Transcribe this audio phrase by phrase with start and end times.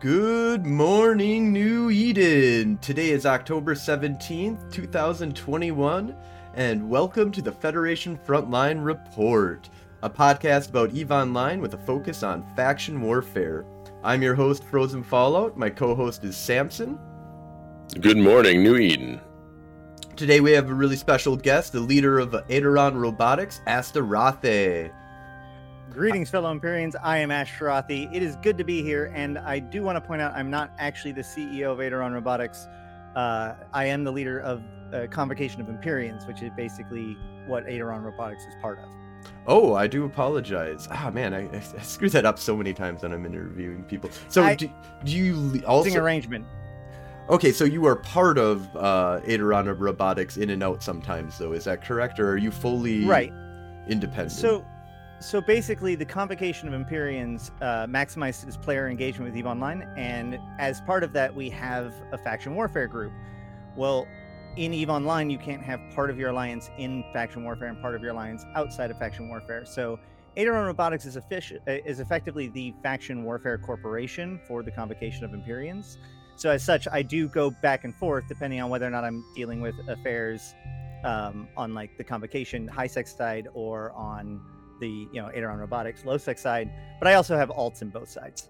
[0.00, 2.78] Good morning, New Eden!
[2.78, 6.14] Today is October 17th, 2021,
[6.54, 9.68] and welcome to the Federation Frontline Report,
[10.04, 13.66] a podcast about EVE Online with a focus on faction warfare.
[14.04, 15.58] I'm your host, Frozen Fallout.
[15.58, 16.96] My co host is Samson.
[18.00, 19.20] Good morning, New Eden.
[20.14, 24.92] Today we have a really special guest, the leader of Aideron Robotics, Astaroth.
[25.90, 26.94] Greetings, fellow Empyreans.
[27.02, 28.14] I am Ashterothi.
[28.14, 30.70] It is good to be here, and I do want to point out I'm not
[30.78, 32.68] actually the CEO of Aideron Robotics.
[33.16, 34.62] Uh, I am the leader of
[34.92, 38.88] a Convocation of Empyreans, which is basically what Aideron Robotics is part of.
[39.46, 40.86] Oh, I do apologize.
[40.90, 44.10] Ah, man, I, I, screw that up so many times when I'm interviewing people.
[44.28, 44.70] So, I- do,
[45.04, 45.98] do you also?
[45.98, 46.44] arrangement.
[47.30, 51.52] Okay, so you are part of uh, Aideron Robotics in and out sometimes, though.
[51.52, 53.32] Is that correct, or are you fully Right.
[53.88, 54.32] independent?
[54.32, 54.64] So,
[55.20, 60.80] so basically, the Convocation of Empyreans uh, maximizes player engagement with EVE Online, and as
[60.82, 63.12] part of that, we have a faction warfare group.
[63.74, 64.06] Well,
[64.56, 67.96] in EVE Online, you can't have part of your alliance in faction warfare and part
[67.96, 69.64] of your alliance outside of faction warfare.
[69.64, 69.98] So,
[70.36, 75.34] Aideron Robotics is, effic- uh, is effectively the faction warfare corporation for the Convocation of
[75.34, 75.98] Empyreans.
[76.36, 79.24] So, as such, I do go back and forth depending on whether or not I'm
[79.34, 80.54] dealing with affairs
[81.02, 84.40] um, on like the Convocation high sec side or on
[84.80, 88.08] the you know Aideron Robotics low sec side, but I also have alts in both
[88.08, 88.48] sides.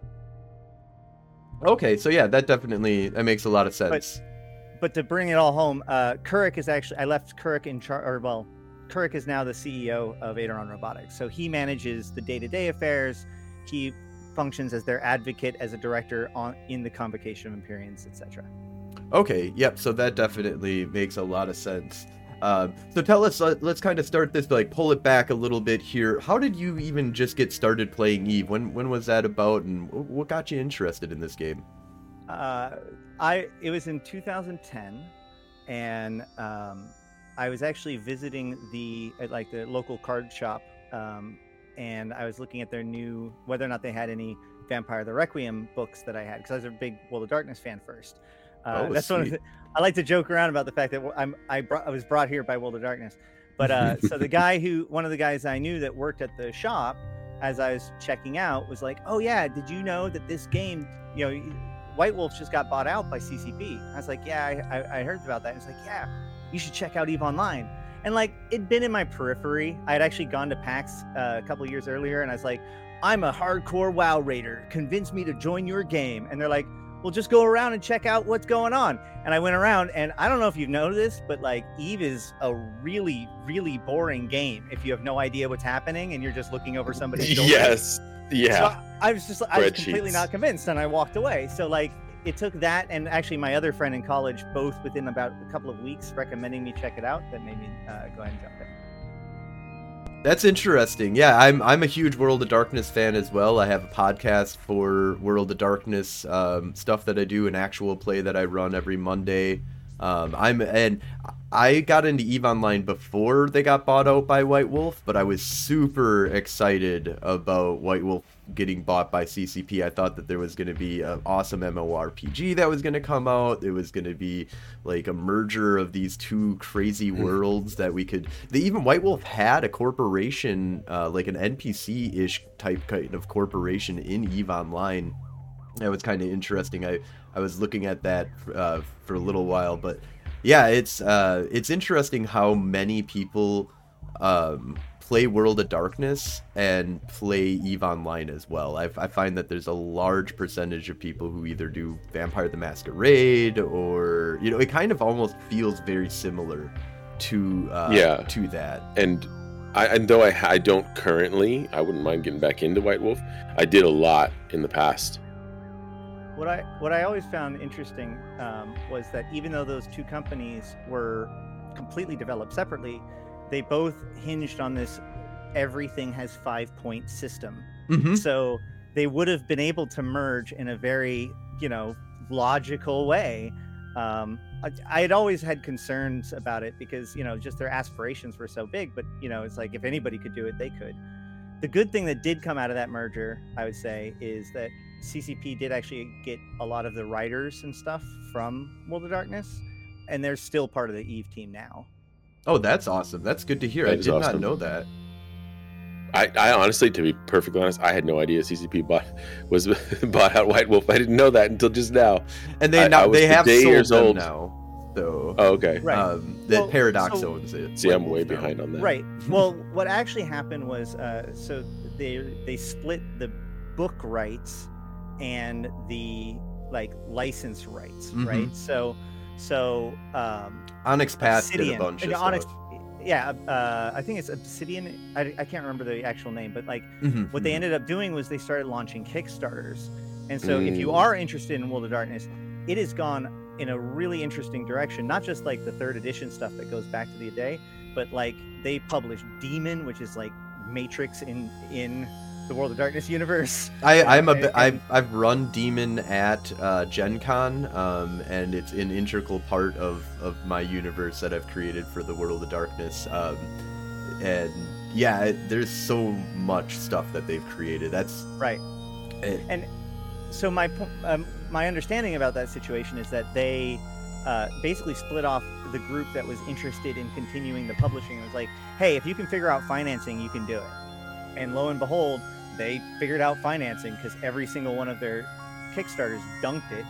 [1.64, 4.20] okay, so yeah, that definitely that makes a lot of sense.
[4.80, 8.04] But to bring it all home, uh, Kurik is actually I left Kurik in charge,
[8.06, 8.46] or well,
[8.88, 13.26] Kurik is now the CEO of Aideron Robotics, so he manages the day-to-day affairs.
[13.68, 13.92] He
[14.34, 18.44] functions as their advocate, as a director on in the Convocation of Empyreans, etc.
[19.12, 19.78] Okay, yep.
[19.78, 22.06] So that definitely makes a lot of sense.
[22.40, 25.34] Uh, so tell us, let, let's kind of start this, like pull it back a
[25.34, 26.20] little bit here.
[26.20, 28.48] How did you even just get started playing Eve?
[28.48, 31.64] When when was that about, and what got you interested in this game?
[32.28, 32.76] Uh,
[33.18, 35.04] I it was in 2010,
[35.66, 36.88] and um,
[37.36, 40.62] I was actually visiting the like the local card shop,
[40.92, 41.38] um,
[41.76, 44.36] and I was looking at their new whether or not they had any
[44.68, 47.58] Vampire the Requiem books that I had because I was a big World of Darkness
[47.58, 48.20] fan first.
[48.64, 49.40] Uh, Oh, that's one of sweet.
[49.40, 52.04] the, I like to joke around about the fact that I'm I brought I was
[52.04, 53.16] brought here by World of Darkness,
[53.56, 56.36] but uh, so the guy who one of the guys I knew that worked at
[56.36, 56.96] the shop
[57.40, 60.88] as I was checking out was like, "Oh yeah, did you know that this game,
[61.14, 61.40] you know,
[61.94, 65.02] White Wolf just got bought out by CCP?" I was like, "Yeah, I, I, I
[65.04, 66.08] heard about that." He's like, "Yeah,
[66.52, 67.68] you should check out Eve Online."
[68.04, 69.78] And like it'd been in my periphery.
[69.86, 72.60] I had actually gone to PAX uh, a couple years earlier, and I was like,
[73.02, 74.66] "I'm a hardcore WoW raider.
[74.70, 76.66] Convince me to join your game." And they're like,
[77.02, 80.12] "Well, just go around and check out what's going on." And I went around, and
[80.16, 84.68] I don't know if you've noticed, but like Eve is a really, really boring game
[84.70, 87.50] if you have no idea what's happening and you're just looking over somebody's shoulder.
[87.50, 88.00] Yes.
[88.30, 88.58] Yeah.
[88.58, 91.48] So I, I was just I was completely not convinced and I walked away.
[91.54, 91.92] So like
[92.24, 95.70] it took that and actually my other friend in college both within about a couple
[95.70, 98.54] of weeks recommending me check it out that made me uh, go ahead and jump
[98.60, 98.67] in.
[100.22, 101.14] That's interesting.
[101.14, 103.60] Yeah, I'm I'm a huge World of Darkness fan as well.
[103.60, 107.96] I have a podcast for World of Darkness um, stuff that I do, an actual
[107.96, 109.62] play that I run every Monday.
[110.00, 111.00] Um, I'm and
[111.50, 115.22] I got into Eve Online before they got bought out by White Wolf, but I
[115.22, 118.22] was super excited about White Wolf
[118.54, 119.82] getting bought by CCP.
[119.82, 123.00] I thought that there was going to be an awesome MMORPG that was going to
[123.00, 123.64] come out.
[123.64, 124.46] It was going to be
[124.84, 128.28] like a merger of these two crazy worlds that we could.
[128.50, 133.26] They even White Wolf had a corporation, uh, like an NPC ish type kind of
[133.26, 135.14] corporation in Eve Online.
[135.76, 136.84] That was kind of interesting.
[136.84, 136.98] I
[137.38, 140.00] I was looking at that uh, for a little while, but
[140.42, 143.70] yeah, it's uh, it's interesting how many people
[144.20, 148.76] um, play World of Darkness and play Eve Online as well.
[148.76, 152.56] I, I find that there's a large percentage of people who either do Vampire the
[152.56, 156.72] Masquerade or you know it kind of almost feels very similar
[157.20, 158.16] to uh, Yeah.
[158.28, 158.82] to that.
[158.96, 159.24] and
[159.74, 163.20] I, and though I, I don't currently, I wouldn't mind getting back into White Wolf.
[163.56, 165.20] I did a lot in the past.
[166.38, 170.76] What I what I always found interesting um, was that even though those two companies
[170.88, 171.28] were
[171.74, 173.02] completely developed separately,
[173.50, 175.00] they both hinged on this
[175.56, 177.64] everything has five point system.
[177.90, 178.14] Mm-hmm.
[178.14, 178.58] So
[178.94, 181.30] they would have been able to merge in a very,
[181.60, 181.96] you know,
[182.30, 183.52] logical way.
[183.96, 188.38] Um, I, I had always had concerns about it because, you know, just their aspirations
[188.38, 188.94] were so big.
[188.94, 190.94] But, you know, it's like if anybody could do it, they could.
[191.62, 194.70] The good thing that did come out of that merger, I would say, is that
[195.02, 198.02] CCP did actually get a lot of the writers and stuff
[198.32, 199.60] from World of Darkness,
[200.08, 201.86] and they're still part of the Eve team now.
[202.46, 203.22] Oh, that's awesome.
[203.22, 203.84] That's good to hear.
[203.86, 204.86] That I is did not know that.
[206.14, 209.04] I, I honestly, to be perfectly honest, I had no idea CCP bought
[209.50, 209.66] was
[210.04, 210.88] bought out White Wolf.
[210.88, 212.24] I didn't know that until just now.
[212.62, 214.16] And they I, now I they have sold years them old.
[214.16, 214.54] now.
[214.96, 215.78] So Oh, okay.
[215.80, 215.98] Right.
[215.98, 217.78] um, that Well, Paradox so- owns it.
[217.78, 218.34] See, White I'm way Wolf now.
[218.36, 218.80] behind on that.
[218.80, 219.04] Right.
[219.28, 221.62] Well, what actually happened was, uh, so
[221.98, 222.16] they
[222.46, 223.30] they split the
[223.76, 224.66] book rights
[225.20, 226.36] and the
[226.70, 228.26] like license rights, Mhm.
[228.26, 228.54] right?
[228.56, 228.94] So,
[229.36, 232.54] so um, Onyx Path did a bunch of Onyx- stuff.
[233.02, 235.12] yeah, uh, I think it's Obsidian.
[235.16, 237.56] I, I can't remember the actual name, but like Mhm, what they mhm.
[237.56, 239.88] ended up doing was they started launching Kickstarters.
[240.30, 240.94] And so if you Mm.
[240.94, 242.28] are interested in World of Darkness,
[242.66, 243.28] it has gone
[243.58, 245.06] in a really interesting direction.
[245.06, 247.58] Not just like the third edition stuff that goes back to the day,
[247.94, 250.32] but like they published Demon, which is like
[250.70, 252.06] Matrix in in
[252.48, 253.70] the World of Darkness universe.
[253.82, 258.72] I, I'm a, and, I've, I've run Demon at uh, Gen Con, um, and it's
[258.72, 263.06] an integral part of, of my universe that I've created for the World of Darkness.
[263.10, 263.36] Um,
[264.22, 264.52] and
[264.94, 267.90] yeah, it, there's so much stuff that they've created.
[267.90, 268.60] That's Right.
[269.22, 269.68] it,
[270.30, 270.68] So my
[271.04, 273.78] um, my understanding about that situation is that they
[274.26, 275.42] uh, basically split off
[275.72, 278.18] the group that was interested in continuing the publishing.
[278.18, 278.48] It was like,
[278.78, 280.70] hey, if you can figure out financing, you can do it.
[281.36, 282.20] And lo and behold,
[282.58, 285.22] they figured out financing because every single one of their
[285.74, 286.84] Kickstarters dunked it.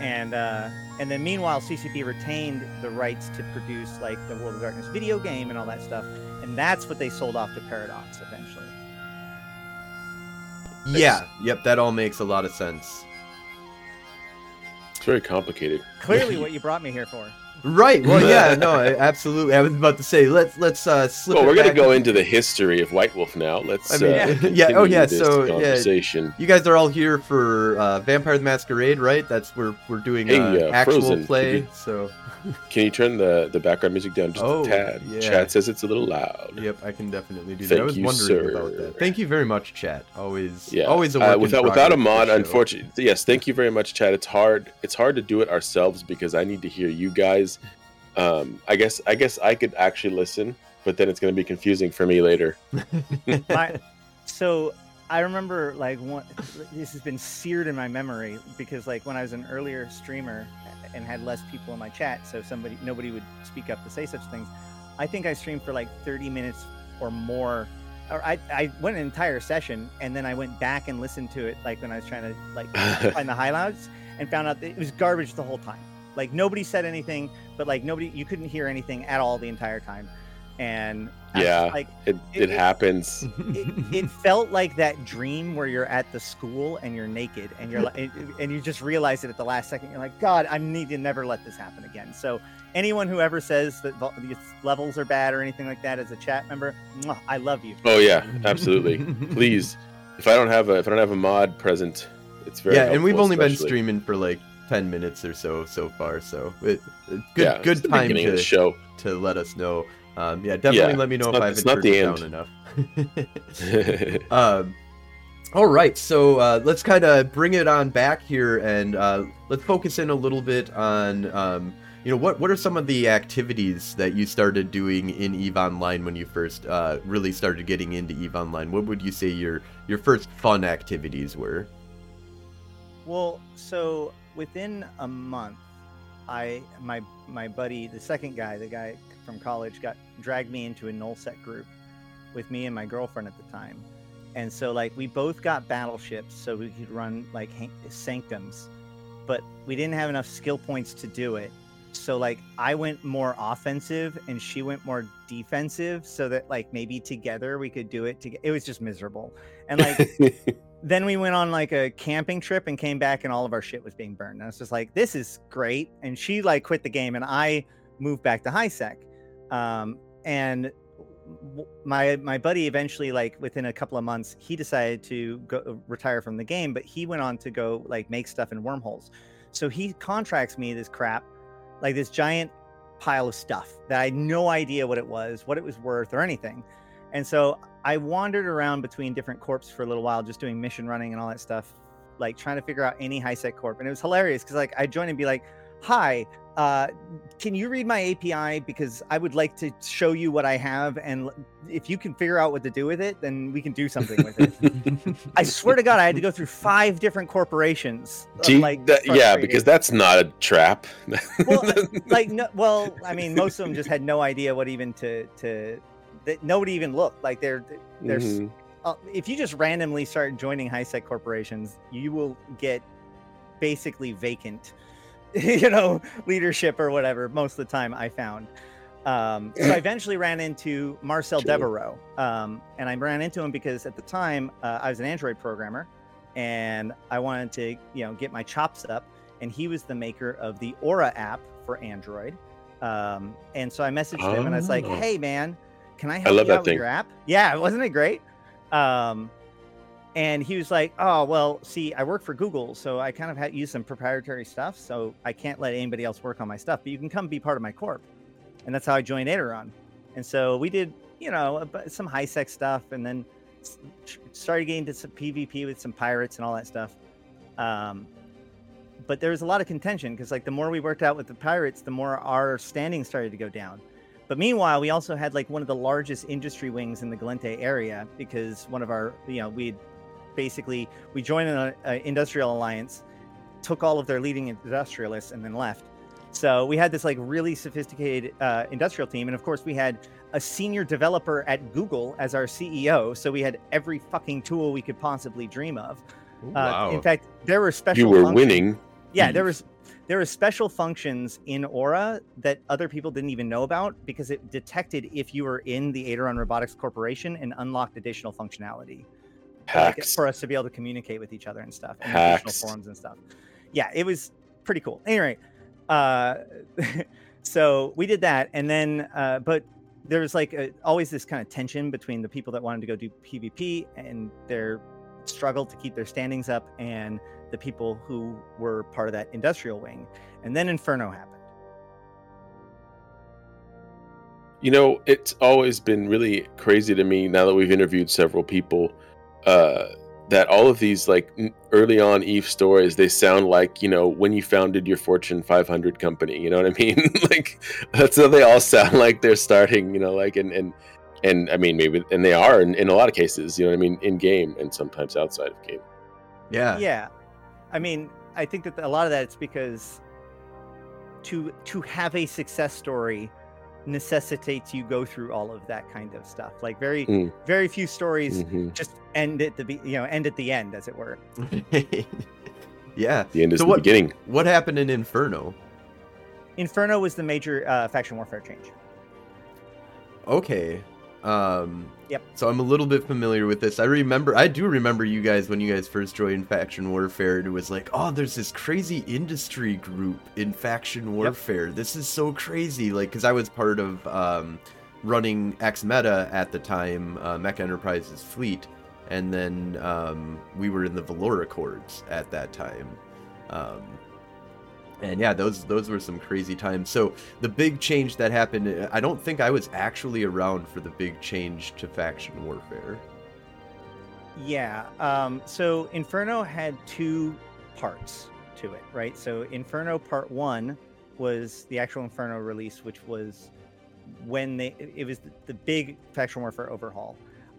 [0.00, 4.62] And uh, and then meanwhile, CCP retained the rights to produce like the World of
[4.62, 6.06] Darkness video game and all that stuff.
[6.42, 8.64] And that's what they sold off to Paradox eventually.
[10.86, 13.04] yeah, yep, that all makes a lot of sense.
[14.96, 15.82] It's very complicated.
[16.00, 17.30] Clearly, what you brought me here for.
[17.64, 18.04] Right.
[18.04, 19.54] Well, yeah, no, absolutely.
[19.54, 21.36] I was about to say let's let's uh, slip.
[21.36, 23.58] Well, we're gonna go into the history of White Wolf now.
[23.58, 24.12] Let's I mean,
[24.44, 25.52] uh, yeah, oh, yeah, so, yeah.
[25.52, 26.34] conversation.
[26.38, 29.28] You guys are all here for uh, Vampire the Masquerade, right?
[29.28, 31.56] That's where we're doing Hey, uh, uh, actual Frozen, play.
[31.58, 32.10] you- So,
[32.70, 35.02] Can you turn the the background music down just Oh, a tad?
[35.06, 35.20] yeah.
[35.20, 36.52] Chat says it's a little loud.
[36.56, 37.74] yep, I can definitely do that.
[37.74, 38.76] I Thank was you, wondering about sir.
[38.84, 38.98] that.
[38.98, 40.06] Thank you very much, chat.
[40.16, 43.04] Always, Yeah, always a uh, work in without without a mod, unfortunately.
[43.04, 44.14] Yes, thank you very much, Chad.
[44.14, 44.72] It's hard.
[44.82, 47.49] It's hard to do it ourselves because I need to hear you guys.
[48.20, 51.42] Um, I guess I guess I could actually listen, but then it's going to be
[51.42, 52.54] confusing for me later.
[53.48, 53.80] my,
[54.26, 54.74] so
[55.08, 56.24] I remember like one,
[56.70, 60.46] this has been seared in my memory because like when I was an earlier streamer
[60.94, 64.04] and had less people in my chat, so somebody nobody would speak up to say
[64.04, 64.46] such things.
[64.98, 66.66] I think I streamed for like 30 minutes
[67.00, 67.66] or more.
[68.10, 71.46] Or I, I went an entire session and then I went back and listened to
[71.46, 72.68] it like when I was trying to like
[73.14, 73.88] find the highlights
[74.18, 75.80] and found out that it was garbage the whole time.
[76.16, 79.80] Like nobody said anything, but like nobody you couldn't hear anything at all the entire
[79.80, 80.08] time.
[80.58, 81.62] And Yeah.
[81.62, 83.24] just like It, It- it it- happens.
[83.38, 87.70] it, it felt like that dream where you're at the school and you're naked and
[87.70, 90.46] you're like and- and you just realize it at the last second you're like god
[90.50, 92.40] i need to never let this happen again so
[92.74, 96.16] anyone who ever says that these levels are bad or anything like that as a
[96.16, 96.74] chat member
[97.28, 98.98] i love you Oh yeah, absolutely.
[99.32, 99.76] Please,
[100.18, 102.06] if I don't have a if I don't have a mod present,
[102.44, 104.38] it's very yeah, and we've helpful, only been streaming for like
[104.70, 106.20] ten minutes or so so far.
[106.20, 106.80] So, it,
[107.10, 108.76] it- good yeah, good the time to the show.
[108.98, 109.84] to let us know.
[110.16, 112.16] Um, yeah, definitely Yeah, let me know if not- I haven't turned the it end.
[112.16, 112.48] down enough.
[114.32, 114.74] um,
[115.54, 119.64] all right, so uh, let's kind of bring it on back here, and uh, let's
[119.64, 123.08] focus in a little bit on, um, you know, what what are some of the
[123.08, 127.94] activities that you started doing in Eve Online when you first uh, really started getting
[127.94, 128.70] into Eve Online?
[128.70, 131.66] What would you say your your first fun activities were?
[133.06, 135.58] well so within a month
[136.28, 140.88] i my my buddy the second guy the guy from college got dragged me into
[140.88, 141.66] a null sec group
[142.34, 143.82] with me and my girlfriend at the time.
[144.34, 147.50] And so like we both got battleships so we could run like
[147.88, 148.68] sanctums
[149.26, 151.52] but we didn't have enough skill points to do it.
[151.92, 157.00] So like i went more offensive and she went more defensive so that like maybe
[157.00, 159.32] together we could do it together it was just miserable.
[159.68, 163.44] And like then we went on like a camping trip and came back and all
[163.44, 164.34] of our shit was being burned.
[164.34, 165.90] And I was just like, this is great.
[166.02, 167.64] And she like quit the game and I
[167.98, 168.98] moved back to high sec.
[169.50, 170.72] Um, and
[171.84, 176.20] my my buddy eventually like within a couple of months he decided to go retire
[176.20, 179.10] from the game but he went on to go like make stuff in wormholes
[179.52, 181.24] so he contracts me this crap
[181.82, 182.50] like this giant
[182.98, 186.12] pile of stuff that i had no idea what it was what it was worth
[186.12, 186.62] or anything
[187.12, 190.86] and so I wandered around between different corps for a little while, just doing mission
[190.86, 191.74] running and all that stuff,
[192.18, 193.78] like trying to figure out any high sec corp.
[193.78, 195.42] And it was hilarious because like I joined and be like,
[195.82, 196.26] "Hi,
[196.58, 196.88] uh,
[197.38, 198.60] can you read my API?
[198.60, 201.30] Because I would like to show you what I have, and
[201.68, 204.22] if you can figure out what to do with it, then we can do something
[204.22, 208.28] with it." I swear to God, I had to go through five different corporations.
[208.56, 210.86] of, like, that- yeah, because that's not a trap.
[211.46, 211.64] Well,
[212.08, 215.26] like no, well, I mean, most of them just had no idea what even to
[215.38, 215.80] to
[216.30, 217.64] that nobody even looked like they're
[218.00, 218.50] there's Mhm.
[218.84, 222.82] uh, if you just randomly start joining high sec corporations, you will get
[223.58, 224.72] basically vacant,
[225.34, 227.28] you know, leadership or whatever.
[227.28, 228.46] Most of the time, I found.
[229.06, 231.52] Um, so I eventually ran into Marcel Sure.
[231.52, 235.06] Devereaux, um, and I ran into him because at the time uh, I was an
[235.06, 235.86] Android programmer,
[236.36, 239.04] and I wanted to, you know, get my chops up.
[239.42, 242.36] And he was the maker of the Aura app for Android.
[242.82, 244.94] Um, and so I messaged him and I was like, Oh.
[244.96, 245.56] "Hey, man,
[246.00, 248.22] can I help love you that out with your app?" Yeah, wasn't it great?
[248.72, 249.30] Um,
[250.16, 253.36] and he was like, "Oh, well, see, I work for Google, so I kind of
[253.36, 256.80] had use some proprietary stuff, so I can't let anybody else work on my stuff.
[256.82, 258.02] But you can come be part of my corp."
[258.66, 259.70] And that's how I joined Aideron.
[260.16, 263.24] And so we did, you know, some high sec stuff, and then
[264.32, 266.96] started getting into some PvP with some pirates and all that stuff.
[267.58, 268.06] Um,
[269.06, 271.26] but there was a lot of contention because, like, the more we worked out with
[271.26, 273.80] the pirates, the more our standing started to go down.
[274.30, 277.60] But meanwhile, we also had like one of the largest industry wings in the Gallente
[277.60, 279.74] area because one of our, you know, we
[280.36, 283.02] basically we joined an uh, industrial alliance,
[283.60, 285.84] took all of their leading industrialists, and then left.
[286.30, 289.98] So we had this like really sophisticated uh, industrial team, and of course we had
[290.32, 293.16] a senior developer at Google as our CEO.
[293.16, 295.98] So we had every fucking tool we could possibly dream of.
[296.40, 296.90] Uh, wow.
[296.92, 297.98] In fact, there were special.
[297.98, 298.78] You were functions- winning.
[299.12, 299.64] yeah, there was
[300.06, 304.50] there are special functions in Aura that other people didn't even know about because it
[304.50, 309.04] detected if you were in the Aideron Robotics Corporation and unlocked additional functionality
[309.74, 312.42] like, for us to be able to communicate with each other and stuff, and Hacks.
[312.42, 313.16] additional forums and stuff.
[313.72, 314.32] Yeah, it was
[314.64, 315.00] pretty cool.
[315.06, 315.38] Anyway,
[315.88, 316.36] uh,
[317.42, 319.62] so we did that, and then uh, but
[320.06, 322.86] there was like a, always this kind of tension between the people that wanted to
[322.86, 324.80] go do PvP and their
[325.24, 327.20] struggle to keep their standings up, and
[327.50, 330.06] the people who were part of that industrial wing.
[330.42, 331.26] And then Inferno happened.
[334.60, 338.92] You know, it's always been really crazy to me now that we've interviewed several people
[339.46, 339.86] uh,
[340.28, 341.30] that all of these like
[341.72, 345.98] early on Eve stories they sound like you know when you founded your Fortune 500
[345.98, 346.38] company.
[346.38, 347.02] You know what I mean?
[347.30, 347.58] like
[347.92, 349.94] that's how they all sound like they're starting.
[349.94, 350.74] You know, like and and
[351.24, 353.58] and I mean maybe and they are in, in a lot of cases.
[353.58, 353.98] You know what I mean?
[354.02, 355.80] In game and sometimes outside of game.
[356.50, 356.76] yeah.
[356.76, 357.08] yeah
[357.72, 360.00] i mean i think that a lot of that it's because
[361.22, 363.30] to to have a success story
[363.86, 367.32] necessitates you go through all of that kind of stuff like very Mm.
[367.46, 368.72] very few stories Mhm.
[368.74, 371.18] just end at the be- you know end at the end as it were
[372.96, 373.24] yeah.
[373.32, 374.12] The end is So the what- beginning.
[374.26, 375.54] What happened in Inferno?
[376.56, 378.66] inferno was the major uh, faction warfare change
[380.26, 380.82] Okay.
[381.24, 382.22] Um Yep.
[382.34, 383.78] So I'm a little bit familiar with this.
[383.78, 387.46] I remember I do remember you guys when you guys first joined Faction Warfare and
[387.46, 391.70] it was like, "Oh, there's this crazy industry group in Faction Warfare.
[391.70, 394.58] This is so crazy." Like cuz I was part of um
[395.04, 398.66] running X Meta at the time, uh, Mech Enterprises fleet,
[399.08, 402.88] and then um we were in the Villore Accords at that time.
[403.50, 403.82] Um
[405.02, 406.90] and yeah, those those were some crazy times.
[406.90, 410.90] So the big change that happened, I don't think I was actually around for the
[410.90, 412.98] big change to faction warfare.
[414.44, 417.34] yeah um so inferno had two
[417.76, 420.76] parts to it right so inferno part one
[421.18, 423.50] was the actual inferno release which was
[424.24, 427.16] when they it was the, the big faction warfare overhaul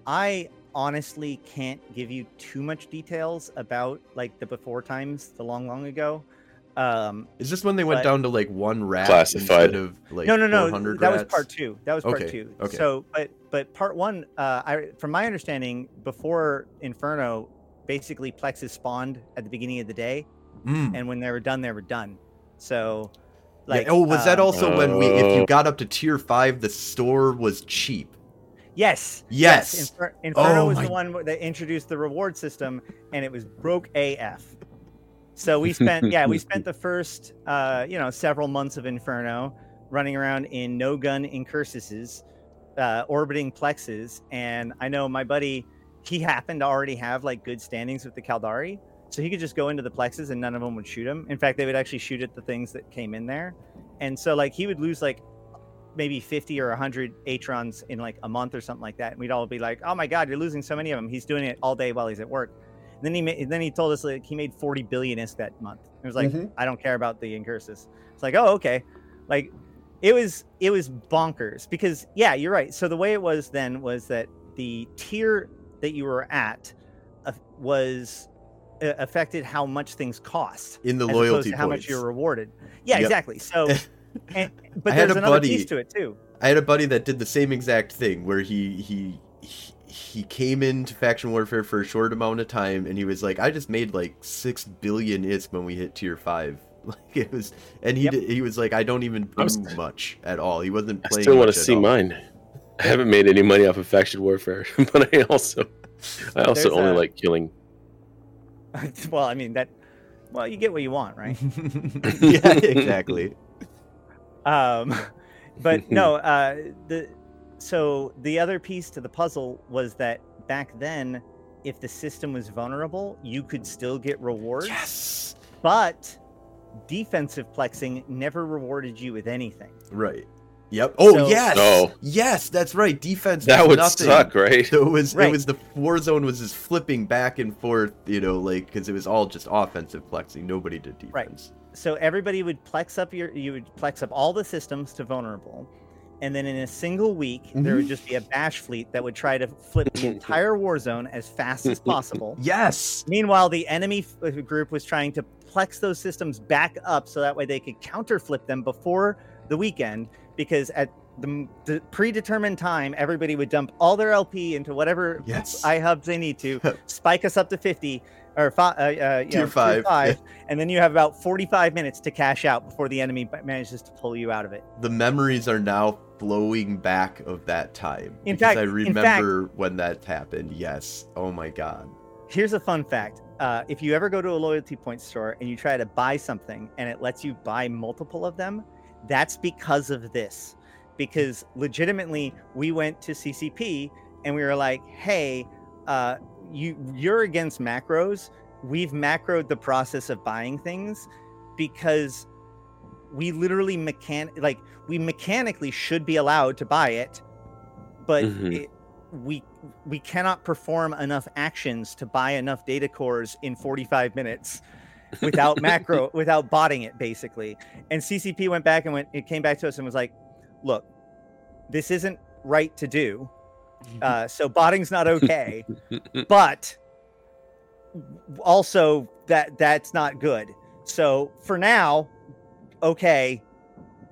[0.07, 5.67] i honestly can't give you too much details about like the before times the long
[5.67, 6.23] long ago
[6.77, 9.69] um Is this when they went But- down to like one rat Classified.
[9.71, 11.33] instead of like no no no 400 that was rats?
[11.33, 12.77] part two that was part Okay, two okay.
[12.77, 17.49] so but but part one uh i from my understanding before inferno
[17.87, 20.25] basically plexes spawned at the beginning of the day
[20.65, 20.95] Mm.
[20.95, 22.17] and when they were done they were done
[22.57, 23.09] so
[23.67, 26.17] Yeah, like oh, was that um, also when we, if you got up to tier
[26.19, 28.15] five, the store was cheap?
[28.75, 29.79] yes Yes.
[29.91, 32.81] Infer- inferno Oh was my- the one that introduced the reward system
[33.13, 34.43] and it was broke af
[35.33, 39.55] so we spent yeah we spent the first uh you know several months of inferno
[39.89, 42.23] running around in no gun incursuses
[42.77, 44.21] uh orbiting plexes.
[44.31, 45.65] And i know my buddy
[46.03, 48.79] he happened to already have like good standings with the caldari
[49.11, 51.27] so he could just go into the plexes and none of them would shoot him.
[51.29, 53.53] In fact they would actually shoot at the things that came in there.
[53.99, 55.19] And so like he would lose like
[55.97, 59.11] maybe 50 or 100 atrons in like a month or something like that.
[59.11, 61.25] And we'd all be like oh my god you're losing so many of them he's
[61.25, 62.53] doing it all day while he's at work
[63.01, 65.81] then he made, then he told us like he made 40 billion isk that month.
[66.03, 66.51] It was like Mhm.
[66.57, 68.83] i don't care about the incursus it's like oh okay.
[69.27, 69.51] Like
[70.01, 72.73] it was it was bonkers because yeah you're right.
[72.73, 75.49] So the way it was then was that the tier
[75.81, 76.73] that you were at
[77.25, 78.27] uh, was
[78.81, 82.51] uh, affected how much things cost In the loyalty how much you're rewarded.
[82.83, 83.05] Yeah Yep.
[83.05, 83.39] exactly.
[83.39, 83.67] So
[84.35, 84.51] and,
[84.83, 86.17] but there's a another buddy- piece to it too.
[86.41, 90.23] I had a buddy that did the same exact thing where he he he, he
[90.23, 93.51] came into faction warfare for a short amount of time and he was like, I
[93.51, 96.59] just made like six billion ISK when we hit tier five.
[96.83, 98.11] Like it was, and he Yep.
[98.13, 100.61] did, he was like, I don't even I was- do much at all.
[100.61, 101.23] He wasn't playing I playing.
[101.23, 101.81] still want to see all.
[101.81, 102.19] mine.
[102.79, 105.65] I haven't made any money off of faction warfare, but I also,
[106.35, 107.51] I also There's only a- like killing.
[109.11, 109.69] well, I mean that.
[110.31, 111.37] Well, you get what you want, right?
[112.19, 113.35] yeah, exactly.
[114.45, 114.95] um,
[115.61, 116.15] but no.
[116.15, 116.55] Uh,
[116.87, 117.09] the
[117.61, 121.21] so the other piece to the puzzle was that back then,
[121.63, 124.67] if the system was vulnerable, you could still get rewards.
[124.67, 125.35] Yes.
[125.61, 126.17] But
[126.87, 129.71] defensive plexing never rewarded you with anything.
[129.91, 130.25] Right.
[130.71, 130.95] Yep.
[130.99, 131.57] Oh So- yes.
[131.59, 131.91] Oh.
[132.01, 132.99] Yes, that's right.
[132.99, 133.45] Defense.
[133.45, 134.07] That would nothing.
[134.07, 134.65] suck, right?
[134.65, 135.27] So it was Right.
[135.27, 138.87] it was the war zone was just flipping back and forth, you know, like because
[138.87, 140.43] it was all just offensive plexing.
[140.45, 141.13] Nobody did defense.
[141.13, 141.51] Right.
[141.73, 145.69] So everybody would plex up your you would plex up all the systems to vulnerable.
[146.21, 149.15] And then in a single week, there would just be a bash fleet that would
[149.15, 152.37] try to flip the entire war zone as fast as possible.
[152.41, 153.03] Yes.
[153.07, 157.21] Meanwhile, the enemy f- uh, group was trying to plex those systems back up so
[157.21, 159.17] that way they could counter flip them before
[159.49, 160.07] the weekend.
[160.37, 165.63] Because at the, the predetermined time, everybody would dump all their LP into whatever Yes.
[165.63, 168.01] iHubs they need to, spike us up to 50
[168.37, 170.13] or fi- uh, uh, Tier know, five, yeah.
[170.47, 173.91] and then you have about 45 minutes to cash out before the enemy manages to
[173.91, 174.63] pull you out of it.
[174.79, 178.15] The memories are now flowing back of that time.
[178.25, 180.53] In because fact- I remember when that happened.
[180.53, 181.07] Yes.
[181.15, 181.89] Oh my god.
[182.29, 183.23] Here's a fun fact.
[183.39, 186.17] Uh, if you ever go to a loyalty point store and you try to buy
[186.17, 188.63] something and it lets you buy multiple of them,
[189.09, 190.55] that's because of this.
[190.95, 193.89] Because legitimately, we went to CCP
[194.23, 195.47] and we were like, "Hey,
[195.87, 196.17] uh,
[196.53, 198.29] you you're against macros.
[198.63, 201.07] We've macroed the process of buying things
[201.57, 202.27] because
[203.13, 207.21] we literally mechan like we mechanically should be allowed to buy it,
[208.07, 208.53] but Mhm.
[208.61, 208.69] it,
[209.11, 209.43] we
[209.85, 214.61] we cannot perform enough actions to buy enough data cores in 45 minutes
[215.21, 217.57] without macro without botting it basically
[217.89, 220.13] and ccp went back and went it came back to us and was like
[220.63, 220.85] look
[221.69, 223.29] this isn't right to do
[224.01, 225.65] uh, so botting's not okay
[226.29, 226.77] but
[228.39, 230.47] also that that's not good
[230.85, 232.07] so for now
[232.83, 233.41] okay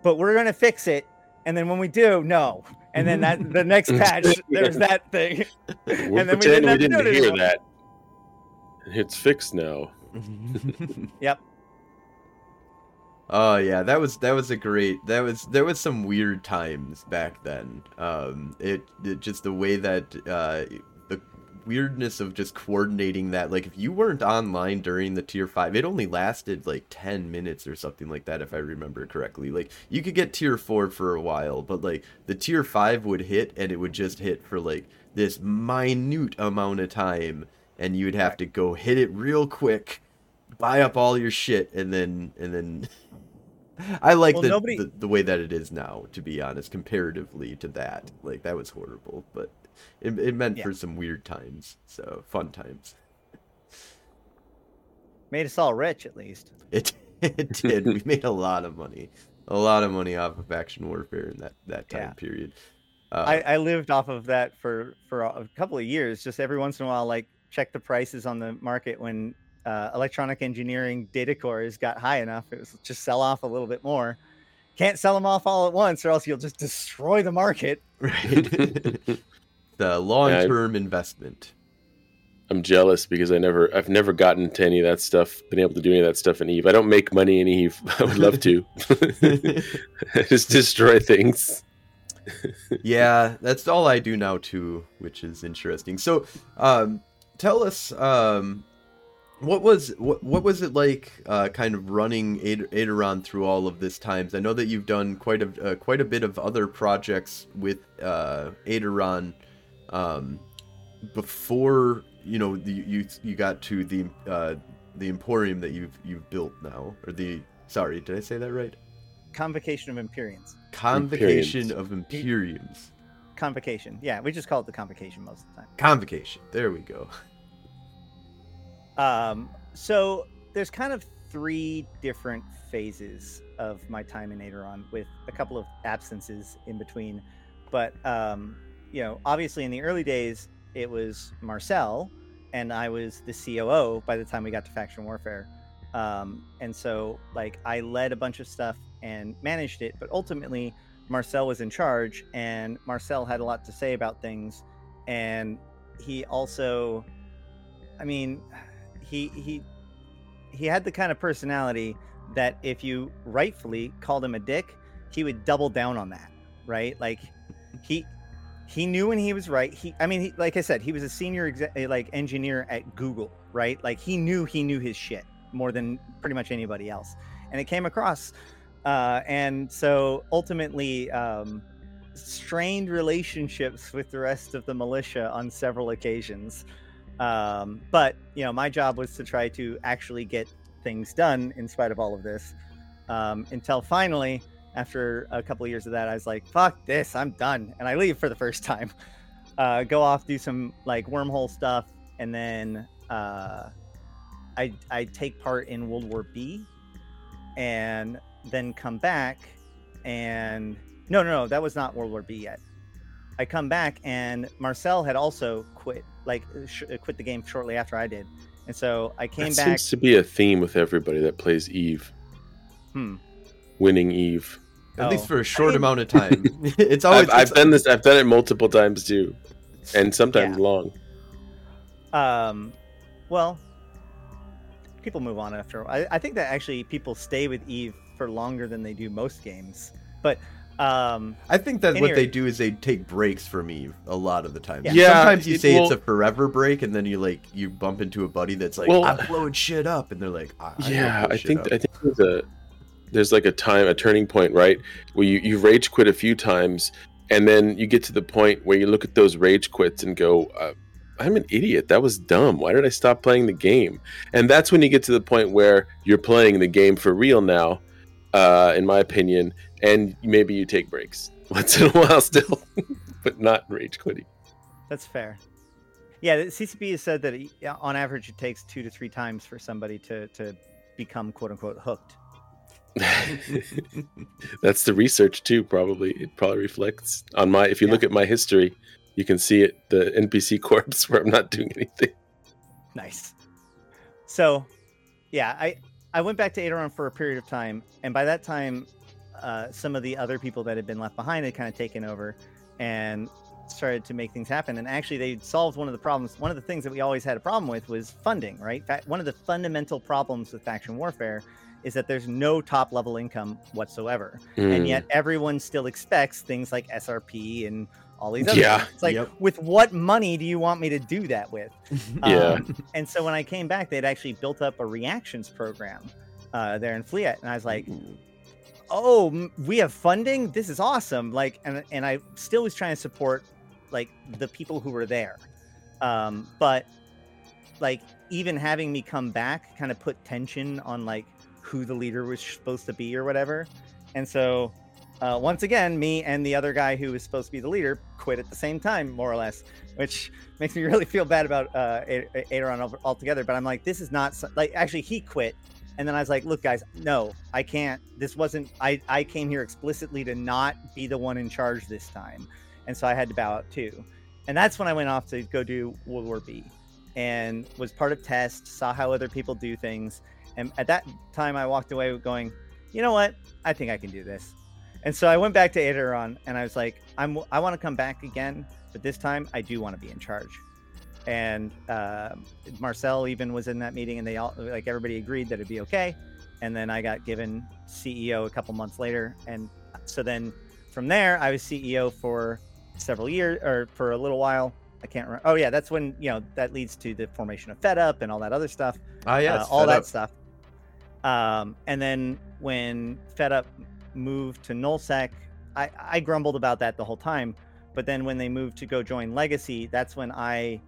[0.04, 1.08] but we're gonna fix it
[1.46, 5.46] and then when we do no and then that the next patch there's that thing
[5.86, 7.38] We'll and then we didn't we didn't do it hear anymore.
[7.38, 7.60] that.
[8.88, 9.92] It's fixed now.
[11.22, 11.40] yep
[13.32, 15.06] Oh yeah, that was that was a great.
[15.06, 17.84] That was there was some weird times back then.
[18.00, 20.82] Um, it, it just the way that uh, the
[21.70, 23.52] weirdness of just coordinating that.
[23.52, 27.68] Like if you weren't online during the tier five, it only lasted like ten minutes
[27.68, 29.52] or something like that, if I remember correctly.
[29.52, 33.22] Like you could get tier four for a while, but like the tier five would
[33.22, 37.46] hit and it would just hit for like this minute amount of time,
[37.78, 40.02] and you would have to go hit it real quick
[40.58, 42.90] buy up all your shit and then and then
[44.02, 46.72] I like Well, the, nobody- the the way that it is now, to be honest,
[46.72, 48.12] comparatively to that.
[48.24, 49.50] Like that was horrible, but
[50.02, 50.64] it, it meant Yeah.
[50.64, 52.96] for some weird times, so fun times.
[55.32, 57.86] made us all rich at least It it did.
[57.86, 59.10] we made a lot of money,
[59.48, 62.14] a lot of money off of action warfare in that that time Yeah.
[62.14, 62.54] period.
[63.12, 66.58] Uh, I, I lived off of that for for a couple of years just every
[66.60, 69.34] once in a while like check the prices on the market when
[69.66, 73.66] uh, electronic engineering data cores got high enough it was just sell off a little
[73.68, 74.18] bit more
[74.78, 79.00] can't sell them off all at once or else you'll just destroy the market right.
[79.80, 81.54] the long term investment.
[82.52, 85.76] I'm jealous because I never, I've never gotten to any of that stuff, been able
[85.76, 86.66] to do any of that stuff in Eve.
[86.66, 87.80] I don't make money in Eve.
[88.00, 88.66] I would love to.
[90.28, 91.64] Just destroy things.
[92.84, 95.98] yeah, that's all I do now too, which is interesting.
[95.98, 96.26] So,
[96.58, 97.02] um,
[97.38, 98.64] tell us, um,
[99.40, 103.68] what was what what was it like, uh, kind of running Ad- Aideron through all
[103.68, 104.36] of this times?
[104.36, 107.80] I know that you've done quite a uh, quite a bit of other projects with
[108.02, 109.34] uh, Aideron,
[109.90, 110.40] um,
[111.14, 114.56] before you know the, you you got to the uh,
[114.96, 118.76] the Emporium that you've you've built now, or the sorry, did I say that right?
[119.32, 121.72] convocation of Empyreans Convocation Imperiums.
[121.72, 122.90] of Imperiums.
[123.36, 126.42] convocation yeah we just call it the convocation most of the time Convocation.
[126.52, 127.08] There we go.
[128.98, 135.32] Um, so there's kind of three different phases of my time in Aideron with a
[135.32, 137.22] couple of absences in between.
[137.72, 138.58] But um,
[138.92, 142.12] you know, obviously in the early days it was Marcel
[142.54, 145.48] and I was the COO by the time we got to faction warfare.
[145.94, 150.74] Um, and so like I led a bunch of stuff and managed it, but ultimately
[151.10, 154.64] Marcel was in charge, and Marcel had a lot to say about things,
[155.08, 155.58] and
[156.00, 157.04] he also,
[158.00, 158.42] I mean,
[159.02, 159.64] he he
[160.52, 161.98] he had the kind of personality
[162.36, 164.76] that if you rightfully called him a dick,
[165.10, 166.32] he would double down on that,
[166.68, 167.00] right?
[167.02, 167.20] Like
[167.82, 168.06] he
[168.70, 169.74] he knew when he was right.
[169.74, 172.96] He, I mean, he, like I said, he was a senior exe- like engineer at
[172.96, 173.84] Google, right?
[173.84, 177.16] Like he knew he knew his shit more than pretty much anybody else,
[177.52, 178.32] and it came across.
[178.86, 181.64] Uh, and so ultimately, um,
[182.14, 186.64] strained relationships with the rest of the militia on several occasions.
[187.20, 190.48] Um, but you know, my job was to try to actually get
[190.84, 192.54] things done in spite of all of this.
[193.08, 194.44] Um, until finally,
[194.76, 197.88] after a couple of years of that, I was like, "Fuck this, I'm done," and
[197.88, 198.92] I leave for the first time.
[199.58, 201.86] Uh, go off, do some like wormhole stuff,
[202.18, 203.70] and then uh,
[204.58, 206.64] I I take part in World War B,
[207.58, 209.38] and then come back,
[210.06, 210.78] and
[211.10, 212.62] no, no, no, that was not World War B yet.
[213.38, 217.98] I come back, and Marcel had also quit, like sh- quit the game shortly after
[217.98, 218.28] I did,
[218.68, 219.66] and so I came that back.
[219.66, 222.14] seems to be a theme with everybody that plays Eve.
[222.94, 223.16] Hmm.
[223.80, 224.60] Winning Eve.
[224.98, 225.10] At Oh.
[225.10, 226.44] least for a short mean- amount of time.
[226.78, 227.88] it's always I've, I've it's- done this.
[227.88, 229.36] I've done it multiple times too,
[229.96, 230.64] and sometimes Yeah.
[230.64, 230.92] long.
[232.12, 232.74] Um,
[233.30, 233.58] well,
[235.02, 235.88] people move on after.
[235.90, 239.44] I, I think that actually people stay with Eve for longer than they do most
[239.44, 239.94] games.
[240.22, 240.38] But
[240.80, 242.16] um, I think that what Anyway.
[242.16, 244.84] they do is they take breaks from Eve a lot of the time.
[244.86, 244.92] Yeah.
[244.94, 248.02] Yeah, Sometimes you it- say it's a forever break, and then you like you bump
[248.02, 250.90] into a buddy that's like, Well- "I'm blowing shit up," and they're like, I, I
[250.90, 252.44] yeah, don't I think up." I think there's a
[253.12, 254.80] there's like a time a turning point, right?
[255.14, 256.92] Where you you rage quit a few times,
[257.30, 260.16] and then you get to the point where you look at those rage quits and
[260.16, 260.46] go.
[260.60, 260.74] Uh,
[261.20, 261.90] I'm an idiot.
[261.90, 262.60] That was dumb.
[262.60, 264.00] Why did I stop playing the game?
[264.32, 267.42] And that's when you get to the point where you're playing the game for real
[267.42, 267.82] now,
[268.34, 269.54] uh, in my opinion.
[269.84, 272.62] And maybe you take breaks once in a while still,
[273.24, 274.26] but not rage quitting.
[274.88, 275.38] that's fair.
[276.22, 277.34] Yeah, CCP has said that
[277.80, 280.56] on average it takes two to three times for somebody to to
[280.98, 282.16] become quote unquote hooked.
[284.62, 285.64] That's the research too.
[285.64, 287.68] Probably it probably reflects on my.
[287.68, 288.76] If you look at my history,
[289.16, 289.90] you can see it.
[289.90, 292.14] The NPC corpse where I'm not doing anything.
[292.96, 293.34] Nice.
[294.26, 294.66] So,
[295.32, 295.78] yeah, I
[296.14, 298.88] I went back to Aideron for a period of time, and by that time,
[299.42, 302.04] uh, some of the other people that had been left behind had kind of taken
[302.04, 302.36] over,
[302.80, 303.30] and
[303.68, 304.78] started to make things happen.
[304.78, 306.40] And actually, they solved one of the problems.
[306.40, 308.60] One of the things that we always had a problem with was funding.
[308.60, 308.84] Right.
[309.08, 311.44] One of the fundamental problems with faction warfare
[311.84, 314.88] is that there's no top level income whatsoever, and Mm.
[314.88, 317.88] yet everyone still expects things like SRP and
[318.20, 318.80] all these other Yeah.
[318.80, 318.90] things.
[318.96, 319.30] It's like, Yep.
[319.40, 321.72] with what money do you want me to do that with?
[322.26, 322.54] Yeah.
[322.54, 326.04] Um, and so when I came back, they'd actually built up a reactions program
[326.54, 327.88] uh, there in Fleet, and I was like,
[328.90, 330.52] "Oh, we have funding.
[330.52, 333.44] This is awesome!" Like, and and I still was trying to support
[333.92, 335.38] like the people who were there,
[336.02, 336.86] um, but
[337.80, 341.26] like even having me come back kind of put tension on like
[341.70, 343.68] who the leader was supposed to be or whatever,
[344.16, 344.72] and so.
[345.22, 348.00] Uh, once again, me and the other guy who was supposed to be the leader
[348.18, 349.66] quit at the same time, more or less,
[349.98, 352.06] which makes me really feel bad about uh,
[352.52, 353.44] Aideron altogether.
[353.44, 355.56] But I'm like, this is not so- like actually he quit,
[355.98, 358.02] and then I was like, look, guys, no, I can't.
[358.18, 358.72] This wasn't.
[358.80, 362.48] I I came here explicitly to not be the one in charge this time,
[362.88, 363.92] and so I had to bow out too.
[364.48, 366.64] And that's when I went off to go do World War B,
[367.18, 370.22] and was part of test, saw how other people do things,
[370.60, 372.52] and at that time I walked away going,
[372.92, 374.54] you know what, I think I can do this.
[375.04, 377.78] And so I went back to Aideron, and I was like, I'm I want to
[377.78, 380.60] come back again, but this time I do want to be in charge
[381.30, 382.30] and uh,
[382.80, 385.82] Marcel even was in that meeting, and they all like everybody agreed that it'd be
[385.82, 386.16] okay.
[386.62, 389.70] And then I got given CEO a couple months later, and
[390.06, 390.52] so then
[390.92, 392.60] from there I was CEO for
[392.98, 394.74] several years or for a little while.
[395.04, 395.48] I can't remember.
[395.48, 398.32] Oh yeah, that's when you know that leads to the formation of Fed Up and
[398.32, 400.06] all that other stuff ah, yes, uh, all that up.
[400.06, 400.32] stuff.
[401.24, 403.66] Um, and then when Fed Up
[404.14, 405.30] moved to Nullsec,
[405.76, 407.56] I, I grumbled about that the whole time.
[407.94, 410.80] But then when they moved to go join Legacy, that's when I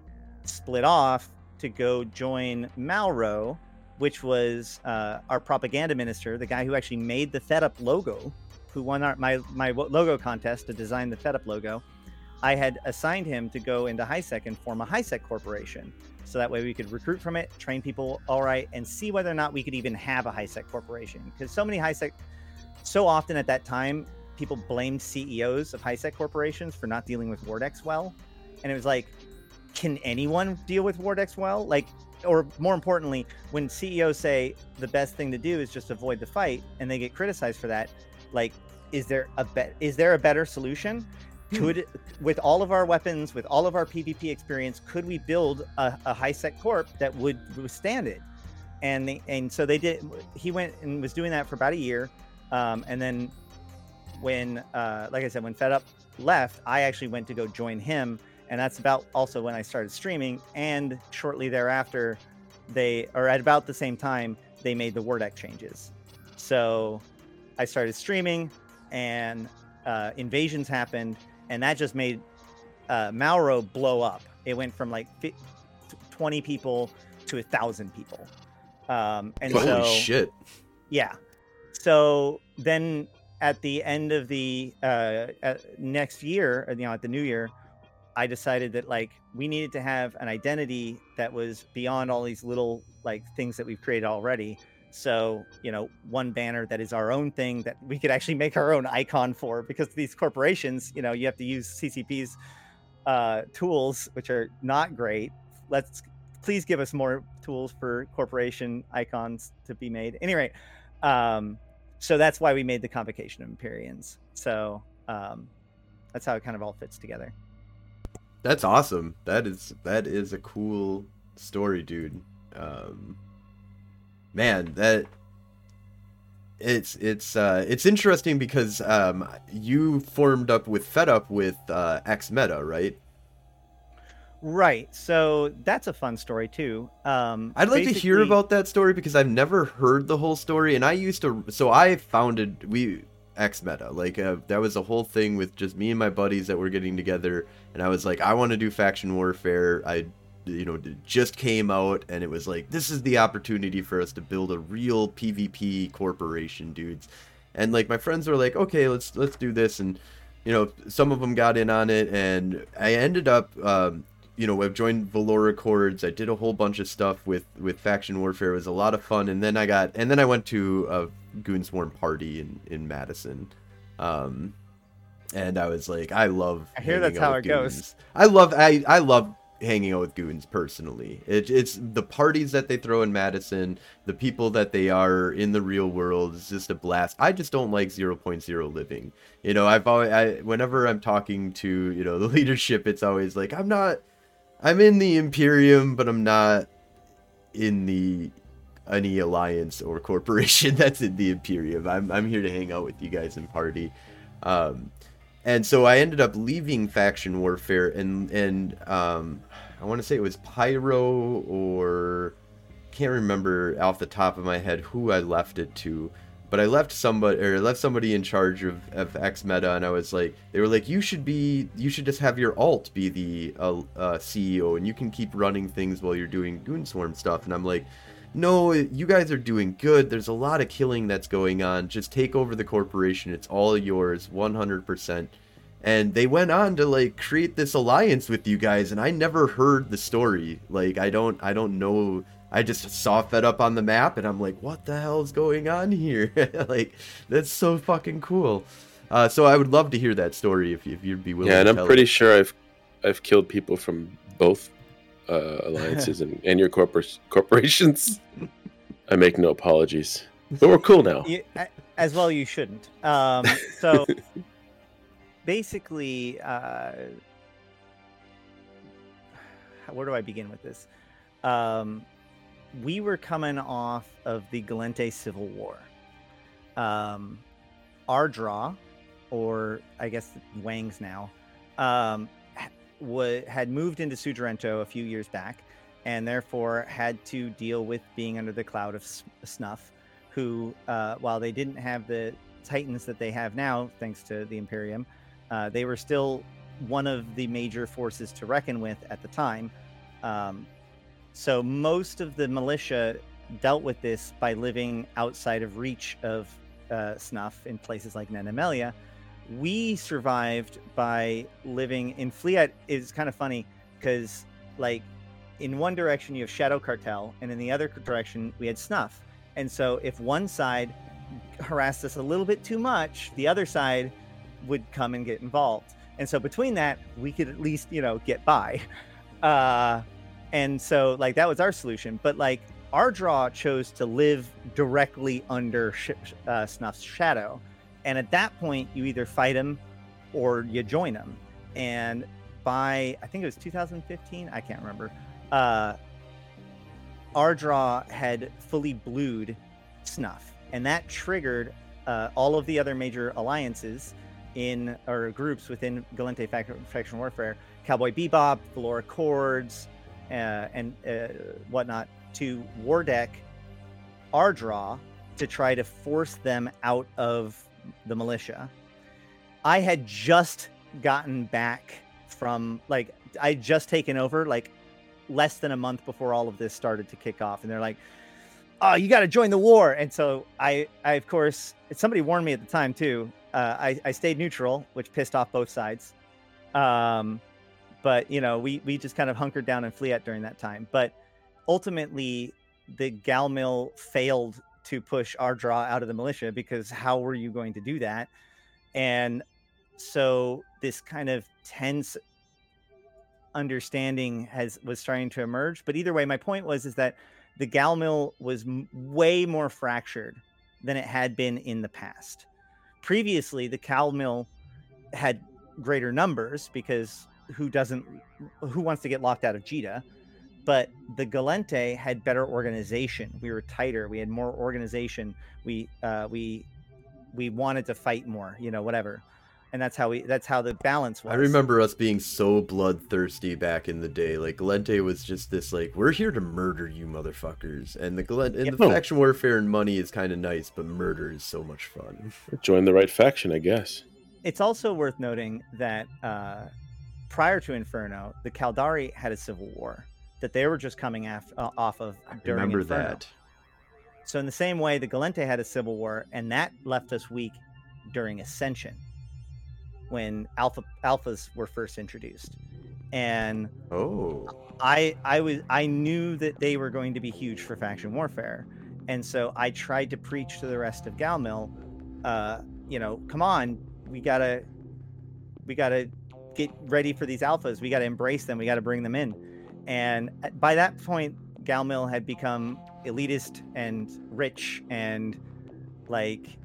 [0.44, 3.58] split off to go join Malro,
[3.98, 8.32] which was uh, our propaganda minister, the guy who actually made the Fed Up logo,
[8.74, 11.84] who won our, my my logo contest to design the Fed Up logo.
[12.44, 15.94] I had assigned him to go into HiSec and form a HiSec corporation.
[16.26, 19.30] So that way we could recruit from it, train people all right, and see whether
[19.30, 21.22] or not we could even have a HiSec corporation.
[21.26, 22.12] Because so many HiSec,
[22.84, 24.06] so often at that time,
[24.38, 28.14] people blamed CEOs of HiSec corporations for not dealing with wardecs well.
[28.64, 29.08] And it was like,
[29.74, 31.66] can anyone deal with wardecs well?
[31.66, 31.88] Like,
[32.26, 36.26] or more importantly, when CEOs say the best thing to do is just avoid the
[36.26, 37.90] fight and they get criticized for that,
[38.32, 38.54] like
[38.92, 41.06] is there a bet is there a better solution
[41.54, 41.86] could
[42.22, 45.98] with all of our weapons with all of our pvp experience could we build a,
[46.06, 48.22] a high sec corp that would withstand it?
[48.84, 50.04] And they, and so they did
[50.36, 52.10] he went and was doing that for about a year
[52.52, 53.32] um, and then
[54.22, 55.84] when uh, like i said when fed up
[56.20, 59.92] left i actually went to go join him and that's about also when i started
[59.92, 62.18] streaming and shortly thereafter
[62.74, 65.92] they or at about the same time they made the word changes.
[66.38, 67.02] So
[67.58, 68.50] i started streaming
[68.92, 69.48] and
[69.86, 71.18] uh, invasions happened
[71.52, 72.20] and that just made
[72.90, 74.24] uh, Malro blow up.
[74.46, 75.06] It went from like
[76.10, 76.90] 20 people
[77.28, 78.26] to a thousand people.
[78.90, 80.32] Um, and Holy so, shit!
[80.90, 81.14] Yeah.
[81.74, 83.08] So then
[83.42, 85.28] at the end of the uh,
[85.78, 87.50] next year, you know, at the new year,
[88.16, 92.44] I decided that like we needed to have an identity that was beyond all these
[92.44, 94.58] little like things that we've created already.
[94.92, 98.58] So, you know, one banner that is our own thing that we could actually make
[98.58, 102.38] our own icon for because these corporations, you know, you have to use CCP's
[103.06, 105.32] uh, tools, which are not great.
[105.70, 106.04] Let's
[106.42, 110.18] please give us more tools for corporation icons to be made.
[110.22, 110.52] Anyway,
[111.04, 111.58] um,
[112.00, 114.18] so that's why we made the Convocation of Empyreans.
[114.34, 115.48] So um,
[116.14, 117.34] that's how it kind of all fits together.
[118.44, 119.16] That's awesome.
[119.26, 122.20] That is that is a cool story, dude.
[122.56, 123.18] Um,
[124.34, 125.06] man, that
[126.60, 132.02] it's it's uh, it's interesting because um, you formed up with Fed Up with uh,
[132.06, 132.98] X Meta, right?
[134.44, 134.94] Right.
[134.94, 136.90] So that's a fun story too.
[137.06, 140.76] Um, I'd like to hear about that story because I've never heard the whole story,
[140.76, 141.46] and I used to.
[141.50, 143.04] So I founded we
[143.38, 146.48] X Meta, like uh, that was a whole thing with just me and my buddies
[146.48, 149.84] that were getting together, and I was like, I want to do faction warfare.
[149.86, 150.08] I
[150.46, 154.12] you know just came out and it was like this is the opportunity for us
[154.14, 157.08] to build a real pvp corporation dudes.
[157.54, 160.00] And like my friends were like okay let's let's do this and
[160.46, 164.04] you know some of them got in on it and i ended up um,
[164.38, 167.80] you know i've joined Villore Accords i did a whole bunch of stuff with with
[167.80, 168.52] faction warfare.
[168.52, 170.88] It was a lot of fun and then i got and then i went to
[170.90, 173.52] a goon swarm party in in madison.
[174.00, 174.54] Um
[175.34, 177.76] and i was like i love i hear that's how it goons.
[177.76, 181.22] goes i love i i love hanging out with goons personally.
[181.28, 185.52] It, it's the parties that they throw in Madison, the people that they are in
[185.52, 186.36] the real world.
[186.36, 187.16] It's just a blast.
[187.20, 189.12] I just don't like 0.0 living.
[189.44, 193.36] You know, I've always, I, whenever I'm talking to you know the leadership, it's always
[193.36, 194.00] like I'm not,
[194.62, 196.68] I'm in the Imperium, but I'm not
[197.54, 198.32] in the
[198.90, 201.88] any alliance or corporation that's in the Imperium.
[201.88, 203.92] I'm I'm here to hang out with you guys and party.
[204.44, 204.92] Um,
[205.46, 209.42] and so I ended up leaving faction warfare and and um,
[209.82, 212.36] I want to say it was Pyro or
[212.92, 216.12] can't remember off the top of my head who I left it to,
[216.50, 219.90] but I left somebody or left somebody in charge of, of X Meta, and I
[219.90, 223.10] was like, they were like, you should be, you should just have your alt be
[223.10, 227.14] the uh, uh, CEO, and you can keep running things while you're doing Goon Swarm
[227.14, 227.86] stuff, and I'm like.
[228.34, 230.10] No, you guys are doing good.
[230.10, 231.90] There's a lot of killing that's going on.
[231.90, 233.34] Just take over the corporation.
[233.34, 235.28] It's all yours, 100%
[235.84, 239.48] and they went on to like create this alliance with you guys and i never
[239.48, 243.76] heard the story like i don't i don't know i just saw fed up on
[243.76, 246.32] the map and i'm like what the hell is going on here
[246.70, 246.94] like
[247.30, 248.64] that's so fucking cool
[249.10, 251.60] uh, so i would love to hear that story if, if you'd be willing yeah
[251.60, 252.10] and i'm pretty it.
[252.10, 252.54] sure i've
[253.04, 254.70] i've killed people from both
[255.30, 258.20] uh, alliances and, and your corpor- corporations
[259.10, 260.24] i make no apologies
[260.60, 261.44] but we're cool now you,
[261.98, 263.46] as well you shouldn't um,
[263.80, 264.06] so
[265.46, 266.94] basically, uh,
[269.92, 270.88] where do I begin with this?
[271.44, 272.06] Um,
[272.84, 275.78] we were coming off of the Gallente Civil War.
[276.78, 277.40] Um,
[278.08, 278.76] our draw,
[279.30, 280.32] or I guess
[280.62, 281.30] Wangs now,
[281.78, 282.30] um,
[283.02, 285.64] w- had moved into Sudrento a few years back,
[286.06, 289.92] and therefore had to deal with being under the cloud of s- snuff.
[290.32, 292.34] Who, uh, while they didn't have the
[292.64, 295.06] titans that they have now, thanks to the Imperium,
[295.50, 296.44] uh, they were still
[296.88, 299.70] one of the major forces to reckon with at the time.
[300.24, 300.66] Um,
[301.34, 303.18] so most of the militia
[303.62, 306.48] dealt with this by living outside of reach of
[306.90, 308.94] uh, snuff in places like Nenemelia.
[309.60, 312.72] We survived by living in Fleet.
[312.88, 313.66] Is kind of funny
[313.98, 314.46] because,
[314.78, 315.04] like,
[315.60, 319.22] in one direction you have Shadow Cartel, and in the other direction we had Snuff.
[319.56, 320.94] And so, if one side
[321.60, 324.12] harassed us a little bit too much, the other side
[324.68, 325.94] would come and get involved.
[326.20, 328.82] And so between that, we could at least, you know, get by.
[329.42, 330.04] Uh,
[330.54, 332.20] and so like that was our solution.
[332.22, 332.62] But like
[332.94, 336.12] our draw chose to live directly under sh-
[336.48, 337.60] uh, Snuff's shadow.
[338.06, 339.80] And at that point, you either fight them
[340.34, 341.36] or you join them.
[341.76, 342.26] And
[342.64, 345.12] by I think it was 2015, I can't remember.
[345.52, 345.94] Uh,
[347.36, 349.56] Ardra had fully blued
[350.04, 351.74] Snuff, and that triggered
[352.08, 354.14] uh, all of the other major alliances
[354.56, 359.88] in or groups within Gallente faction, warfare, Cowboy Bebop, Villore Accords,
[360.30, 361.28] uh, and uh,
[361.70, 363.30] whatnot, to war deck
[364.34, 365.00] Ardra
[365.38, 367.62] to try to force them out of
[368.06, 368.70] the militia.
[369.64, 370.70] I had just
[371.02, 371.94] gotten back
[372.28, 374.72] from like I just taken over like
[375.30, 377.98] less than a month before all of this started to kick off, and they're like,
[378.82, 382.46] "Oh, you got to join the war!" And so I, I of course, somebody warned
[382.46, 383.32] me at the time too.
[383.54, 386.14] Uh, I, I stayed neutral, which pissed off both sides.
[386.74, 387.42] Um,
[388.04, 390.88] but you know, we we just kind of hunkered down in Fleet during that time.
[390.92, 391.14] But
[391.68, 392.54] ultimately,
[392.98, 397.74] the Galmil failed to push Ardra out of the militia because how were you going
[397.74, 398.28] to do that?
[398.94, 399.44] And
[399.98, 402.18] so this kind of tense
[403.54, 405.84] understanding has was starting to emerge.
[405.86, 407.16] But either way, my point was is that
[407.58, 410.36] the Galmil was m- way more fractured
[410.84, 412.46] than it had been in the past.
[413.02, 414.48] Previously, the Galmil
[415.14, 415.42] had
[415.82, 418.06] greater numbers because who doesn't
[418.62, 420.02] who wants to get locked out of Jita?
[420.66, 423.32] But the Gallente had better organization.
[423.42, 424.08] We were tighter.
[424.08, 425.36] We had more organization.
[425.66, 426.66] We uh, we
[427.34, 428.56] we wanted to fight more.
[428.60, 429.24] You know, whatever
[429.74, 431.32] and that's how we that's how the balance was.
[431.32, 434.38] I remember us being so bloodthirsty back in the day.
[434.38, 438.68] Like Gallente was just this like we're here to murder you motherfuckers, and the Gallente
[438.68, 441.86] and the faction warfare and money is kind of nice, but murder is so much
[441.86, 442.34] fun.
[442.62, 444.04] Join the right faction, I guess.
[444.44, 446.64] It's also worth noting that uh,
[447.30, 450.06] prior to Inferno, the Caldari had a civil war
[450.42, 453.04] that they were just coming af- uh, off of during remember Inferno.
[453.10, 453.28] that.
[454.26, 457.30] So in the same way, the Gallente had a civil war, and that left us
[457.30, 457.54] weak
[458.14, 458.96] during Ascension
[460.10, 462.56] when alpha alphas were first introduced.
[463.14, 464.48] And Oh,
[464.80, 468.66] i i was i knew that they were going to be huge for faction warfare.
[469.08, 471.70] And so i tried to preach to the rest of galmil
[472.26, 473.78] uh you know come on
[474.10, 474.64] we gotta
[475.66, 476.10] we gotta
[476.56, 477.80] get ready for these alphas.
[477.80, 478.58] We gotta embrace them.
[478.58, 479.34] We gotta bring them in
[479.88, 485.40] and by that point galmil had become elitist and rich and
[486.08, 486.58] like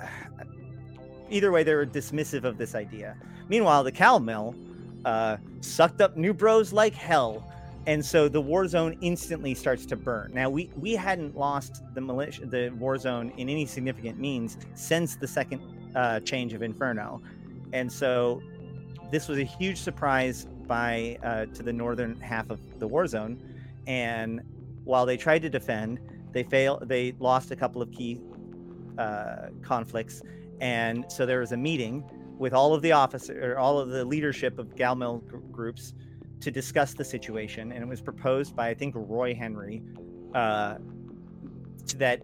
[1.30, 3.16] either way, they were dismissive of this idea.
[3.48, 4.54] Meanwhile, the Mill
[5.04, 7.44] uh, sucked up new bros like hell,
[7.86, 10.32] and so the war zone instantly starts to burn.
[10.34, 15.16] Now we we hadn't lost the militia, the war zone in any significant means since
[15.16, 15.60] the second
[15.94, 17.22] uh, change of Inferno,
[17.72, 18.42] and so
[19.12, 23.40] this was a huge surprise by uh, to the northern half of the war zone,
[23.86, 24.40] and
[24.84, 26.00] while they tried to defend,
[26.32, 26.88] they failed.
[26.88, 28.20] They lost a couple of key
[28.98, 30.22] uh, conflicts
[30.60, 32.04] and so there was a meeting
[32.38, 35.94] with all of the officer or all of the leadership of Galmil gr- groups
[36.40, 37.72] to discuss the situation.
[37.72, 39.82] And it was proposed by, I think, Roy Henry
[40.34, 40.76] uh,
[41.96, 42.22] that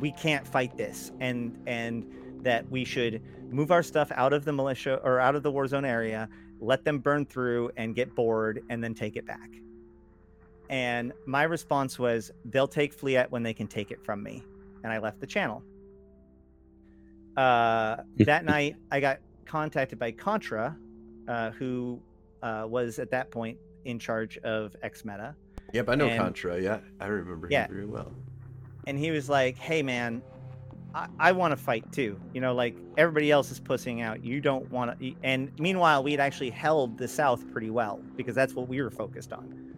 [0.00, 2.04] we can't fight this and, and
[2.42, 5.66] that we should move our stuff out of the militia or out of the war
[5.66, 6.28] zone area,
[6.60, 9.50] let them burn through and get bored and then take it back.
[10.70, 14.42] And my response was, they'll take Fleet when they can take it from me.
[14.84, 15.62] And I left the channel
[17.36, 20.76] uh, that night I got contacted by Contra,
[21.28, 22.00] uh, who
[22.42, 25.34] uh, was at that point in charge of X Meta,
[25.72, 26.60] yep, I know And- Contra.
[26.60, 27.66] Yeah, I remember Yeah.
[27.66, 28.12] him very well.
[28.86, 30.22] and he was like, "Hey, man,
[30.94, 32.18] I, I want to fight too.
[32.32, 34.24] You know, like everybody else is pussing out.
[34.24, 38.34] You don't want to." And meanwhile, we had actually held the South pretty well because
[38.34, 39.74] that's what we were focused on.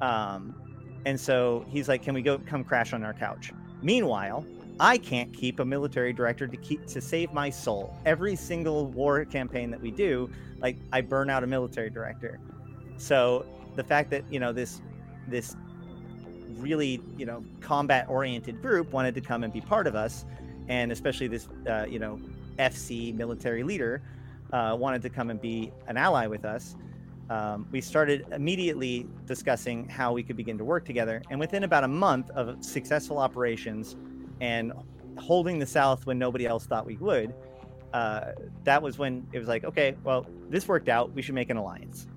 [0.00, 0.54] Um,
[1.06, 4.44] and so he's like, "Can we go come crash on our couch?" Meanwhile,
[4.80, 7.96] I can't keep a military director to keep to save my soul.
[8.04, 12.40] Every single war campaign that we do, like I burn out a military director.
[12.96, 14.80] So the fact that you know this
[15.28, 15.56] this
[16.56, 20.24] really you know combat oriented group wanted to come and be part of us,
[20.68, 22.20] and especially this uh, you know
[22.58, 24.02] FC military leader
[24.52, 26.76] uh, wanted to come and be an ally with us.
[27.30, 31.84] Um, we started immediately discussing how we could begin to work together, and within about
[31.84, 33.96] a month of successful operations
[34.40, 34.72] and
[35.16, 37.32] holding the South when nobody else thought we would,
[37.92, 38.32] uh,
[38.64, 41.12] that was when it was like, okay, well, this worked out.
[41.12, 42.08] We should make an alliance.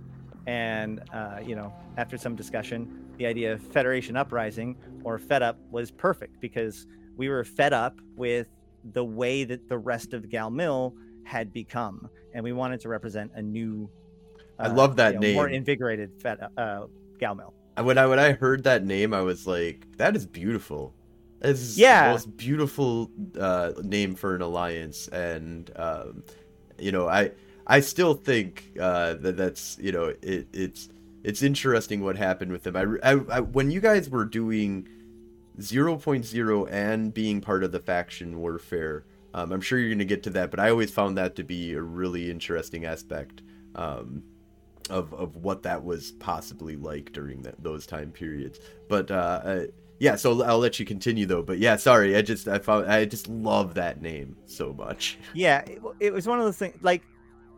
[0.48, 5.58] And uh, you know, after some discussion, the idea of Federation Uprising or Fed Up
[5.70, 6.88] was perfect because
[7.18, 8.47] we were fed up with
[8.93, 10.93] the way that the rest of Galmil
[11.26, 13.89] had become, and we wanted to represent a new.
[14.59, 15.55] I love that More name.
[15.55, 16.86] invigorated Fed uh,
[17.20, 17.53] Galmil.
[17.82, 20.93] When I when I heard that name, I was like, that is beautiful.
[21.41, 22.07] It's Yeah.
[22.07, 26.24] the most beautiful uh, name for an alliance, and um,
[26.80, 27.32] you know, I
[27.68, 30.89] I still think uh, that that's you know it, it's
[31.24, 32.76] it's interesting what happened with them.
[32.76, 34.88] I, I, I when you guys were doing
[35.60, 39.05] 0.0 and being part of the faction warfare.
[39.34, 41.43] Um, I'm sure you're going to get to that, but I always found that to
[41.43, 43.41] be a really interesting aspect
[43.76, 44.24] um,
[44.89, 48.60] of of what that was possibly like during that, those time periods.
[48.88, 49.66] But uh, uh,
[49.99, 51.43] yeah, so I'll let you continue though.
[51.43, 55.18] But yeah, sorry, I just I found I just love that name so much.
[55.34, 56.78] Yeah, it, it was one of those things.
[56.82, 57.03] Like,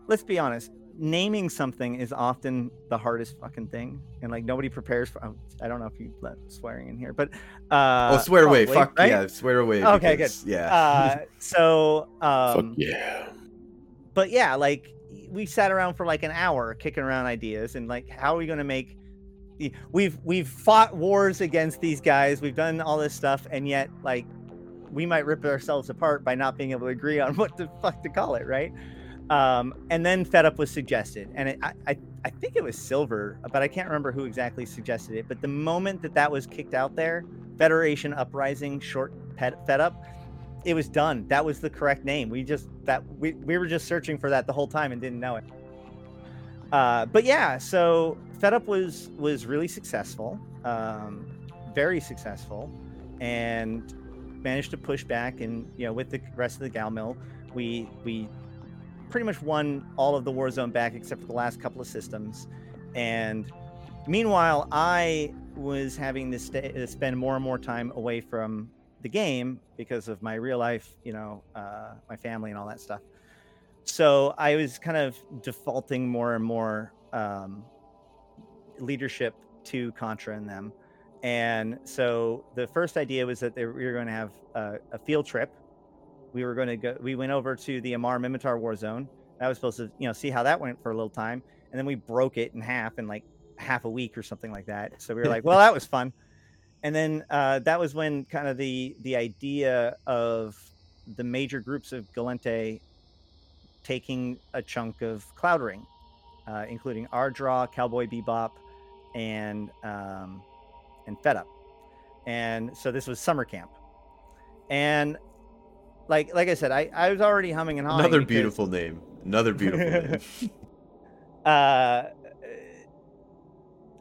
[0.07, 0.71] let's be honest.
[1.01, 5.23] Naming something is often the hardest fucking thing, and like nobody prepares for.
[5.61, 7.29] I don't know if you let swearing in here, but
[7.71, 9.09] uh, oh, swear away, fuck right?
[9.09, 9.83] yeah, swear away.
[9.83, 10.73] Okay, because- Yeah.
[10.73, 13.29] Uh, so, Fuck um, yeah.
[14.13, 14.93] but yeah, like
[15.29, 18.45] we sat around for like an hour kicking around ideas and like how are we
[18.45, 18.97] going to make
[19.91, 24.25] we've we've fought wars against these guys we've done all this stuff and yet like
[24.91, 28.01] we might rip ourselves apart by not being able to agree on what the fuck
[28.01, 28.71] to call it right
[29.29, 32.77] um, and then fed up was suggested and it, I, I i think it was
[32.77, 36.47] silver but i can't remember who exactly suggested it but the moment that that was
[36.47, 37.25] kicked out there
[37.57, 40.03] federation uprising short pet, fed up
[40.65, 41.27] it was done.
[41.27, 42.29] That was the correct name.
[42.29, 45.19] We just that we, we were just searching for that the whole time and didn't
[45.19, 45.43] know it.
[46.71, 51.25] Uh, but yeah, so Fed Up was was really successful, um,
[51.73, 52.69] very successful,
[53.19, 53.93] and
[54.43, 55.41] managed to push back.
[55.41, 57.17] And you know, with the rest of the Gal Mill,
[57.53, 58.27] we we
[59.09, 62.47] pretty much won all of the Warzone back except for the last couple of systems.
[62.95, 63.51] And
[64.07, 68.69] meanwhile, I was having to, stay, to spend more and more time away from
[69.01, 72.79] the game because of my real life, you know, uh, my family and all that
[72.79, 73.01] stuff.
[73.83, 77.63] So I was kind of defaulting more and more um,
[78.77, 79.33] leadership
[79.65, 80.71] to Contra and them.
[81.23, 84.99] And so the first idea was that they, we were going to have a, a
[84.99, 85.51] field trip.
[86.33, 86.97] We were going to go.
[86.99, 89.07] We went over to the Amarr Minmatar war zone.
[89.39, 91.79] That was supposed to, you know, see how that went for a little time, and
[91.79, 93.23] then we broke it in half in like
[93.57, 95.01] half a week or something like that.
[95.01, 96.13] So we were like, well, that was fun
[96.83, 100.57] and then uh, that was when kind of the the idea of
[101.15, 102.79] the major groups of Gallente
[103.83, 105.85] taking a chunk of Cloud Ring,
[106.47, 108.51] uh, including Ardra, Cowboy Bebop,
[109.15, 110.41] and um,
[111.07, 111.47] and Fed Up,
[112.25, 113.71] and so this was summer camp,
[114.69, 115.17] and
[116.09, 118.01] like like I said, I, I was already humming and hawing.
[118.01, 119.01] Another because- beautiful name.
[119.23, 120.51] Another beautiful name.
[121.45, 122.03] uh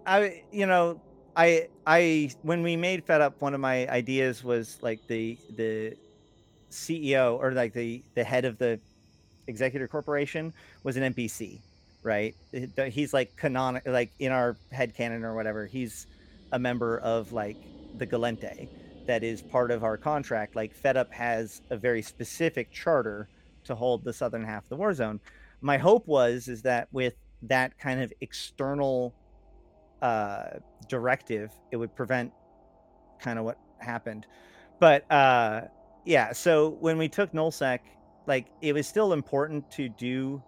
[0.04, 1.00] i you know
[1.36, 5.94] i i when we made fed up one of my ideas was like the the
[6.70, 8.80] ceo or like the the head of the
[9.46, 10.52] executive corporation
[10.82, 11.60] was an npc
[12.02, 12.34] right
[12.90, 16.08] he's like canonic like in our head canon or whatever he's
[16.50, 17.56] a member of like
[17.98, 18.68] the gallente
[19.08, 23.28] that is part of our contract like fed up has a very specific charter
[23.64, 25.18] to hold the southern half of the war zone
[25.60, 29.14] my hope was is that with that kind of external
[30.02, 32.32] uh, directive, it would prevent
[33.20, 34.26] kind of what happened.
[34.80, 35.62] But uh,
[36.04, 37.80] yeah, so when we took nullsec,
[38.26, 40.42] like it was still important to do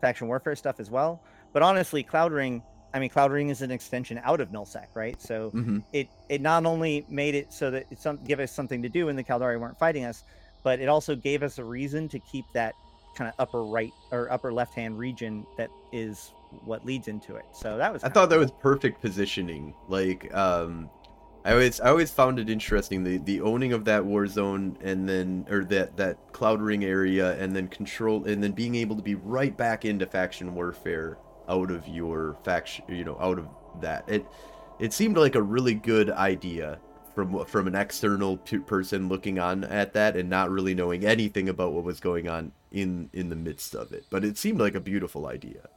[0.00, 1.22] faction warfare stuff as well.
[1.52, 2.62] But honestly, Cloud Ring,
[2.92, 5.20] I mean, Cloud Ring is an extension out of nullsec, right?
[5.20, 8.82] So hmm it it not only made it so that it some give us something
[8.82, 10.22] to do when the Caldari weren't fighting us,
[10.62, 12.74] but it also gave us a reason to keep that
[13.16, 16.32] kind of upper right or upper left hand region that is
[16.64, 17.44] what leads into it.
[17.52, 19.74] So that was I thought that was perfect positioning.
[19.88, 20.90] Like, um,
[21.44, 25.08] I always I always found it interesting the the owning of that war zone and
[25.08, 29.02] then or that that cloud ring area and then control and then being able to
[29.02, 31.16] be right back into faction warfare
[31.50, 33.48] out of your faction you know out of
[33.80, 34.24] that it
[34.78, 36.78] it seemed like a really good idea
[37.14, 41.72] from from an external person looking on at that and not really knowing anything about
[41.72, 44.80] what was going on in in the midst of it but it seemed like a
[44.80, 45.68] beautiful idea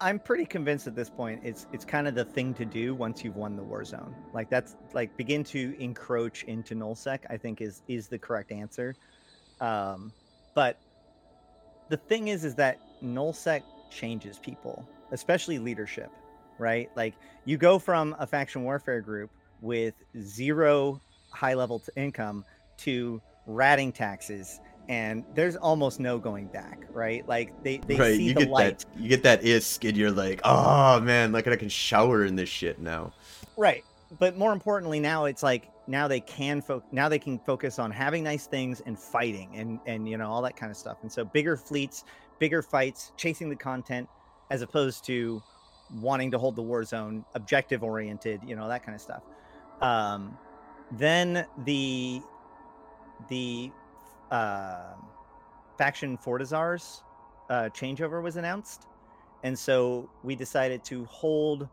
[0.00, 3.22] I'm pretty convinced at this point it's it's kind of the thing to do once
[3.22, 4.16] you've won the war zone.
[4.34, 7.20] Like that's like begin to encroach into nullsec.
[7.30, 8.96] I think is is the correct answer.
[9.60, 10.12] Um,
[10.56, 10.76] but
[11.88, 16.10] the thing is, is that nullsec changes people, especially leadership,
[16.58, 16.90] right?
[16.96, 21.00] Like you go from a faction warfare group with zero
[21.30, 22.44] high level t- income
[22.78, 28.24] to ratting taxes and there's almost no going back right like they, they right see
[28.24, 31.46] you the get light that you get that isk and you're like oh man like
[31.46, 33.12] i can shower in this shit now
[33.56, 33.84] Right.
[34.18, 37.90] But more importantly, now it's like now they can fo- now they can focus on
[37.90, 40.98] having nice things and fighting and and you know all that kind of stuff.
[41.02, 42.04] And so bigger fleets,
[42.38, 44.08] bigger fights, chasing the content
[44.52, 45.42] as opposed to
[46.00, 49.22] wanting to hold the war zone, objective oriented, you know that kind of stuff.
[49.80, 50.36] Um,
[50.92, 52.20] then the
[53.28, 53.72] the
[54.30, 54.92] uh,
[55.78, 57.02] faction Fortizars
[57.48, 58.86] uh, changeover was announced,
[59.42, 61.66] and so we decided to hold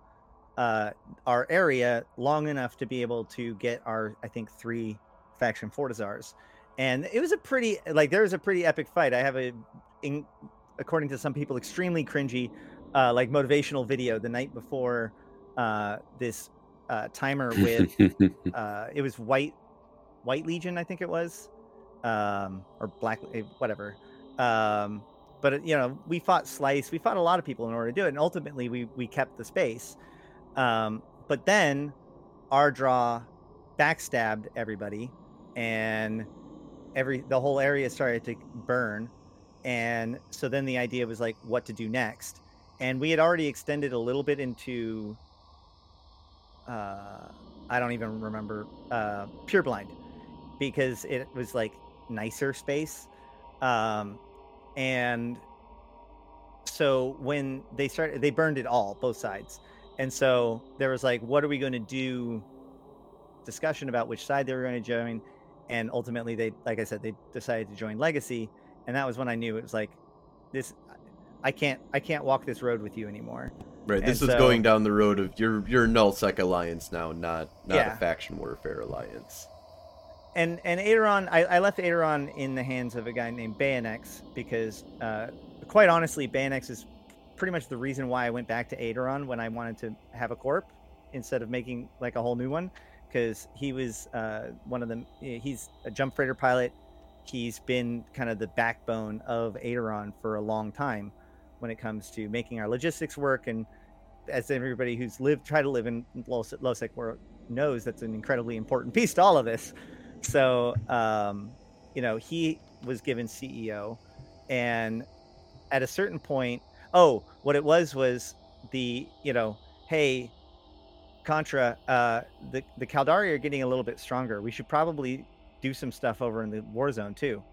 [0.58, 0.92] uh,
[1.28, 4.98] our area long enough to be able to get our, I think, three
[5.38, 6.34] faction Fortizars,
[6.78, 9.14] and it was a pretty like there was a pretty epic fight.
[9.14, 9.52] I have a,
[10.02, 10.26] in,
[10.80, 12.50] according to some people, extremely cringy,
[12.96, 15.12] uh, like motivational video the night before
[15.58, 16.50] uh, this
[16.90, 17.96] uh, timer with
[18.54, 19.54] uh, it was white
[20.24, 21.50] white legion i think it was
[22.04, 23.96] um, or black eh, whatever.
[24.38, 25.02] Um,
[25.42, 27.96] but you know we fought slice we fought a lot of people in order to
[27.96, 29.98] do it and ultimately we we kept the space.
[30.56, 31.94] Um, but then
[32.52, 33.24] Ardra
[33.78, 35.12] backstabbed everybody
[35.56, 36.26] and
[36.96, 38.36] every the whole area started to
[38.66, 39.10] burn
[39.64, 42.42] and so then the idea was like what to do next
[42.80, 45.18] and we had already extended a little bit into
[46.68, 47.28] uh,
[47.70, 49.90] I don't even remember uh, Pure Blind
[50.60, 51.74] because it was like
[52.10, 53.08] nicer space,
[53.62, 54.20] um,
[54.78, 55.38] and
[56.66, 59.60] so when they started, they burned it all, both sides,
[59.98, 62.44] and so there was like, what are we going to do?
[63.46, 65.22] Discussion about which side they were going to join,
[65.70, 68.50] and ultimately they, like I said, they decided to join Legacy,
[68.86, 69.90] and that was when I knew it was like,
[70.52, 70.74] this,
[71.44, 73.52] I can't, I can't walk this road with you anymore.
[73.88, 74.02] Right.
[74.06, 77.12] This And is so- going down the road of you're you're a nullsec alliance now,
[77.12, 77.94] not not Yeah.
[77.94, 79.48] a faction warfare alliance.
[80.36, 84.22] and and Aideron, I, I left Aideron in the hands of a guy named Bayonex
[84.36, 85.28] because, uh,
[85.68, 86.86] quite honestly, Bayonex is
[87.36, 90.30] pretty much the reason why I went back to Aideron when I wanted to have
[90.32, 90.66] a corp
[91.14, 92.70] instead of making like a whole new one,
[93.08, 96.72] because he was uh, one of the he's a jump freighter pilot.
[97.24, 101.12] He's been kind of the backbone of Aideron for a long time
[101.60, 103.66] when it comes to making our logistics work and
[104.28, 106.06] as everybody who's lived try to live in
[106.74, 109.74] sec world knows that's an incredibly important piece to all of this.
[110.22, 111.52] So um,
[111.96, 113.98] you know he was given ceo
[114.50, 115.04] and
[115.72, 116.62] at a certain point
[116.94, 118.36] oh what it was was
[118.72, 119.58] the you know
[119.88, 120.32] hey
[121.24, 124.42] contra uh, the the caldari are getting a little bit stronger.
[124.42, 125.26] We should probably
[125.62, 127.44] do some stuff over in the war zone too.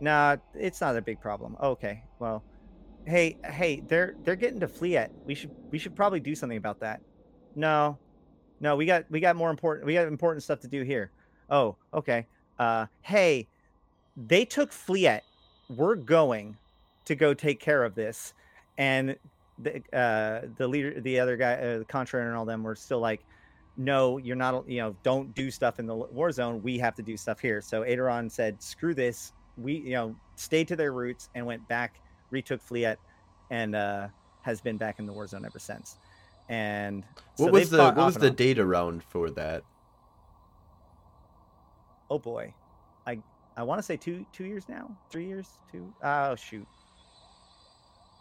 [0.00, 1.56] Nah it's not a big problem.
[1.62, 2.42] Okay well
[3.08, 6.78] hey hey they're they're getting to fleet we should we should probably do something about
[6.80, 7.00] that.
[7.54, 7.98] No
[8.60, 11.10] no we got we got more important we got important stuff to do here.
[11.50, 12.26] Oh okay.
[12.58, 13.48] Uh hey
[14.16, 15.22] they took fleet
[15.70, 16.56] we're going
[17.06, 18.34] to go take care of this.
[18.76, 19.16] And
[19.58, 23.00] the uh the leader the other guy uh, the contractor and all them were still
[23.00, 23.24] like
[23.76, 26.62] no you're not you know don't do stuff in the war zone.
[26.62, 27.62] We have to do stuff here.
[27.62, 29.32] So Aideron said screw this.
[29.56, 32.00] We you know stayed to their roots and went back
[32.30, 32.96] retook fleet
[33.50, 34.08] and uh
[34.42, 35.96] has been back in the war zone ever since
[36.48, 37.04] and
[37.36, 38.34] What so was the what was the on.
[38.34, 39.62] date around for that?
[42.10, 42.52] oh boy
[43.06, 43.18] i
[43.56, 45.78] i want to say two two years now three years two.
[45.78, 46.66] two oh shoot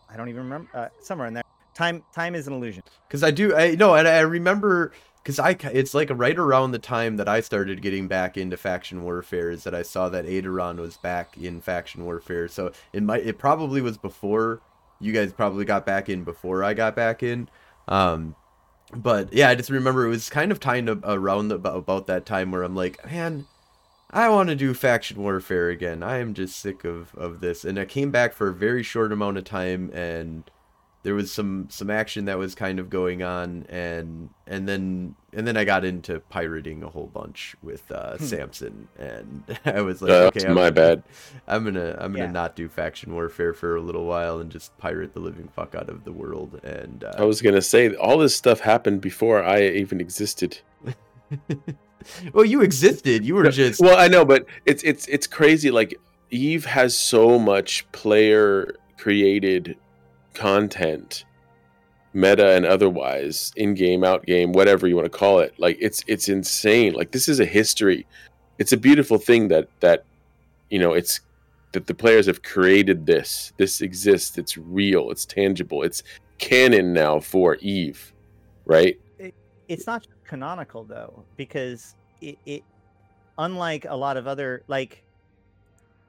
[0.10, 1.43] i don't even remember uh, somewhere in there
[1.78, 5.57] time time is an illusion Because I do, I know and I remember because I
[5.73, 9.63] it's like right around the time that I started getting back into faction warfare is
[9.65, 12.47] that I saw that Aideron was back in faction warfare.
[12.47, 14.61] So it might, it probably was before
[14.99, 17.49] you guys probably got back in before I got back in.
[17.88, 18.36] Um,
[18.95, 22.25] but yeah, I just remember it was kind of timed ab- around the, about that
[22.25, 23.45] time where I'm like, man,
[24.09, 26.01] I want to do faction warfare again.
[26.01, 27.65] I am just sick of of this.
[27.65, 30.49] And I came back for a very short amount of time and
[31.04, 35.48] there was some some action that was kind of going on and and then and
[35.48, 38.24] then I got into pirating a whole bunch with uh, Hmm.
[38.26, 41.04] Samson and I was like Uh, okay that's I'm, my bad.
[41.48, 42.32] I'm gonna I'm gonna Yeah.
[42.32, 45.88] not do faction warfare for a little while and just pirate the living fuck out
[45.89, 49.62] of the world and uh, I was gonna say all this stuff happened before I
[49.68, 50.60] even existed.
[52.34, 55.72] well you existed you were just Well, I know, but it's it's it's crazy.
[55.72, 55.95] Like
[56.32, 59.78] Eve has so much player created
[60.38, 61.25] content,
[62.13, 65.53] meta and otherwise, in game, out game, whatever you want to call it.
[65.57, 66.93] Like it's it's insane.
[66.93, 68.05] Like this is a history.
[68.59, 70.05] It's a beautiful thing that that
[70.69, 71.21] you know it's
[71.73, 73.53] that the players have created this.
[73.57, 74.38] This exists.
[74.38, 75.11] It's real.
[75.11, 75.83] It's tangible.
[75.83, 76.03] It's
[76.38, 78.13] canon now for Eve,
[78.65, 78.99] right?
[79.67, 82.63] it's not canonical though because it, it
[83.38, 85.03] unlike a lot of other like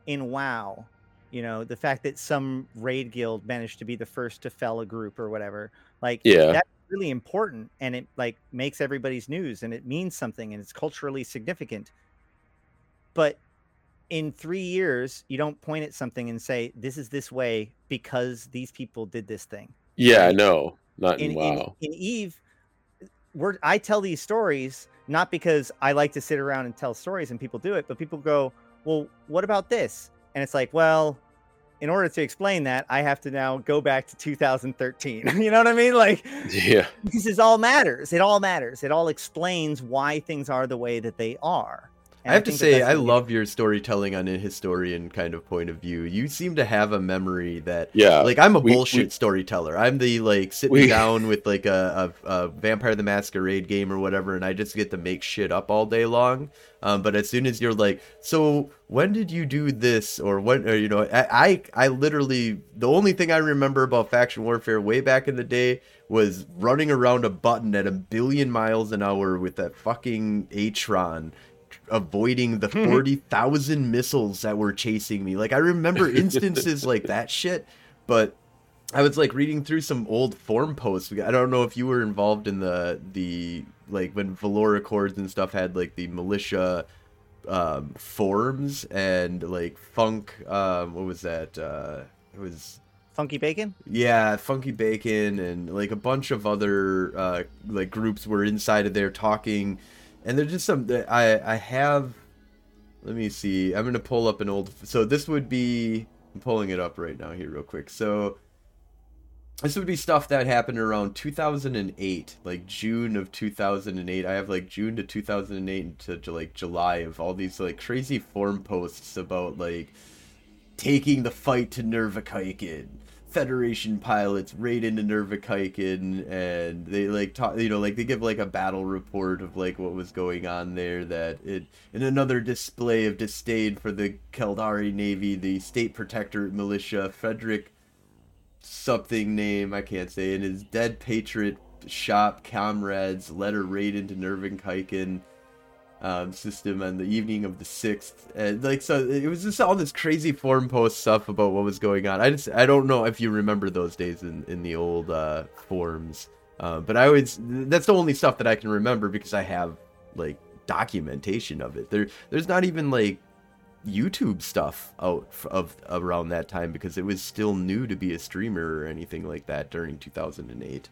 [0.06, 0.84] in wow
[1.30, 4.80] you know the fact that some raid guild managed to be the first to fell
[4.80, 5.70] a group or whatever
[6.02, 6.52] like Yeah.
[6.52, 10.72] that's really important and it like makes everybody's news and it means something and it's
[10.72, 11.92] culturally significant
[13.14, 13.38] but
[14.10, 18.46] in three years you don't point at something and say this is this way because
[18.52, 20.36] these people did this thing Yeah, Right.
[20.36, 21.76] no, not in, in, WoW.
[21.82, 22.40] in, in Eve,
[23.34, 27.30] we're I tell these stories not because I like to sit around and tell stories
[27.30, 28.52] and people do it, but people go,
[28.84, 31.18] "Well, what about this?" And it's like, "Well,
[31.80, 35.26] in order to explain that, I have to now go back to 2013.
[35.43, 35.95] you know what I mean?
[35.95, 36.86] Like, Yeah.
[37.03, 38.12] this is all matters.
[38.12, 38.84] It all matters.
[38.84, 41.91] It all explains why things are the way that they are.
[42.28, 45.48] And I have to say, I really- love your storytelling on a historian kind of
[45.48, 46.02] point of view.
[46.02, 48.20] You seem to have a memory that, Yeah.
[48.20, 49.76] like, I'm a we- bullshit we- storyteller.
[49.78, 53.90] I'm the like sitting We- down with like a, a, a Vampire the Masquerade game
[53.92, 56.50] or whatever, and I just get to make shit up all day long.
[56.80, 60.68] Um, but as soon as you're like, so when did you do this, or when,
[60.68, 64.80] or you know, I, I, I literally the only thing I remember about faction warfare
[64.80, 69.02] way back in the day was running around a button at a billion miles an
[69.02, 71.32] hour with that fucking Atron
[71.91, 75.36] avoiding the 40,000 missiles that were chasing me.
[75.36, 77.66] Like I remember instances like that shit,
[78.07, 78.36] but
[78.95, 81.12] I was like reading through some old forum posts.
[81.12, 85.30] I don't know if you were involved in the the like when Villore Accords and
[85.30, 86.86] stuff had like the militia
[87.47, 92.01] um forums and like funk um what was that uh
[92.34, 92.80] it was
[93.18, 93.74] Funky Bacon?
[93.91, 98.95] yeah, Funky Bacon and like a bunch of other uh, like groups were inside of
[98.95, 99.80] there talking,
[100.24, 102.14] and there's just some that I I have.
[103.02, 103.74] Let me see.
[103.74, 104.72] I'm gonna pull up an old.
[104.84, 106.06] So this would be.
[106.34, 107.90] I'm pulling it up right now here real quick.
[107.90, 108.38] So
[109.62, 114.24] this would be stuff that happened around 2008, like June of 2008.
[114.24, 118.62] I have like June to 2008 to, like July of all these like crazy forum
[118.62, 119.92] posts about like
[120.76, 122.86] taking the fight to Nourvukaiken.
[123.28, 128.38] Federation pilots raid into Nourvukaiken and they like talk you know like they give like
[128.38, 133.04] a battle report of like what was going on there that it in another display
[133.04, 137.74] of disdain for the Caldari Navy the state protectorate militia Frederick
[138.60, 144.14] something name I can't say and his dead patriot shop comrades led a raid into
[144.14, 145.20] Nourvukaiken
[146.01, 149.74] um, system on the evening of the sixth, and like so, it was just all
[149.74, 152.20] this crazy forum post stuff about what was going on.
[152.20, 155.44] I just I don't know if you remember those days in in the old uh,
[155.55, 156.28] forums,
[156.61, 159.76] uh, but I always that's the only stuff that I can remember because I have
[160.14, 161.90] like documentation of it.
[161.90, 163.18] There there's not even like
[163.86, 168.18] YouTube stuff out of around that time because it was still new to be a
[168.18, 170.88] streamer or anything like that during 2008.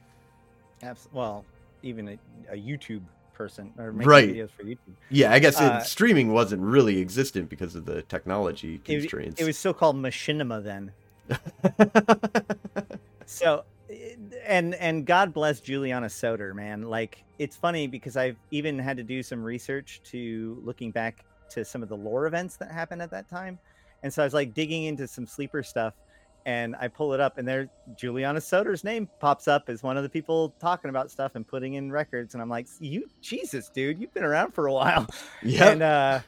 [0.82, 1.44] Abs- well,
[1.82, 2.18] even a,
[2.50, 3.02] a YouTube
[3.36, 4.28] person or making Right.
[4.30, 4.94] videos for YouTube.
[5.10, 9.40] Yeah, I guess it, Uh, streaming wasn't really existent because of the technology constraints.
[9.40, 10.92] it was still called machinima then.
[13.28, 13.64] So,
[14.46, 16.82] and and God bless Julianus Soter, man.
[16.82, 21.64] Like it's funny because I've even had to do some research to looking back to
[21.64, 23.58] some of the lore events that happened at that time,
[24.04, 25.94] and so I was like digging into some sleeper stuff,
[26.46, 30.04] and I pull it up, and there Julianus Soter's name pops up as one of
[30.04, 34.00] the people talking about stuff and putting in records, and I'm like, you Jesus, dude,
[34.00, 35.06] you've been around for a while,
[35.42, 36.20] yeah, and uh,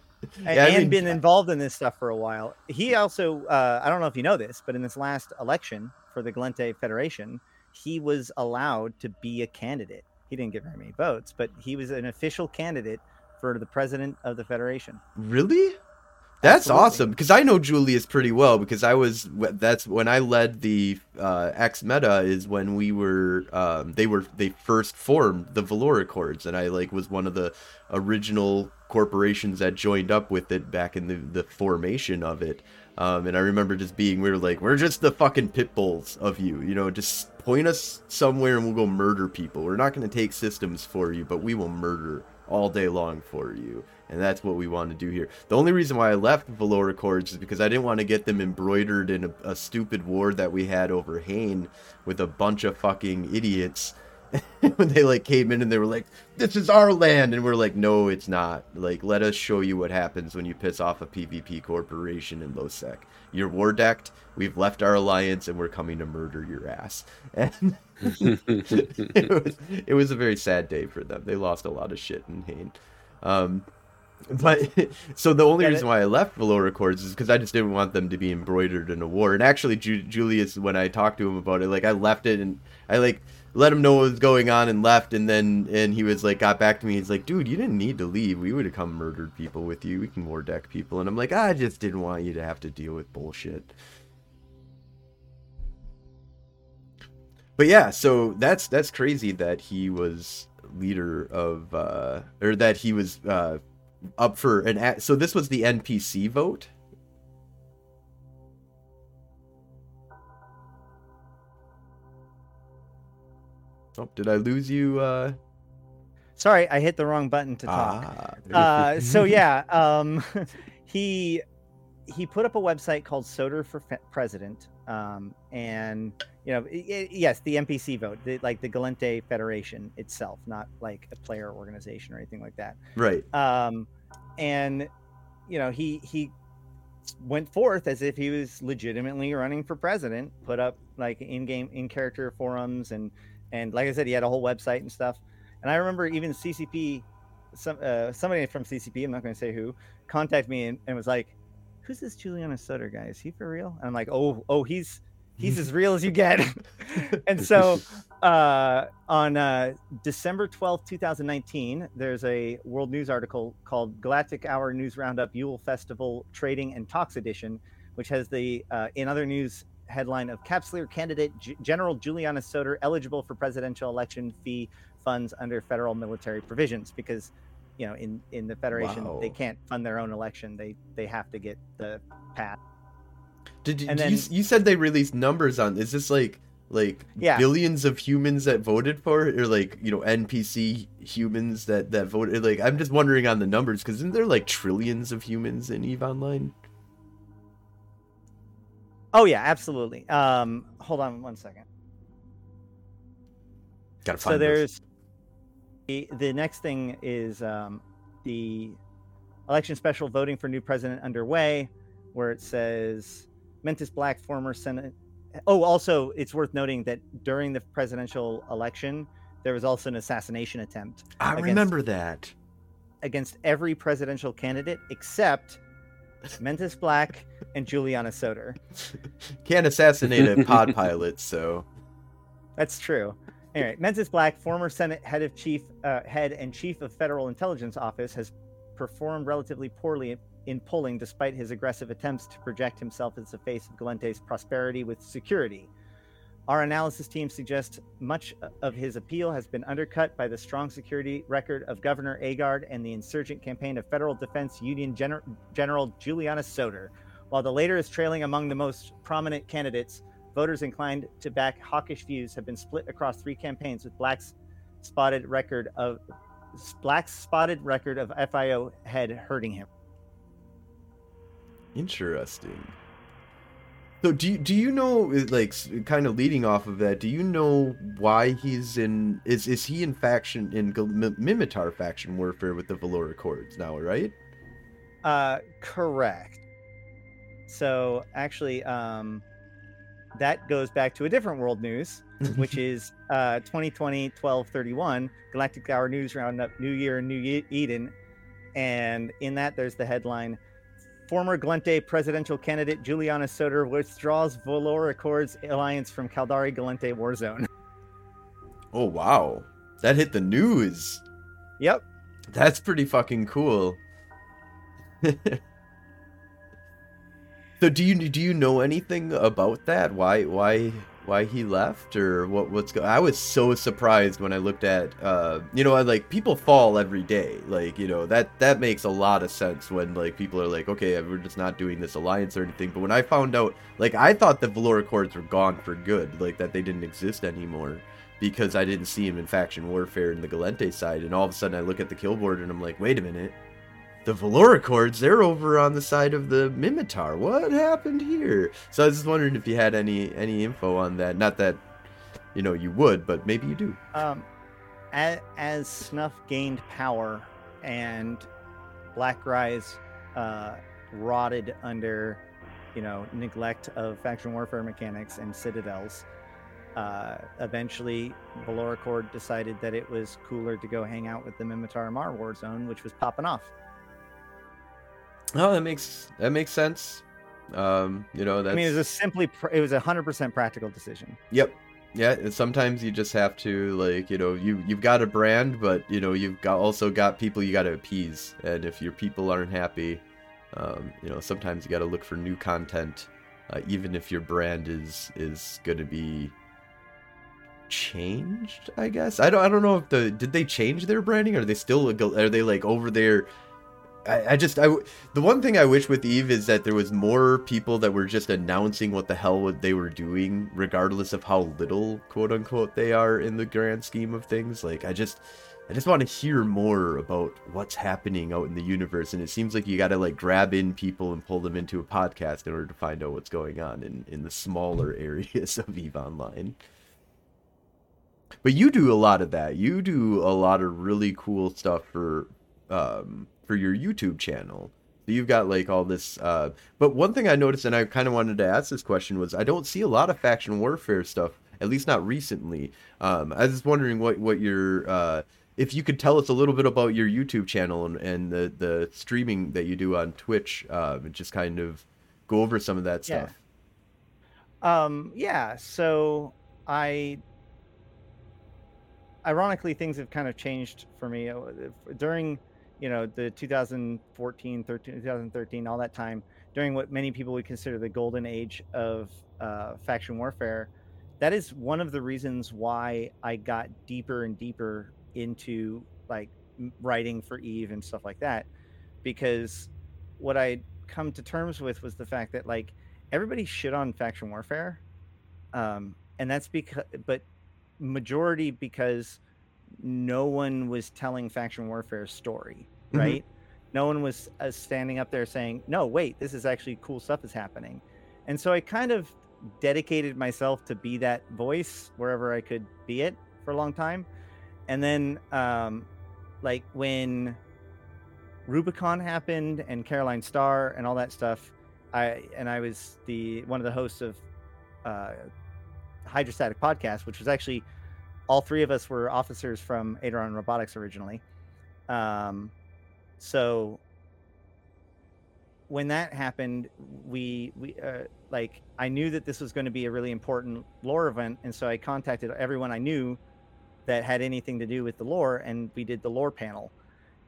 [0.44, 2.54] and, I mean- been involved in this stuff for a while.
[2.66, 5.92] He also, uh, I don't know if you know this, but in this last election
[6.12, 7.40] for the Gallente Federation,
[7.72, 10.04] he was allowed to be a candidate.
[10.28, 13.00] He didn't get very many votes, but he was an official candidate
[13.40, 15.00] for the president of the federation.
[15.16, 15.76] Really?
[16.40, 16.86] That's Absolutely.
[16.86, 21.00] awesome because I know Julius pretty well because I was that's when I led the
[21.18, 26.00] uh, X Meta is when we were um, they were they first formed the Villore
[26.00, 27.52] Accords and I like was one of the
[27.90, 32.62] original corporations that joined up with it back in the the formation of it
[32.98, 36.16] um, and I remember just being we were like we're just the fucking pit bulls
[36.18, 39.92] of you you know just point us somewhere and we'll go murder people we're not
[39.92, 43.84] going to take systems for you but we will murder all day long for you
[44.08, 45.28] and that's what we want to do here.
[45.48, 48.24] The only reason why I left Villore Accords is because I didn't want to get
[48.24, 51.68] them embroidered in a, a stupid war that we had over Hain
[52.04, 53.94] with a bunch of fucking idiots.
[54.76, 56.04] when they like came in and they were like,
[56.36, 58.62] "This is our land," and we're like, "No, it's not.
[58.74, 62.54] Like, let us show you what happens when you piss off a PvP corporation in
[62.54, 63.06] low sec.
[63.32, 64.12] You're war decked.
[64.38, 67.76] We've left our alliance, and we're coming to murder your ass." And
[68.20, 71.24] it was it was a very sad day for them.
[71.26, 72.72] They lost a lot of shit in Hain.
[73.22, 73.64] Um,
[74.30, 74.60] but
[75.14, 77.72] so the only Yeah, reason why I left Villore Accords is because I just didn't
[77.72, 79.34] want them to be embroidered in a war.
[79.34, 82.40] And actually, Ju- Julius, when I talked to him about it, like I left it
[82.40, 83.22] and I like
[83.54, 85.14] let him know what was going on and left.
[85.14, 86.94] And then and he was like, got back to me.
[86.94, 88.38] He's like, dude, you didn't need to leave.
[88.40, 90.00] We would have come murdered people with you.
[90.00, 91.00] We can war deck people.
[91.00, 93.72] And I'm like, I just didn't want you to have to deal with bullshit.
[97.58, 100.46] But yeah, so that's that's crazy that he was
[100.78, 103.58] leader of uh or that he was uh
[104.16, 106.68] up for an a- so this was the NPC vote
[113.98, 115.32] Oh, did I lose you uh
[116.36, 118.04] Sorry, I hit the wrong button to talk.
[118.54, 118.56] Ah.
[118.94, 120.22] uh, so yeah, um,
[120.84, 121.42] he
[122.14, 126.12] he put up a website called Soter for Fe- President, um, and
[126.44, 130.66] you know, i- i- yes, the NPC vote, the, like the Gallente Federation itself, not
[130.80, 132.76] like a player organization or anything like that.
[132.96, 133.22] right.
[133.34, 133.86] Um,
[134.38, 134.88] and
[135.48, 136.30] you know, he he
[137.26, 140.32] went forth as if he was legitimately running for president.
[140.44, 143.10] Put up like in-game, in-character forums, and
[143.52, 145.18] and like I said, he had a whole website and stuff.
[145.62, 147.02] And I remember even CCP,
[147.54, 149.74] some uh, somebody from CCP, I'm not going to say who,
[150.06, 151.26] contacted me and, and was like,
[151.88, 153.06] "Who's this Julianus Soter guy?
[153.06, 155.00] Is he for real?" And I'm like, "Oh, oh, he's
[155.38, 156.40] he's as real as you get."
[157.26, 157.80] and so
[158.22, 159.72] uh, on uh,
[160.04, 166.26] December 12th, 2019, there's a World News article called Galactic Hour News Roundup Yule Festival
[166.34, 167.58] Trading and Talks Edition,
[167.94, 172.78] which has the uh, in other news headline of Capsuleer candidate G- General Julianus Soter
[172.82, 174.68] eligible for presidential election fee
[175.02, 177.32] funds under federal military provisions because
[177.78, 181.30] you know in in the federation they can't fund their own election they they have
[181.30, 182.00] to get the
[182.34, 182.58] pass
[183.64, 185.78] Did you, do you, you said they released numbers on?
[185.78, 187.38] Is this like like Yeah.
[187.38, 192.08] billions of humans that voted for it, or like you know NPC humans that that
[192.08, 192.44] voted?
[192.44, 195.84] Like I'm just wondering on the numbers because isn't there like trillions of humans in
[195.84, 196.52] Eve Online?
[199.14, 201.64] oh yeah absolutely um hold on one second
[204.04, 204.80] Gotta find so there's those.
[205.92, 207.80] The next thing is um,
[208.24, 208.70] the
[209.48, 211.70] election special voting for new president underway
[212.12, 213.26] where it says
[213.64, 214.92] mentas blaque former senate
[215.46, 219.06] oh also it's worth noting that during the presidential election
[219.44, 222.30] there was also an assassination attempt I against- remember that.
[223.02, 225.58] against every presidential candidate except
[226.42, 227.24] mentas blaque
[227.54, 228.54] and julianus soter
[229.44, 231.64] Can't assassinate a pod pilot, so
[232.56, 233.14] That's true.
[233.58, 237.76] Anyway, Mentas Blaque, former Senate head of chief uh, head and chief of Federal Intelligence
[237.76, 238.32] Office, has
[238.76, 243.66] performed relatively poorly in polling despite his aggressive attempts to project himself as the face
[243.66, 245.68] of Gallente's prosperity with security.
[246.46, 248.32] Our analysis team suggests much
[248.62, 252.86] of his appeal has been undercut by the strong security record of Governor Aguard and
[252.86, 256.92] the insurgent campaign of Federal Defense Union Gener- General Julianus Soter.
[257.28, 260.02] While the latter is trailing among the most prominent candidates,
[260.38, 264.34] voters inclined to back hawkish views have been split across three campaigns with Blaque's
[264.82, 265.98] spotted record of
[266.80, 269.66] Blaque's spotted record of FIO head hurting him.
[271.74, 272.56] interesting.
[274.04, 277.00] So do you, do you know like kind of leading off of that?
[277.00, 279.20] Do you know why he's in?
[279.24, 283.76] Is is he in faction in Minmatar faction warfare with the Valor Accords now?
[283.76, 284.12] Right?
[285.02, 286.38] Uh, correct.
[287.48, 289.20] So actually, um,
[290.18, 292.02] that goes back to a different world news,
[292.36, 297.92] which is uh 2020 1231 Galactic Hour News Roundup New Year New Ye- Eden,
[298.54, 300.38] and in that there's the headline.
[301.08, 307.46] Former Gallente presidential candidate Julianus Soter withdraws Villore Accords alliance from Caldari Gallente Warzone.
[308.74, 309.42] Oh wow,
[309.80, 311.00] that hit the news.
[311.60, 311.82] Yep.
[312.32, 313.74] That's pretty fucking cool.
[317.60, 319.92] so do you do you know anything about that?
[319.92, 320.72] Why why
[321.06, 324.92] why he left or what what's go- I was so surprised when I looked at
[325.02, 327.38] uh you know I like people fall every day.
[327.48, 330.68] Like, you know, that that makes a lot of sense when like people are like,
[330.68, 332.70] okay, we're just not doing this alliance or anything.
[332.70, 336.20] But when I found out like I thought the Villore Accords were gone for good,
[336.20, 337.80] like that they didn't exist anymore
[338.20, 341.30] because I didn't see him in faction warfare in the Gallente side, and all of
[341.30, 343.32] a sudden I look at the kill board and I'm like, wait a minute,
[344.08, 347.18] the Villore Accords, they're over on the side of the Minmatar.
[347.18, 348.52] What happened here?
[348.70, 351.18] So I was just wondering if you had any any info on that.
[351.18, 351.58] Not that
[352.32, 353.76] you know you would, but maybe you do.
[353.92, 354.24] Um,
[354.94, 357.20] as, as Snuff gained power
[357.62, 358.16] and
[358.94, 359.76] Black Rise
[360.16, 360.54] uh,
[360.94, 362.16] rotted under,
[362.74, 366.06] you know, neglect of faction warfare mechanics and citadels,
[366.76, 368.14] uh, eventually
[368.46, 372.34] Valoricord decided that it was cooler to go hang out with the Minmatar Mar war
[372.34, 373.42] zone, which was popping off.
[375.34, 377.02] Oh, that makes that makes sense.
[377.54, 380.04] Um, you know that's I mean, it was a simply, pr- it was a hundred
[380.04, 381.16] percent practical decision.
[381.30, 381.54] Yep.
[381.94, 385.90] Yeah, sometimes you just have to like, you know, you you've got a brand, but
[385.90, 388.34] you know, you've got also got people you got to appease.
[388.44, 389.98] And if your people aren't happy,
[390.58, 393.08] um, you know, sometimes you got to look for new content
[393.50, 396.30] uh, even if your brand is is going to be
[397.68, 399.20] changed, I guess.
[399.20, 401.54] I don't I don't know if the did they change their branding or are they
[401.54, 403.26] still are they like over there
[404.08, 404.68] I, I just I
[405.12, 408.06] the one thing I wish with Eve is that there was more people that were
[408.06, 412.92] just announcing what the hell they were doing, regardless of how little quote unquote they
[412.92, 414.64] are in the grand scheme of things.
[414.64, 415.20] Like I just
[415.68, 419.28] I just want to hear more about what's happening out in the universe, and it
[419.28, 422.46] seems like you got to like grab in people and pull them into a podcast
[422.46, 425.96] in order to find out what's going on in in the smaller areas of Eve
[425.96, 426.54] Online.
[428.42, 429.56] But you do a lot of that.
[429.56, 432.28] You do a lot of really cool stuff for
[432.70, 434.70] um, for your YouTube channel.
[435.06, 436.18] So you've got like all this.
[436.18, 439.18] Uh, but one thing I noticed, and I kind of wanted to ask this question,
[439.18, 442.72] was I don't see a lot of faction warfare stuff, at least not recently.
[443.00, 445.22] Um, I was just wondering what what your uh,
[445.56, 448.52] if you could tell us a little bit about your YouTube channel and, and the
[448.58, 451.86] the streaming that you do on Twitch, uh, and just kind of
[452.26, 453.32] go over some of that stuff.
[454.62, 454.84] Yeah.
[454.84, 455.56] Um, yeah.
[455.56, 456.34] So
[456.66, 457.18] I
[459.26, 461.40] ironically things have kind of changed for me uh,
[461.96, 462.38] during
[462.80, 466.22] you know the 2014 13 2013 all that time
[466.54, 469.10] during what many people would consider the golden age of
[469.40, 470.68] uh, faction warfare
[471.18, 476.28] that is one of the reasons why i got deeper and deeper into like
[476.80, 478.46] writing for eve and stuff like that
[479.02, 479.68] because
[480.18, 482.72] what i come to terms with was the fact that like
[483.12, 484.80] everybody shit on faction warfare
[485.54, 487.22] um, and that's because but
[487.78, 489.20] majority because
[489.82, 492.98] no one was telling faction warfare's story, Mhm.
[492.98, 493.24] right?
[493.74, 497.24] No one was uh, standing up there saying, "No, wait, this is actually cool stuff
[497.24, 497.80] is happening,"
[498.26, 499.12] and so I kind of
[499.60, 503.14] dedicated myself to be that voice wherever I could be it
[503.44, 504.04] for a long time,
[504.68, 505.86] and then um,
[506.42, 507.36] like when
[508.46, 511.52] Rubicon happened and Caroline Starr and all that stuff,
[511.92, 514.16] I and I was the one of the hosts of
[514.86, 515.12] uh,
[516.06, 517.62] Hydrostatic podcast, which was actually
[518.28, 521.20] all three of us were officers from Aideron Robotics originally.
[521.88, 522.50] Um,
[523.18, 523.80] so
[525.68, 526.68] when that happened,
[527.06, 530.64] we we uh, like I knew that this was going to be a really important
[530.82, 533.18] lore event, and so I contacted everyone I knew
[533.86, 536.70] that had anything to do with the lore, and we did the lore panel.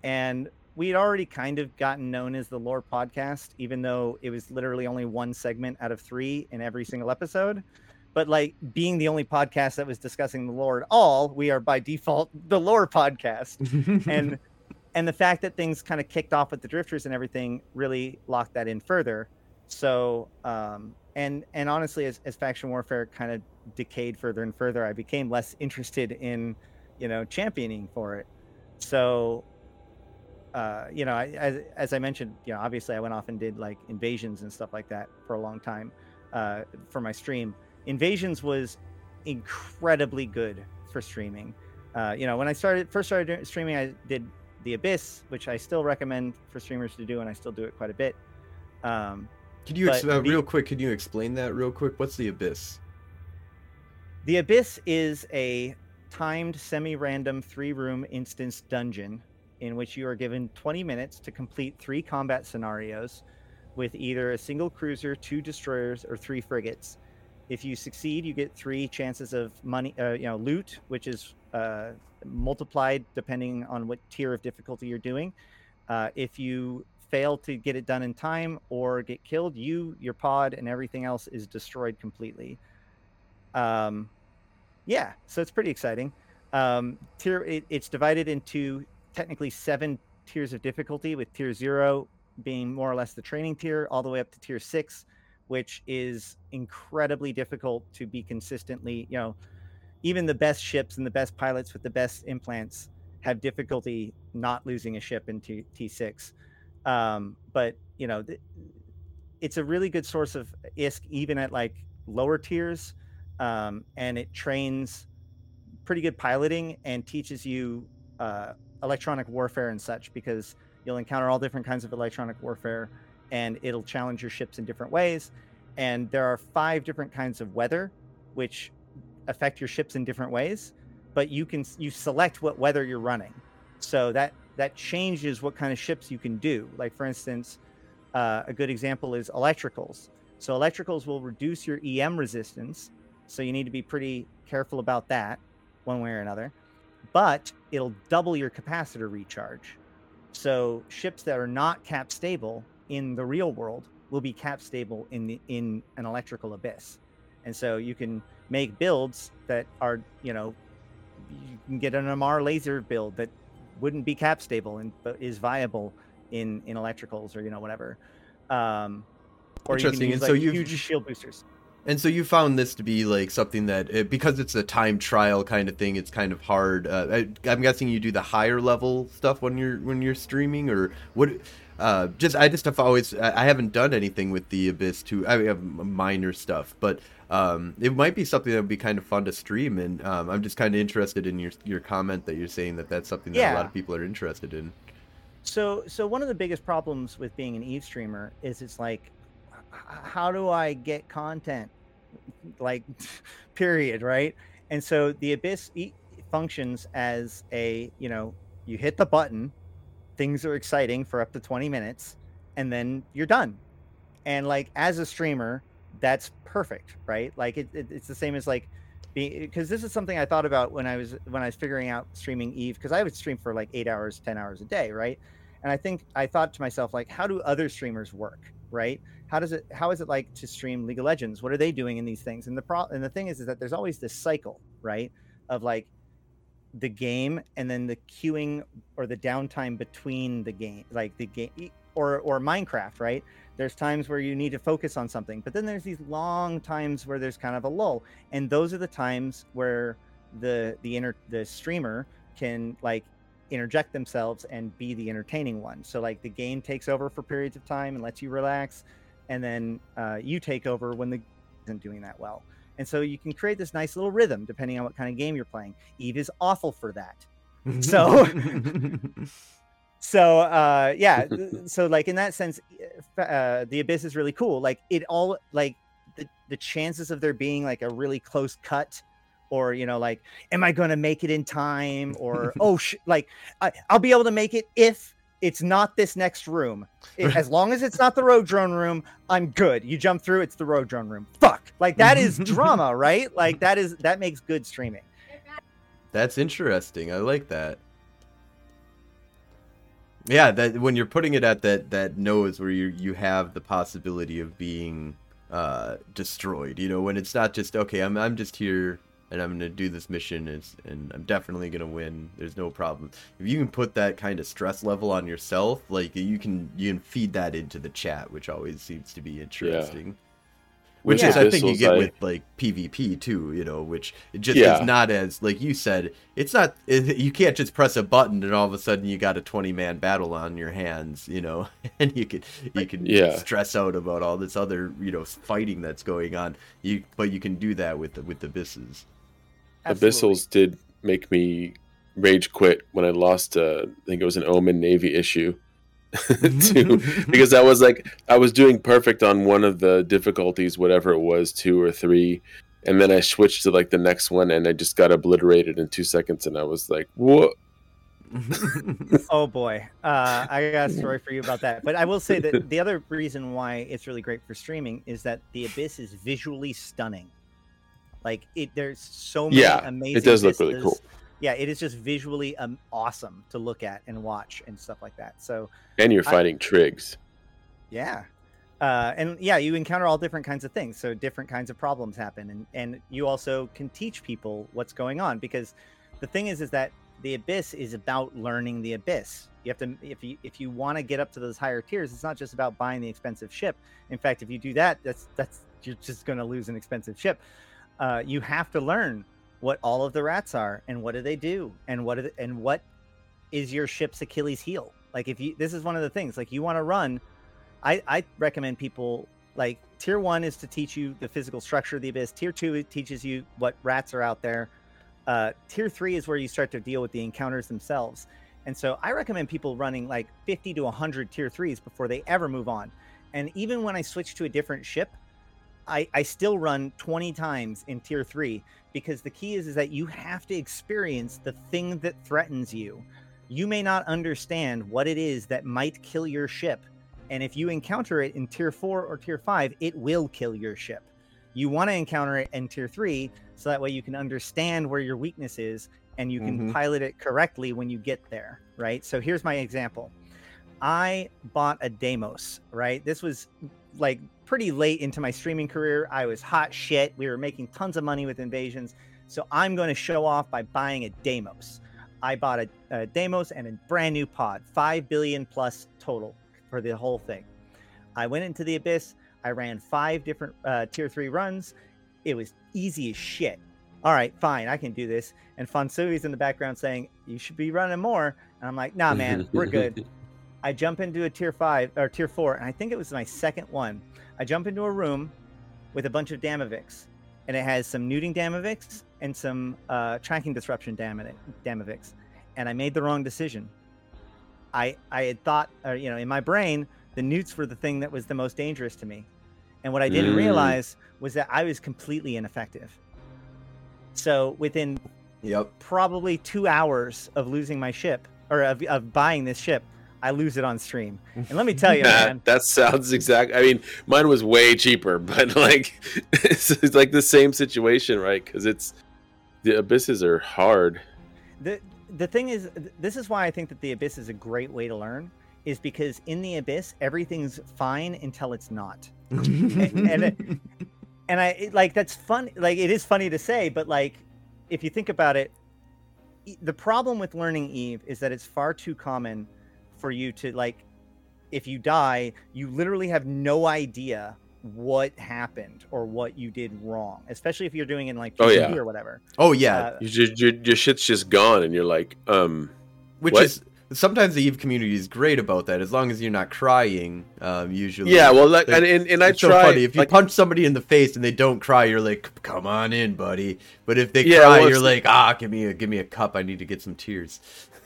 [0.03, 4.31] And we had already kind of gotten known as the lore podcast, even though it
[4.31, 7.63] was literally only one segment out of three in every single episode
[8.15, 11.61] but like being the only podcast that was discussing the lore at all we are
[11.61, 13.59] by default the lore podcast.
[14.11, 14.39] And
[14.95, 18.19] and the fact that things kind of kicked off with the drifters and everything really
[18.27, 19.29] locked that in further.
[19.69, 23.43] So um and and honestly as, as faction warfare kind of
[23.77, 26.57] decayed further and further i became less interested in
[26.99, 28.27] you know championing for it.
[28.79, 29.45] So
[30.55, 33.39] uh you know I, as, as i mentioned you know obviously i went off and
[33.39, 35.93] did like invasions and stuff like that for a long time
[36.33, 37.55] uh for my stream
[37.87, 38.79] Invasions was
[39.27, 41.55] incredibly good for streaming.
[41.95, 44.27] Uh, you know, when I started first started doing- streaming, I did
[44.65, 47.77] the Abyss, which I still recommend for streamers to do, and I still do it
[47.77, 48.15] quite a bit.
[48.85, 49.29] Um,
[49.67, 50.67] Could you ex- uh, the- real quick?
[50.67, 51.99] Could you explain that real quick?
[51.99, 52.79] What's the abyss?
[54.27, 55.75] The Abyss is a
[56.11, 59.23] timed semi-random three-room instance dungeon
[59.61, 63.23] in which you are given 20 minutes to complete three combat scenarios
[63.77, 66.99] with either a single cruiser, two destroyers, or three frigates.
[67.51, 71.35] If you succeed, you get three chances of money, uh, you know, loot, which is
[71.53, 71.91] uh,
[72.25, 75.33] multiplied depending on what tier of difficulty you're doing.
[75.89, 80.15] Uh, if you fail to get it done in time or get killed, you, your
[80.15, 82.57] pod, and everything else is destroyed completely.
[83.53, 84.09] Um,
[84.87, 86.13] yeah, so it's pretty exciting.
[86.53, 92.07] Um, tier it, it's divided into technically seven tiers of difficulty, with tier zero
[92.45, 95.05] being more or less the training tier, all the way up to tier six,
[95.51, 99.09] which is incredibly difficult to be consistently.
[99.11, 99.37] You know,
[100.05, 102.89] even the best ships and the best pilots with the best implants
[103.23, 106.33] have difficulty not losing a ship in T- T6.
[106.85, 108.41] Um, but you know, th-
[109.41, 111.75] it's a really good source of ISK even at like
[112.07, 112.95] lower tiers,
[113.41, 115.09] um, and it trains
[115.85, 117.89] pretty good piloting and teaches you
[118.21, 118.53] uh,
[118.85, 122.89] electronic warfare and such because you'll encounter all different kinds of electronic warfare
[123.31, 125.31] and it'll challenge your ships in different ways.
[125.77, 127.91] And there are five different kinds of weather
[128.35, 128.73] which
[129.29, 130.73] affect your ships in different ways
[131.15, 133.35] but you can you select what weather you're running.
[133.81, 136.69] So that that changes what kind of ships you can do.
[136.77, 137.59] Like for instance
[138.15, 140.09] uh, a good example is electricals.
[140.39, 142.91] So electricals will reduce your em resistance
[143.27, 145.39] so you need to be pretty careful about that
[145.85, 146.53] one way or another
[147.13, 149.77] but it'll double your capacitor recharge.
[150.33, 155.07] So ships that are not cap stable in the real world will be cap stable
[155.11, 156.99] in the in an electrical abyss
[157.45, 160.55] and so you can make builds that are you know
[161.31, 163.31] you can get an amar laser build that
[163.81, 165.93] wouldn't be cap stable and but is viable
[166.33, 167.97] in in electricals or you know whatever
[168.51, 169.05] um
[169.67, 171.45] or you can Interesting, use and like so you've- huge shield boosters
[171.87, 175.43] And so you found this to be like something that, because it's a time trial
[175.45, 176.87] kind of thing, it's kind of hard.
[176.87, 180.69] Uh, I, I'm guessing you do the higher level stuff when you're when you're streaming,
[180.69, 181.31] or what?
[181.81, 185.27] Uh, just I just have always I haven't done anything with the Abyss too.
[185.27, 187.01] I have minor stuff, but
[187.31, 189.79] um, it might be something that would be kind of fun to stream.
[189.79, 192.89] And um, I'm just kind of interested in your your comment that you're saying that
[192.89, 193.55] that's something that Yeah.
[193.55, 194.73] a lot of people are interested in.
[195.43, 199.11] So, so one of the biggest problems with being an Eve streamer is it's like,
[199.71, 201.71] how do I get content?
[202.59, 202.83] Like,
[203.55, 204.35] period, right?
[204.69, 205.93] And so the Abyss e-
[206.31, 208.35] functions as a, you know,
[208.67, 209.51] you hit the button,
[210.21, 212.17] things are exciting for up to 20 minutes,
[212.59, 213.57] and then you're done.
[214.27, 215.63] And like, as a streamer,
[215.99, 217.33] that's perfect, right?
[217.39, 218.69] Like, it, it, it's the same as like,
[219.15, 222.07] because this is something I thought about when I was when I was figuring out
[222.13, 225.19] streaming Eve because I would stream for like eight hours, ten hours a day, right?
[225.63, 229.01] And I think I thought to myself like, how do other streamers work, right?
[229.27, 231.43] How does it how is it like to stream League of Legends?
[231.43, 232.47] What are they doing in these things?
[232.47, 235.11] And the pro and the thing is is that there's always this cycle, right?
[235.49, 235.89] Of like
[236.75, 238.63] the game and then the queuing
[238.97, 243.25] or the downtime between the game, like the game or or Minecraft, right?
[243.57, 247.07] There's times where you need to focus on something, but then there's these long times
[247.07, 248.03] where there's kind of a lull,
[248.33, 249.97] and those are the times where
[250.41, 252.07] the the inner the streamer
[252.37, 253.05] can like
[253.51, 255.83] interject themselves and be the entertaining one.
[255.83, 258.85] So like the game takes over for periods of time and lets you relax,
[259.29, 261.21] and then uh, you take over when the
[261.65, 262.43] isn't doing that well.
[262.81, 265.37] And so you can create this nice little rhythm depending on what kind of game
[265.37, 265.75] you're playing.
[265.99, 267.27] Eve is awful for that.
[267.85, 268.27] So-
[270.03, 271.27] So uh, yeah,
[271.67, 272.59] so like in that sense,
[273.19, 274.59] uh, the abyss is really cool.
[274.63, 275.77] Like it all like
[276.17, 279.01] the the chances of there being like a really close cut.
[279.51, 280.23] Or you know, like,
[280.53, 282.17] am I going to make it in time?
[282.19, 283.29] Or oh, sh- like
[283.61, 286.87] I, I'll be able to make it if it's not this next room.
[287.17, 289.85] It- as long as it's not the rogue drone room, I'm good.
[289.85, 291.27] You jump through, it's the rogue drone room.
[291.41, 293.35] Fuck, like that is drama, right?
[293.37, 295.03] Like that is that makes good streaming.
[296.13, 297.13] That's interesting.
[297.13, 297.79] I like that.
[300.27, 303.61] Yeah, that when you're putting it at that that nose where you you have the
[303.61, 305.17] possibility of being
[305.51, 306.79] uh destroyed.
[306.79, 309.89] You know, when it's not just okay, I'm I'm just here and I'm gonna do
[309.89, 312.31] this mission is and I'm definitely gonna win.
[312.37, 313.11] There's no problem.
[313.39, 316.91] If you can put that kind of stress level on yourself, like you can you
[316.93, 320.17] can feed that into the chat, which always seems to be interesting.
[321.03, 323.55] Which With is, I think, you get I- with like PvP too.
[323.55, 324.81] You know, which it just Yeah.
[324.81, 326.11] is not as like you said.
[326.37, 326.77] It's not.
[326.87, 329.41] It, you can't just press a button and all of a sudden you got a
[329.41, 331.27] twenty man battle on your hands.
[331.27, 331.69] You know,
[331.99, 333.37] and you could you can Yeah.
[333.39, 336.55] stress out about all this other you know fighting that's going on.
[336.83, 339.07] You but you can do that with the, with abysses.
[339.85, 340.09] Absolutely.
[340.09, 341.75] Abyssals did make me
[342.17, 343.57] rage quit when I lost.
[343.57, 345.57] Uh, I think it was an Omen Navy issue.
[346.41, 351.13] to, because I was like, I was doing perfect on one of the difficulties, whatever
[351.13, 352.43] it was, two or three,
[352.85, 355.89] and then I switched to like the next one, and I just got obliterated in
[355.89, 357.53] two seconds, and I was like, what?
[359.31, 361.85] Oh boy, uh, I got a story for you about that.
[361.85, 365.23] But I will say that the other reason why it's really great for streaming is
[365.25, 367.29] that the abyss is visually stunning.
[368.25, 370.17] Like it, there's so many Yeah, amazing.
[370.19, 370.99] it does look really cool.
[371.41, 375.17] Yeah, it is just visually um, awesome to look at and watch and stuff like
[375.17, 375.41] that.
[375.43, 377.17] So And you're I- fighting Trigs.
[377.91, 378.25] yeah.
[378.81, 380.97] Uh, and yeah, you encounter all different kinds of things.
[380.99, 385.21] So different kinds of problems happen, and and you also can teach people what's going
[385.21, 385.75] on because
[386.21, 386.91] the thing is, is that
[387.21, 389.49] the abyss is about learning the abyss.
[389.65, 392.11] You have to if you if you want to get up to those higher tiers,
[392.11, 393.77] it's not just about buying the expensive ship.
[394.09, 397.21] In fact, if you do that, that's that's you're just going to lose an expensive
[397.21, 397.39] ship.
[398.01, 399.25] Uh, you have to learn
[399.61, 402.83] what all of the rats are and what do they do and what and what
[403.53, 404.93] is your ship's Achilles heel.
[405.15, 407.21] Like if you this is one of the things like you want to run
[407.83, 412.03] I, I recommend people like tier one is to teach you the physical structure of
[412.03, 412.33] the abyss.
[412.33, 414.69] Tier two teaches you what rats are out there.
[415.27, 418.27] Uh, tier three is where you start to deal with the encounters themselves.
[418.67, 422.49] And so I recommend people running like 50 to 100 tier threes before they ever
[422.49, 422.93] move on.
[423.33, 425.11] And even when I switch to a different ship,
[425.91, 428.63] I, I still run 20 times in tier three
[428.93, 433.05] because the key is, is that you have to experience the thing that threatens you.
[433.49, 436.85] You may not understand what it is that might kill your ship.
[437.31, 440.77] And if you encounter it in tier four or tier five, it will kill your
[440.77, 441.03] ship.
[441.55, 445.01] You want to encounter it in tier three so that way you can understand where
[445.01, 445.89] your weakness is
[446.19, 446.73] and you can Mhm.
[446.73, 449.05] pilot it correctly when you get there, right?
[449.05, 450.13] So here's my example.
[450.83, 453.05] I bought a Deimos, right?
[453.05, 453.49] This was
[453.99, 456.09] like pretty late into my streaming career.
[456.11, 457.13] I was hot shit.
[457.17, 458.95] We were making tons of money with invasions.
[459.27, 461.81] So I'm going to show off by buying a Deimos.
[462.23, 466.35] I bought a, a Deimos and a brand new pod, 5 billion plus total
[466.69, 467.45] for the whole thing.
[468.17, 469.15] I went into the abyss.
[469.45, 471.75] I ran five different uh, tier three runs.
[472.25, 473.59] It was easy as shit.
[474.05, 475.33] All right, fine, I can do this.
[475.59, 478.35] And Fonsui's in the background saying, You should be running more.
[478.61, 480.05] And I'm like, Nah, man, we're good.
[480.63, 483.25] I jump into a tier five or tier four, and I think it was my
[483.25, 484.03] second one.
[484.39, 485.33] I jump into a room
[485.95, 487.07] with a bunch of Damaviks,
[487.49, 492.15] and it has some neuting Damaviks and some uh, tracking disruption Damaviks.
[492.57, 493.69] And I made the wrong decision.
[494.73, 498.01] I I had thought, or, you know, in my brain, the neuts were the thing
[498.01, 499.25] that was the most dangerous to me.
[499.83, 500.37] And what I didn't mm.
[500.37, 502.93] realize was that I was completely ineffective.
[504.15, 504.99] So within
[505.43, 505.71] yep.
[505.79, 509.83] probably two hours of losing my ship or of, of buying this ship,
[510.23, 511.19] I lose it on stream.
[511.35, 513.53] And let me tell you, that, man, that sounds exact.
[513.55, 516.01] I mean, mine was way cheaper, but like
[516.33, 518.45] it's, it's like the same situation, right?
[518.45, 518.95] Because it's
[519.63, 521.01] the abysses are hard.
[521.61, 521.81] The
[522.17, 524.89] the thing is, this is why I think that the abyss is a great way
[524.89, 525.31] to learn,
[525.65, 530.61] is because in the abyss everything's fine until it's not, and and,
[531.29, 532.51] and I like that's fun.
[532.57, 534.15] Like it is funny to say, but like
[534.71, 535.53] if you think about it,
[536.63, 539.47] the problem with learning Eve is that it's far too common
[540.01, 540.85] for you to like
[541.53, 544.37] if you die you literally have no idea
[544.75, 548.47] what happened or what you did wrong especially if you're doing it in like PvP
[548.47, 548.75] oh, yeah.
[548.75, 552.71] or whatever oh yeah uh, your, your, your shit's just gone and you're like um
[553.21, 553.45] which what?
[553.45, 557.25] is sometimes the Eve community is great about that as long as you're not crying.
[557.41, 558.31] Um, usually, yeah.
[558.31, 559.51] Well, like, and, and, and I try.
[559.51, 562.01] So funny if you like, punch somebody in the face and they don't cry, you're
[562.01, 565.51] like, "Come on in, buddy." But if they yeah, cry, well, you're like, "Ah, give
[565.51, 566.37] me a give me a cup.
[566.37, 567.41] I need to get some tears."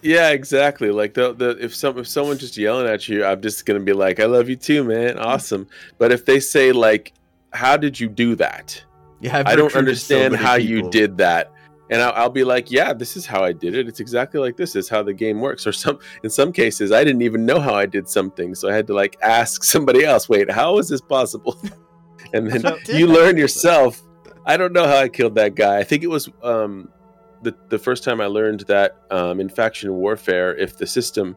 [0.04, 0.90] Yeah, exactly.
[0.90, 3.94] Like the, the if some if someone just yelling at you, I'm just gonna be
[3.94, 5.18] like, "I love you too, man.
[5.18, 5.66] Awesome."
[5.98, 7.12] But if they say like,
[7.52, 8.84] "How did you do that?"
[9.20, 10.70] Yeah, I've I do not understand so how people.
[10.70, 11.54] you did that
[11.90, 13.86] and I'll, I'll, be like, yeah, this is how I did it.
[13.86, 14.74] It's exactly like this.
[14.74, 15.66] Is how the game works.
[15.66, 18.74] Or some, in some cases, I didn't even know how I did something, so I
[18.74, 20.28] had to like ask somebody else.
[20.28, 21.56] Wait, how is this possible?
[22.32, 24.02] and then so, you learn yourself.
[24.46, 25.78] I don't know how I killed that guy.
[25.78, 26.90] I think it was um,
[27.44, 31.36] the the first time I learned that um, in faction warfare, if the system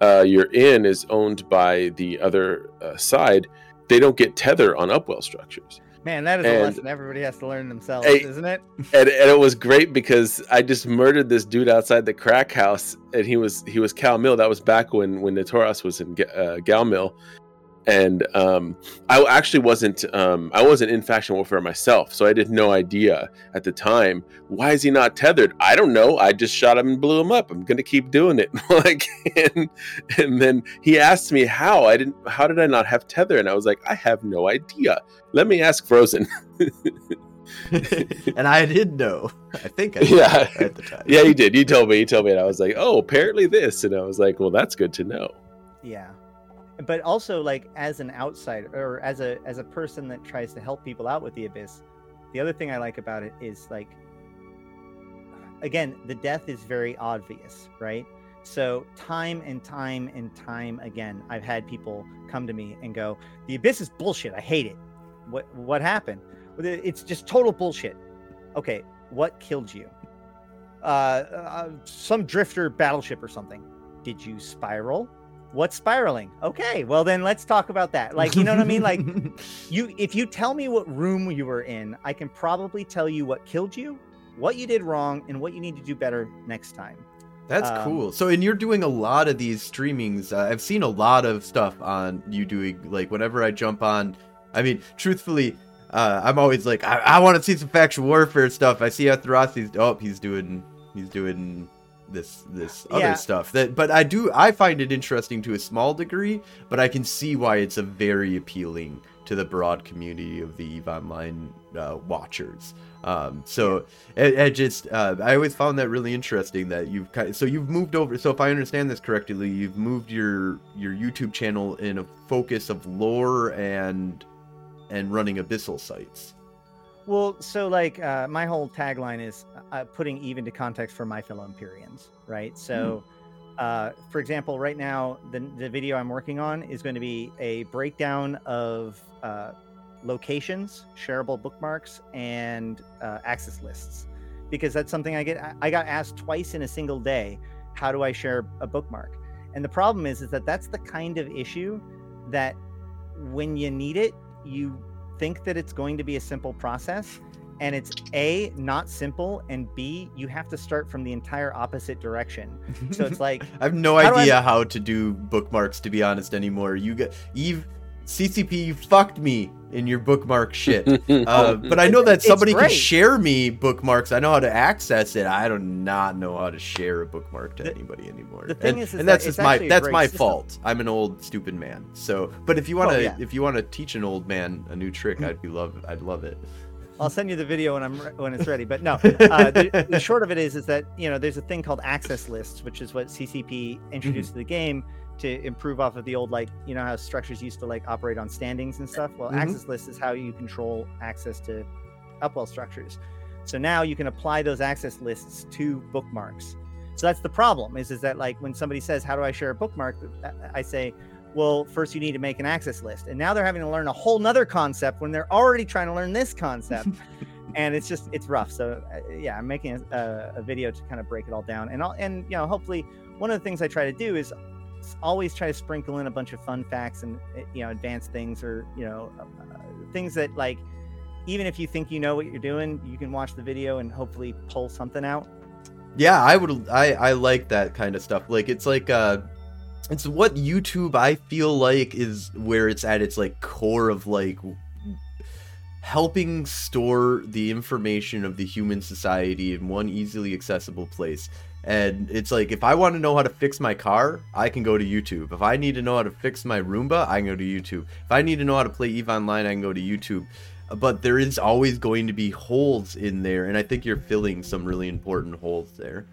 [0.00, 3.46] uh, you're in is owned by the other uh, side,
[3.88, 5.80] they don't get tether on upwell structures.
[6.02, 8.62] Man, that is and, a lesson everybody has to learn themselves, isn't it?
[8.94, 12.96] And, and it was great because I just murdered this dude outside the crack house,
[13.12, 14.36] and he was he was Cal Mil.
[14.36, 17.14] That was back when when Natoras was in uh, Gal Mil,
[17.86, 18.76] and um,
[19.08, 23.30] I actually wasn't um, I wasn't in faction warfare myself, so I had no idea
[23.54, 24.24] at the time.
[24.48, 25.54] Why is he not tethered?
[25.60, 26.18] I don't know.
[26.18, 27.50] I just shot him and blew him up.
[27.50, 28.50] I'm gonna keep doing it.
[28.70, 29.06] like,
[29.36, 29.68] and,
[30.18, 32.16] and then he asked me how I didn't.
[32.26, 33.38] How did I not have tether?
[33.38, 35.00] And I was like, I have no idea.
[35.32, 36.26] Let me ask Frozen.
[37.72, 39.30] and I did know.
[39.54, 40.48] I think I yeah.
[40.60, 41.02] at the time.
[41.06, 41.54] Yeah, you did.
[41.56, 41.98] You told me.
[41.98, 44.50] You told me, and I was like, oh, apparently this, and I was like, well,
[44.50, 45.30] that's good to know.
[45.82, 46.10] Yeah
[46.86, 50.60] but also like as an outsider or as a as a person that tries to
[50.60, 51.82] help people out with the abyss
[52.32, 53.88] the other thing i like about it is like
[55.62, 58.06] again the death is very obvious right?
[58.42, 63.18] So time and time and time again i've had people come to me and go
[63.46, 64.32] the abyss is bullshit.
[64.32, 64.76] I hate it.
[65.28, 66.22] What what happened?
[66.58, 67.96] It's just total bullshit.
[68.56, 69.90] Okay what killed you?
[70.82, 73.62] Uh, uh some drifter battleship or something.
[74.02, 75.06] Did you spiral
[75.52, 76.30] what's spiraling?
[76.42, 78.16] Okay well then let's talk about that.
[78.16, 78.82] Like you know what i mean?
[78.82, 79.00] Like
[79.70, 83.24] you if you tell me what room you were in i can probably tell you
[83.24, 83.98] what killed you
[84.36, 86.96] what you did wrong and what you need to do better next time.
[87.48, 88.12] That's um, cool.
[88.12, 90.32] So and you're doing a lot of these streamings.
[90.32, 94.16] Uh, i've seen a lot of stuff on you doing like whenever i jump on
[94.54, 95.56] i mean truthfully
[95.90, 98.80] uh, i'm always like i, I want to see some faction warfare stuff.
[98.82, 100.62] I see Ashterothi's oh he's doing
[100.94, 101.68] he's doing
[102.12, 103.14] this this other yeah.
[103.14, 106.88] stuff that but i do i find it interesting to a small degree but i
[106.88, 109.00] can see why it's a very appealing
[109.30, 112.74] to the broad community of the eve online uh, watchers.
[113.04, 117.28] Um, so it, it, just uh, i always found that really interesting that you've kind
[117.28, 120.92] of, so you've moved over so if i understand this correctly you've moved your your
[120.92, 124.26] youtube channel in a focus of lore and
[124.90, 126.34] and running abyssal sites
[127.06, 131.22] well, so like uh, my whole tagline is uh, putting Eve into context for my
[131.22, 132.56] fellow Empyreans, right?
[132.56, 133.02] So,
[133.58, 133.62] mm.
[133.62, 137.32] uh, for example, right now the the video I'm working on is going to be
[137.38, 139.52] a breakdown of uh,
[140.04, 144.06] locations, shareable bookmarks, and uh, access lists,
[144.50, 145.56] because that's something I get.
[145.60, 147.38] I got asked twice in a single day,
[147.74, 149.16] how do I share a bookmark?
[149.54, 151.80] And the problem is, is that that's the kind of issue
[152.30, 152.54] that
[153.32, 154.14] when you need it,
[154.44, 154.78] you
[155.20, 157.20] think that it's going to be a simple process
[157.60, 162.00] and it's a not simple and b you have to start from the entire opposite
[162.00, 162.58] direction.
[162.90, 164.40] So it's like i have no how idea I...
[164.40, 166.74] how to do bookmarks to be honest anymore.
[166.74, 167.68] You get eve
[168.10, 170.86] CCP, you fucked me in your bookmark shit.
[171.30, 174.10] Uh, but I know that somebody can share me bookmarks.
[174.10, 175.26] I know how to access it.
[175.26, 178.46] I do not know how to share a bookmark to The- anybody anymore.
[178.48, 180.18] the thing and, is- is and that that's it's just my that's my system.
[180.18, 180.58] fault.
[180.64, 181.84] I'm an old stupid man.
[181.92, 183.16] So, but if you want to Well, yeah.
[183.20, 186.02] if you want to teach an old man a new trick, I'd be love I'd
[186.02, 186.36] love it.
[186.98, 188.64] I'll send you the video when I'm re- when it's ready.
[188.64, 191.42] But no, uh, the, the short of it is is that you know there's a
[191.42, 194.84] thing called access lists, which is what CCP introduced to the game
[195.20, 198.18] to improve off of the old like you know how structures used to like operate
[198.18, 199.10] on standings and stuff.
[199.16, 199.36] Well, Mhm.
[199.36, 201.64] access lists is how you control access to
[202.22, 202.98] upwell structures.
[203.44, 206.56] So now you can apply those access lists to bookmarks.
[206.96, 209.50] So that's the problem is is that like when somebody says how do I share
[209.50, 209.96] a bookmark,
[210.54, 210.94] I say
[211.34, 213.06] well, first you need to make an access list.
[213.06, 215.94] And now they're having to learn a whole nother concept when they're already trying to
[215.94, 216.88] learn this concept.
[217.54, 218.50] and it's just, it's rough.
[218.50, 221.68] So uh, yeah, I'm making a, a, video to kind of break it all down.
[221.68, 222.84] And I'll, and, you know, hopefully
[223.18, 224.32] one of the things I try to do is
[225.02, 228.12] always try to sprinkle in a bunch of fun facts and, uh, you know, advanced
[228.12, 229.22] things or, you know, uh,
[229.92, 230.58] things that like,
[231.26, 233.92] even if you think you know what you're doing, you can watch the video and
[233.92, 235.28] hopefully pull something out.
[235.96, 236.68] Yeah, I would.
[236.68, 238.22] I I like that kind of stuff.
[238.28, 239.18] Like it's like uh,
[239.90, 244.38] it's what YouTube I feel like is where it's at its like core of like
[245.82, 251.28] helping store the information of the human society in one easily accessible place.
[251.64, 254.62] And it's like if I want to know how to fix my car, I can
[254.62, 255.32] go to YouTube.
[255.32, 257.82] If I need to know how to fix my Roomba, I can go to YouTube.
[258.04, 260.26] If I need to know how to play Eve Online, I can go to YouTube
[260.76, 264.42] but there is always going to be holes in there and i think you're filling
[264.42, 266.06] some really important holes there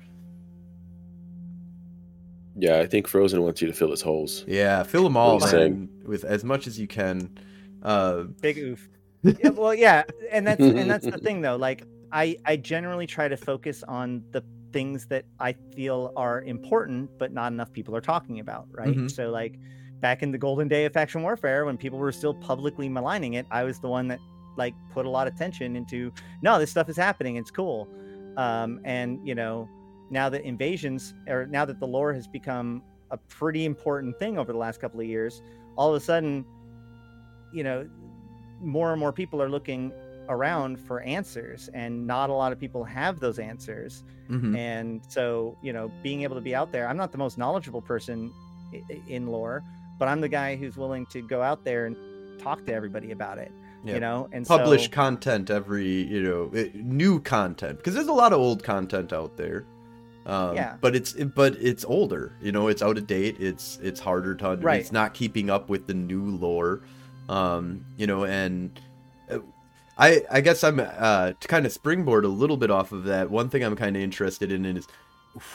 [2.59, 4.43] yeah, I think Frozen wants you to fill his holes.
[4.47, 7.37] yeah fill them all man, with as much as you can
[7.83, 8.89] uh big oof
[9.21, 13.27] yeah, well yeah and that's and that's the thing though like i i generally try
[13.27, 18.01] to focus on the things that i feel are important but not enough people are
[18.01, 18.95] talking about right?
[18.95, 19.09] Mhm.
[19.11, 19.57] so like
[20.01, 23.45] back in the golden day of faction warfare when people were still publicly maligning it
[23.51, 24.19] i was the one that
[24.57, 26.11] like put a lot of tension into
[26.41, 27.35] no this stuff is happening.
[27.35, 27.87] It's cool.
[28.37, 29.69] Um and you know
[30.09, 32.81] now that invasions or now that the lore has become
[33.11, 35.41] a pretty important thing over the last couple of years
[35.77, 36.43] all of a sudden
[37.53, 37.87] you know
[38.61, 39.91] more and more people are looking
[40.29, 44.55] around for answers and not a lot of people have those answers mhm.
[44.57, 47.81] and so you know being able to be out there i'm not the most knowledgeable
[47.81, 48.31] person
[49.07, 49.63] in lore
[49.99, 51.95] but i'm the guy who's willing to go out there and
[52.39, 53.51] talk to everybody about it
[53.83, 53.93] Yeah.
[53.95, 58.33] you know and publish so, content every you know new content because there's a lot
[58.33, 59.65] of old content out there
[60.25, 60.75] um, Yeah.
[60.81, 64.57] but it's but it's older you know it's out of date it's it's harder to
[64.57, 64.81] Right.
[64.81, 66.81] it's not keeping up with the new lore
[67.29, 68.79] um you know and
[69.97, 73.29] i i guess i'm uh to kind of springboard a little bit off of that
[73.29, 74.87] one thing i'm kind of interested in is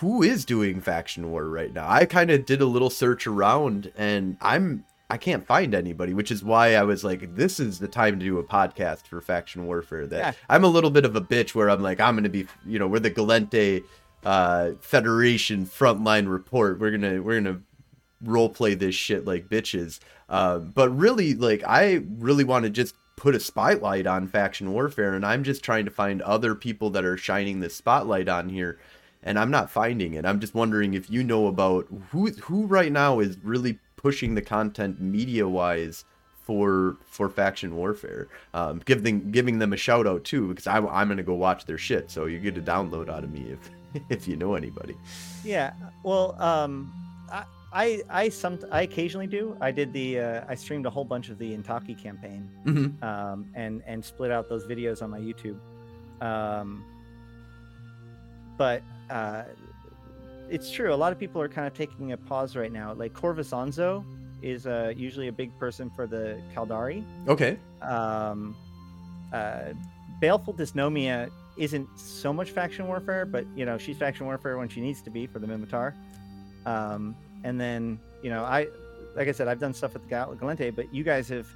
[0.01, 3.93] who is doing faction war right now i kind of did a little search around
[3.97, 7.87] and i'm I can't find anybody, which is why I was like, this is the
[7.87, 10.07] time to do a podcast for faction warfare.
[10.07, 10.33] That Yeah.
[10.49, 12.89] I'm a little bit of a bitch where I'm like, I'm gonna be, you know,
[12.89, 13.85] we're the Gallente
[14.25, 16.79] uh, Federation frontline report.
[16.81, 17.61] We're gonna we're gonna
[18.23, 20.01] role play this shit like bitches.
[20.31, 25.15] Uh, but really, like, I really want to just put a spotlight on faction warfare,
[25.15, 28.79] and I'm just trying to find other people that are shining the spotlight on here.
[29.23, 30.25] And I'm not finding it.
[30.25, 34.43] I'm just wondering if you know about who who right now is really pushing the
[34.43, 36.05] content media wise
[36.45, 38.27] for for faction warfare.
[38.53, 41.79] Um, giving giving them a shout out too because I, I'm gonna go watch their
[41.79, 42.11] shit.
[42.11, 43.71] So you get a download out of me if
[44.09, 44.97] if you know anybody.
[45.45, 45.73] yeah
[46.03, 46.93] well um
[47.31, 51.05] i i i some i occasionally do i did the uh, i streamed a whole
[51.05, 53.03] bunch of the intaki campaign Mm-hmm.
[53.05, 55.59] um, and and split out those videos on my YouTube.
[56.21, 56.85] Um,
[58.57, 59.45] but uh,
[60.51, 60.93] it's true.
[60.93, 62.93] A lot of people are kind of taking a pause right now.
[62.93, 64.05] Like Corvus Onzo
[64.43, 67.05] is uh, usually a big person for the Caldari.
[67.27, 67.59] Okay.
[67.81, 68.55] Um,
[69.33, 69.73] uh,
[70.21, 74.81] Baleful Dysnomia isn't so much faction warfare, but you know she's faction warfare when she
[74.81, 75.95] needs to be for the Minmatar.
[76.67, 78.69] Um, and then you know I,
[79.15, 81.47] like I said, I've done stuff with Gal- Gallente, but you guys have.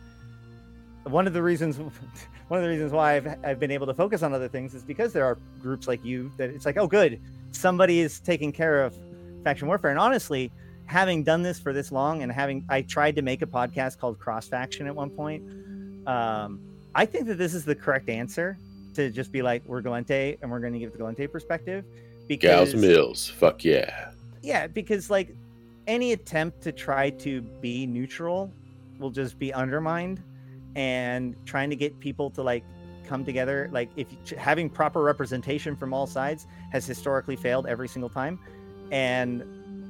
[1.05, 1.79] One of the reasons,
[2.49, 4.83] one of the reasons why I've I've been able to focus on other things is
[4.83, 7.21] because there are groups like you that it's like, oh, good,
[7.53, 8.95] somebody is taking care of
[9.45, 9.91] faction warfare.
[9.91, 10.51] And honestly,
[10.87, 14.19] having done this for this long and having I tried to make a podcast called
[14.19, 15.45] Cross Faction at one point,
[16.09, 16.61] um,
[16.95, 18.59] I think that this is the correct answer
[18.95, 21.85] to just be like we're Gallente and we're going to give the Gallente perspective
[22.27, 24.11] because Gals Mills, fuck yeah.
[24.43, 25.35] yeah, because like
[25.87, 28.53] any attempt to try to be neutral
[28.99, 30.23] will just be undermined,
[30.75, 32.65] and trying to get people to like
[33.07, 38.11] come together, like if having proper representation from all sides has historically failed every single
[38.11, 38.39] time,
[38.91, 39.43] and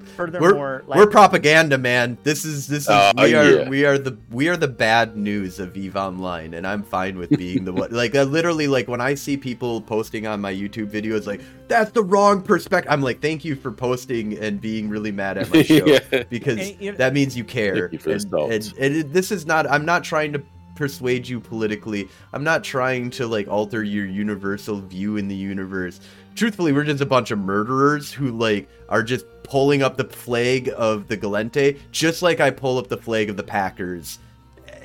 [0.06, 2.16] Furthermore, like, We're propaganda, man.
[2.22, 3.68] This is this is Oh, we are yeah.
[3.68, 7.30] we are the we are the bad news of Eve Online, and I'm fine with
[7.30, 7.90] being the one.
[7.96, 11.90] Like uh, literally, like when I see people posting on my YouTube videos, like that's
[11.90, 12.90] the wrong perspective.
[12.92, 16.22] I'm like, thank you for posting and being really mad at my show Yeah.
[16.30, 17.88] because And, you know- that means you care.
[17.90, 19.70] Thank you for the and, and, and it- this is not.
[19.70, 20.42] I'm not trying to
[20.76, 22.06] persuade you politically.
[22.34, 26.00] I'm not trying to like alter your universal view in the universe.
[26.36, 30.70] Truthfully, we're just a bunch of murderers who like are just pulling up the flag
[30.76, 34.18] of the Gallente, just like I pull up the flag of the Packers.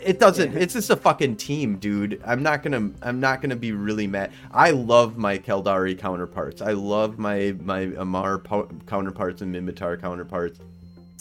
[0.02, 0.56] It doesn't.
[0.56, 2.22] It's just a fucking team, dude.
[2.26, 2.92] I'm not gonna.
[3.02, 4.32] I'm not gonna be really mad.
[4.52, 6.62] I love my Caldari counterparts.
[6.62, 10.60] I love my my Amarr po- counterparts and Minmatar counterparts.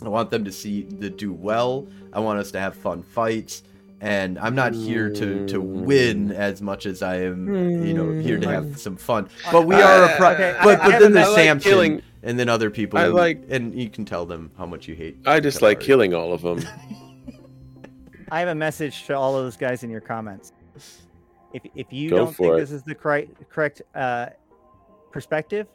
[0.03, 1.89] I want them to see to do well.
[2.13, 3.65] I want us to have fun fights.
[4.03, 8.39] And I'm not here to to win as much as I am, you know, here
[8.39, 9.29] to have some fun.
[9.53, 11.71] But we are a pro- Okay, I- but I but then there's I like Samson,
[11.71, 12.99] killing- and then other people.
[12.99, 15.19] I like- and you can tell them how much you hate.
[15.27, 15.85] I just like Caldari.
[15.85, 16.61] killing all of them.
[18.33, 20.53] I have a message to all of those guys in your comments.
[21.53, 22.57] If if you Go don't think it.
[22.61, 24.27] this is the correct correct uh,
[25.13, 25.67] perspective,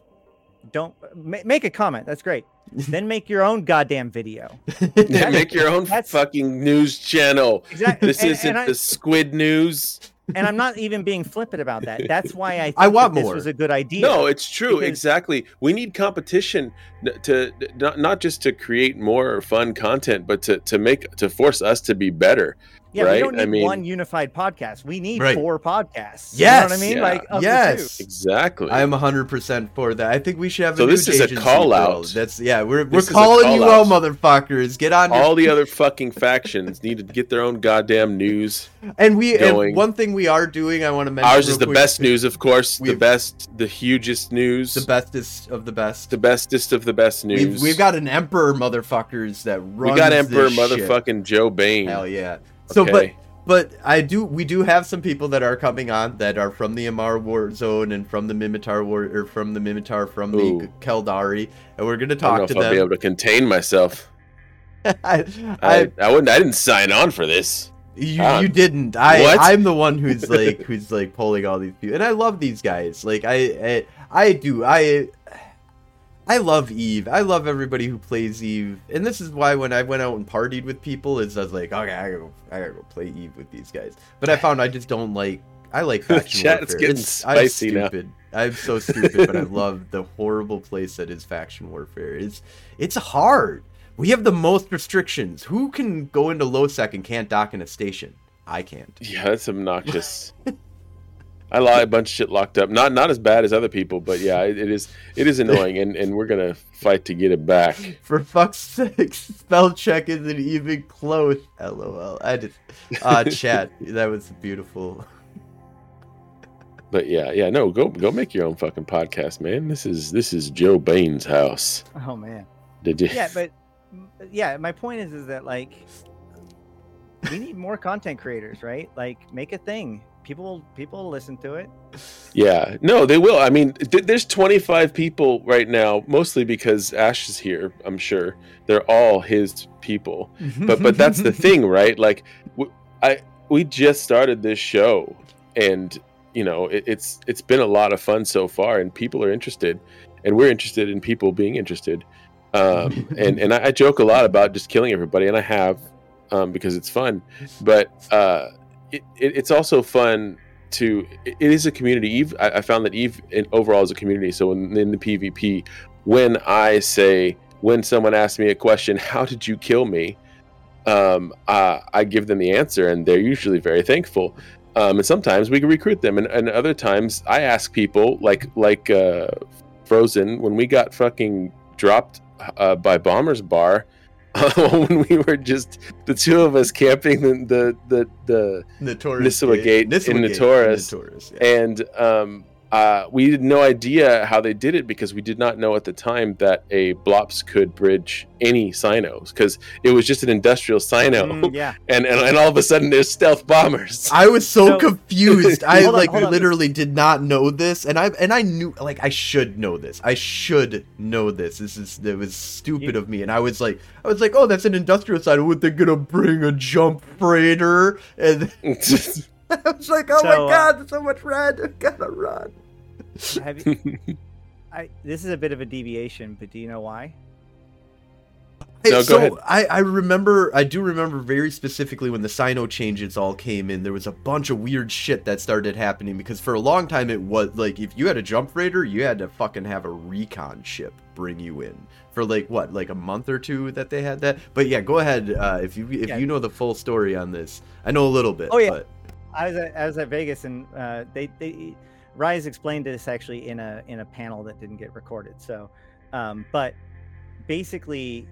[0.71, 2.05] don't ma- make a comment.
[2.05, 2.45] That's great.
[2.71, 4.49] Then make your own goddamn video.
[5.09, 7.63] Make your own That's- fucking news channel.
[7.71, 8.07] Exactly.
[8.07, 9.99] This and, isn't and, I, the Squid News.
[10.33, 12.01] and I'm not even being flippant about that.
[12.07, 13.35] That's why I think I want that this more.
[13.35, 14.01] was a good idea.
[14.01, 14.75] No, it's true.
[14.79, 15.45] Because- Exactly.
[15.61, 16.71] We need competition
[17.23, 21.61] to not not just to create more fun content, but to to make to force
[21.61, 22.57] us to be better.
[22.95, 24.85] Yeah, we don't I need mean- one unified podcast.
[24.85, 25.35] We need Right.
[25.35, 26.33] four podcasts.
[26.33, 26.39] Yes.
[26.39, 26.97] you know what I mean?
[26.97, 27.03] Yeah.
[27.03, 27.99] Like Yes.
[27.99, 28.69] Exactly.
[28.71, 30.11] I am 100% for that.
[30.11, 31.77] I think we should have So a this is a call bro.
[31.77, 32.07] out.
[32.13, 34.03] That's yeah, we're we're This is a calling you call out, out.
[34.03, 34.77] motherfuckers.
[34.77, 38.69] Get on your All the other fucking factions need to get their own goddamn news.
[38.97, 39.69] and we going.
[39.69, 40.83] and one thing we are doing.
[40.83, 42.77] I want to mention Ours is the quick, best news, of course.
[42.77, 44.73] The We've- best, the hugest news.
[44.73, 46.09] the bestest of the best.
[46.11, 47.39] the bestest of the best news.
[47.45, 49.93] We've, we've got an emperor, motherfuckers that runs.
[49.93, 50.87] we got Emperor this shit.
[50.89, 51.87] motherfucking Joe Bain.
[51.87, 52.37] Hell yeah.
[52.67, 53.15] So, but Okay.
[53.45, 56.75] but I do we do have some people that are coming on that are from
[56.75, 60.69] the Amarr War Zone and from the Minmatar War or from the Minmatar from the
[60.81, 63.45] Caldari, and we're gonna I don't talk know to if I'll be able to contain
[63.45, 64.09] myself.
[65.03, 65.25] I,
[65.63, 66.29] I, I, wouldn't.
[66.29, 67.71] I didn't sign on for this.
[67.95, 68.95] you, you didn't.
[68.95, 69.39] I What?
[69.41, 72.61] I'm the one who's like who's like pulling all these people, and I love these
[72.61, 73.03] guys.
[73.03, 74.63] Like I I, I do.
[74.63, 75.09] I
[76.27, 77.07] I love Eve.
[77.07, 80.27] I love everybody who plays Eve, and this is why when I went out and
[80.27, 83.09] partied with people, is I was like, okay, I gotta go, I gotta go play
[83.15, 83.95] Eve with these guys.
[84.19, 85.41] But I found I just don't like.
[85.73, 86.77] I like faction Chat's warfare.
[86.79, 87.87] getting It's- I'm spicy now.
[87.87, 88.11] stupid.
[88.33, 92.15] I'm so stupid, but I love the horrible place that is faction warfare.
[92.15, 92.41] It's
[92.77, 93.63] it's hard.
[93.97, 95.43] We have the most restrictions.
[95.43, 98.13] Who can go into low sec and can't dock in a station?
[98.47, 98.97] I can't.
[99.01, 100.33] Yeah, that's obnoxious.
[101.55, 102.69] I lie a bunch of shit locked up.
[102.69, 105.77] Not not as bad as other people, but yeah, it, it is it is annoying,
[105.77, 107.75] and, and we're gonna fight to get it back.
[108.03, 111.37] For fuck's sake, spell check isn't even close.
[111.61, 112.17] LOL.
[112.21, 112.59] I just
[113.01, 113.71] uh chat.
[113.79, 115.07] That was beautiful.
[116.91, 119.69] But yeah, yeah, no, go go make your own fucking podcast, man.
[119.69, 121.85] This is this is Joe Bain's house.
[122.05, 122.45] Oh man.
[122.83, 123.07] Did you?
[123.13, 123.51] Yeah, but
[124.29, 125.71] yeah, my point is is that like
[127.31, 128.89] we need more content creators, right?
[128.97, 130.03] Like make a thing.
[130.25, 131.69] People people listen to it.
[132.33, 133.37] Yeah, no, they will.
[133.37, 137.71] I mean, th- there's 25 people right now, mostly because Ash is here.
[137.85, 138.35] I'm sure
[138.65, 140.31] they're all his people.
[140.61, 141.97] But but that's the thing, right?
[141.99, 142.23] Like,
[142.57, 142.73] w-
[143.03, 143.19] I
[143.49, 145.15] we just started this show,
[145.55, 145.95] and
[146.33, 149.31] you know, it, it's it's been a lot of fun so far, and people are
[149.31, 149.79] interested,
[150.23, 152.03] and we're interested in people being interested.
[152.55, 155.77] Um, and and I, I joke a lot about just killing everybody, and I have
[156.31, 157.21] um, because it's fun.
[157.61, 158.49] But uh,
[158.95, 160.37] it, it, it's also fun
[160.71, 161.07] to.
[161.25, 162.09] It, is a community.
[162.09, 164.31] Eve, I, I found that Eve overall is a community.
[164.31, 165.67] So in, in the PvP,
[166.05, 170.17] when I say when someone asks me a question, "How did you kill me?"
[170.85, 174.35] Um, uh, I give them the answer, and they're usually very thankful.
[174.75, 178.49] Um, and sometimes we can recruit them, and, and other times I ask people, like
[178.55, 179.27] like uh,
[179.85, 182.21] Frozen, when we got fucking dropped
[182.57, 183.85] uh, by Bomber's Bar.
[184.55, 189.63] when we were just the two of us camping the the the, the Notorious Nisuwa
[189.63, 190.91] Gate in Notorious.
[190.91, 191.47] Notorious, yeah.
[191.47, 192.43] and um,
[192.75, 195.83] uh, we had no idea how they did it because we did not know at
[195.85, 200.79] the time that a Blops could bridge any Cynos because it was just an industrial
[200.81, 201.75] Cyno, Mm, yeah.
[201.89, 204.09] and, and and all of a sudden there's stealth bombers.
[204.11, 205.63] I was so, So- confused.
[205.75, 206.31] I on, like hold on.
[206.31, 210.01] literally did not know this, and I and I knew like I should know this.
[210.03, 211.59] I should know this.
[211.59, 214.33] This is it was stupid You- of me, and I was like, I was like,
[214.35, 215.39] oh, that's an industrial side.
[215.39, 217.99] What they're gonna bring a jump freighter?
[218.17, 221.61] And I was like, oh So, my uh, god, there's so much red.
[221.63, 222.51] I gotta run.
[223.43, 223.77] Have you,
[224.71, 227.13] I, this is a bit of a deviation, but do you know why?
[228.83, 229.33] Hey, No, go so ahead.
[229.45, 233.83] I, I remember I do remember very specifically when the Cyno changes all came in,
[233.83, 237.09] there was a bunch of weird shit that started happening because for a long time
[237.09, 239.89] it was like if you had a jump raider, you had to fucking have a
[239.89, 241.75] recon ship bring you in
[242.11, 244.37] for like what, like a month or two that they had that.
[244.53, 246.17] But yeah, go ahead uh, if you if Yeah.
[246.17, 247.61] you know the full story on this.
[247.85, 248.49] I know a little bit.
[248.51, 248.69] Oh, yeah.
[248.69, 248.87] But
[249.33, 251.75] I was at, I was at Vegas and uh, they they
[252.15, 255.41] Rise explained this actually in a in a panel that didn't get recorded.
[255.41, 255.69] So,
[256.13, 256.73] um, but
[257.47, 258.27] basically,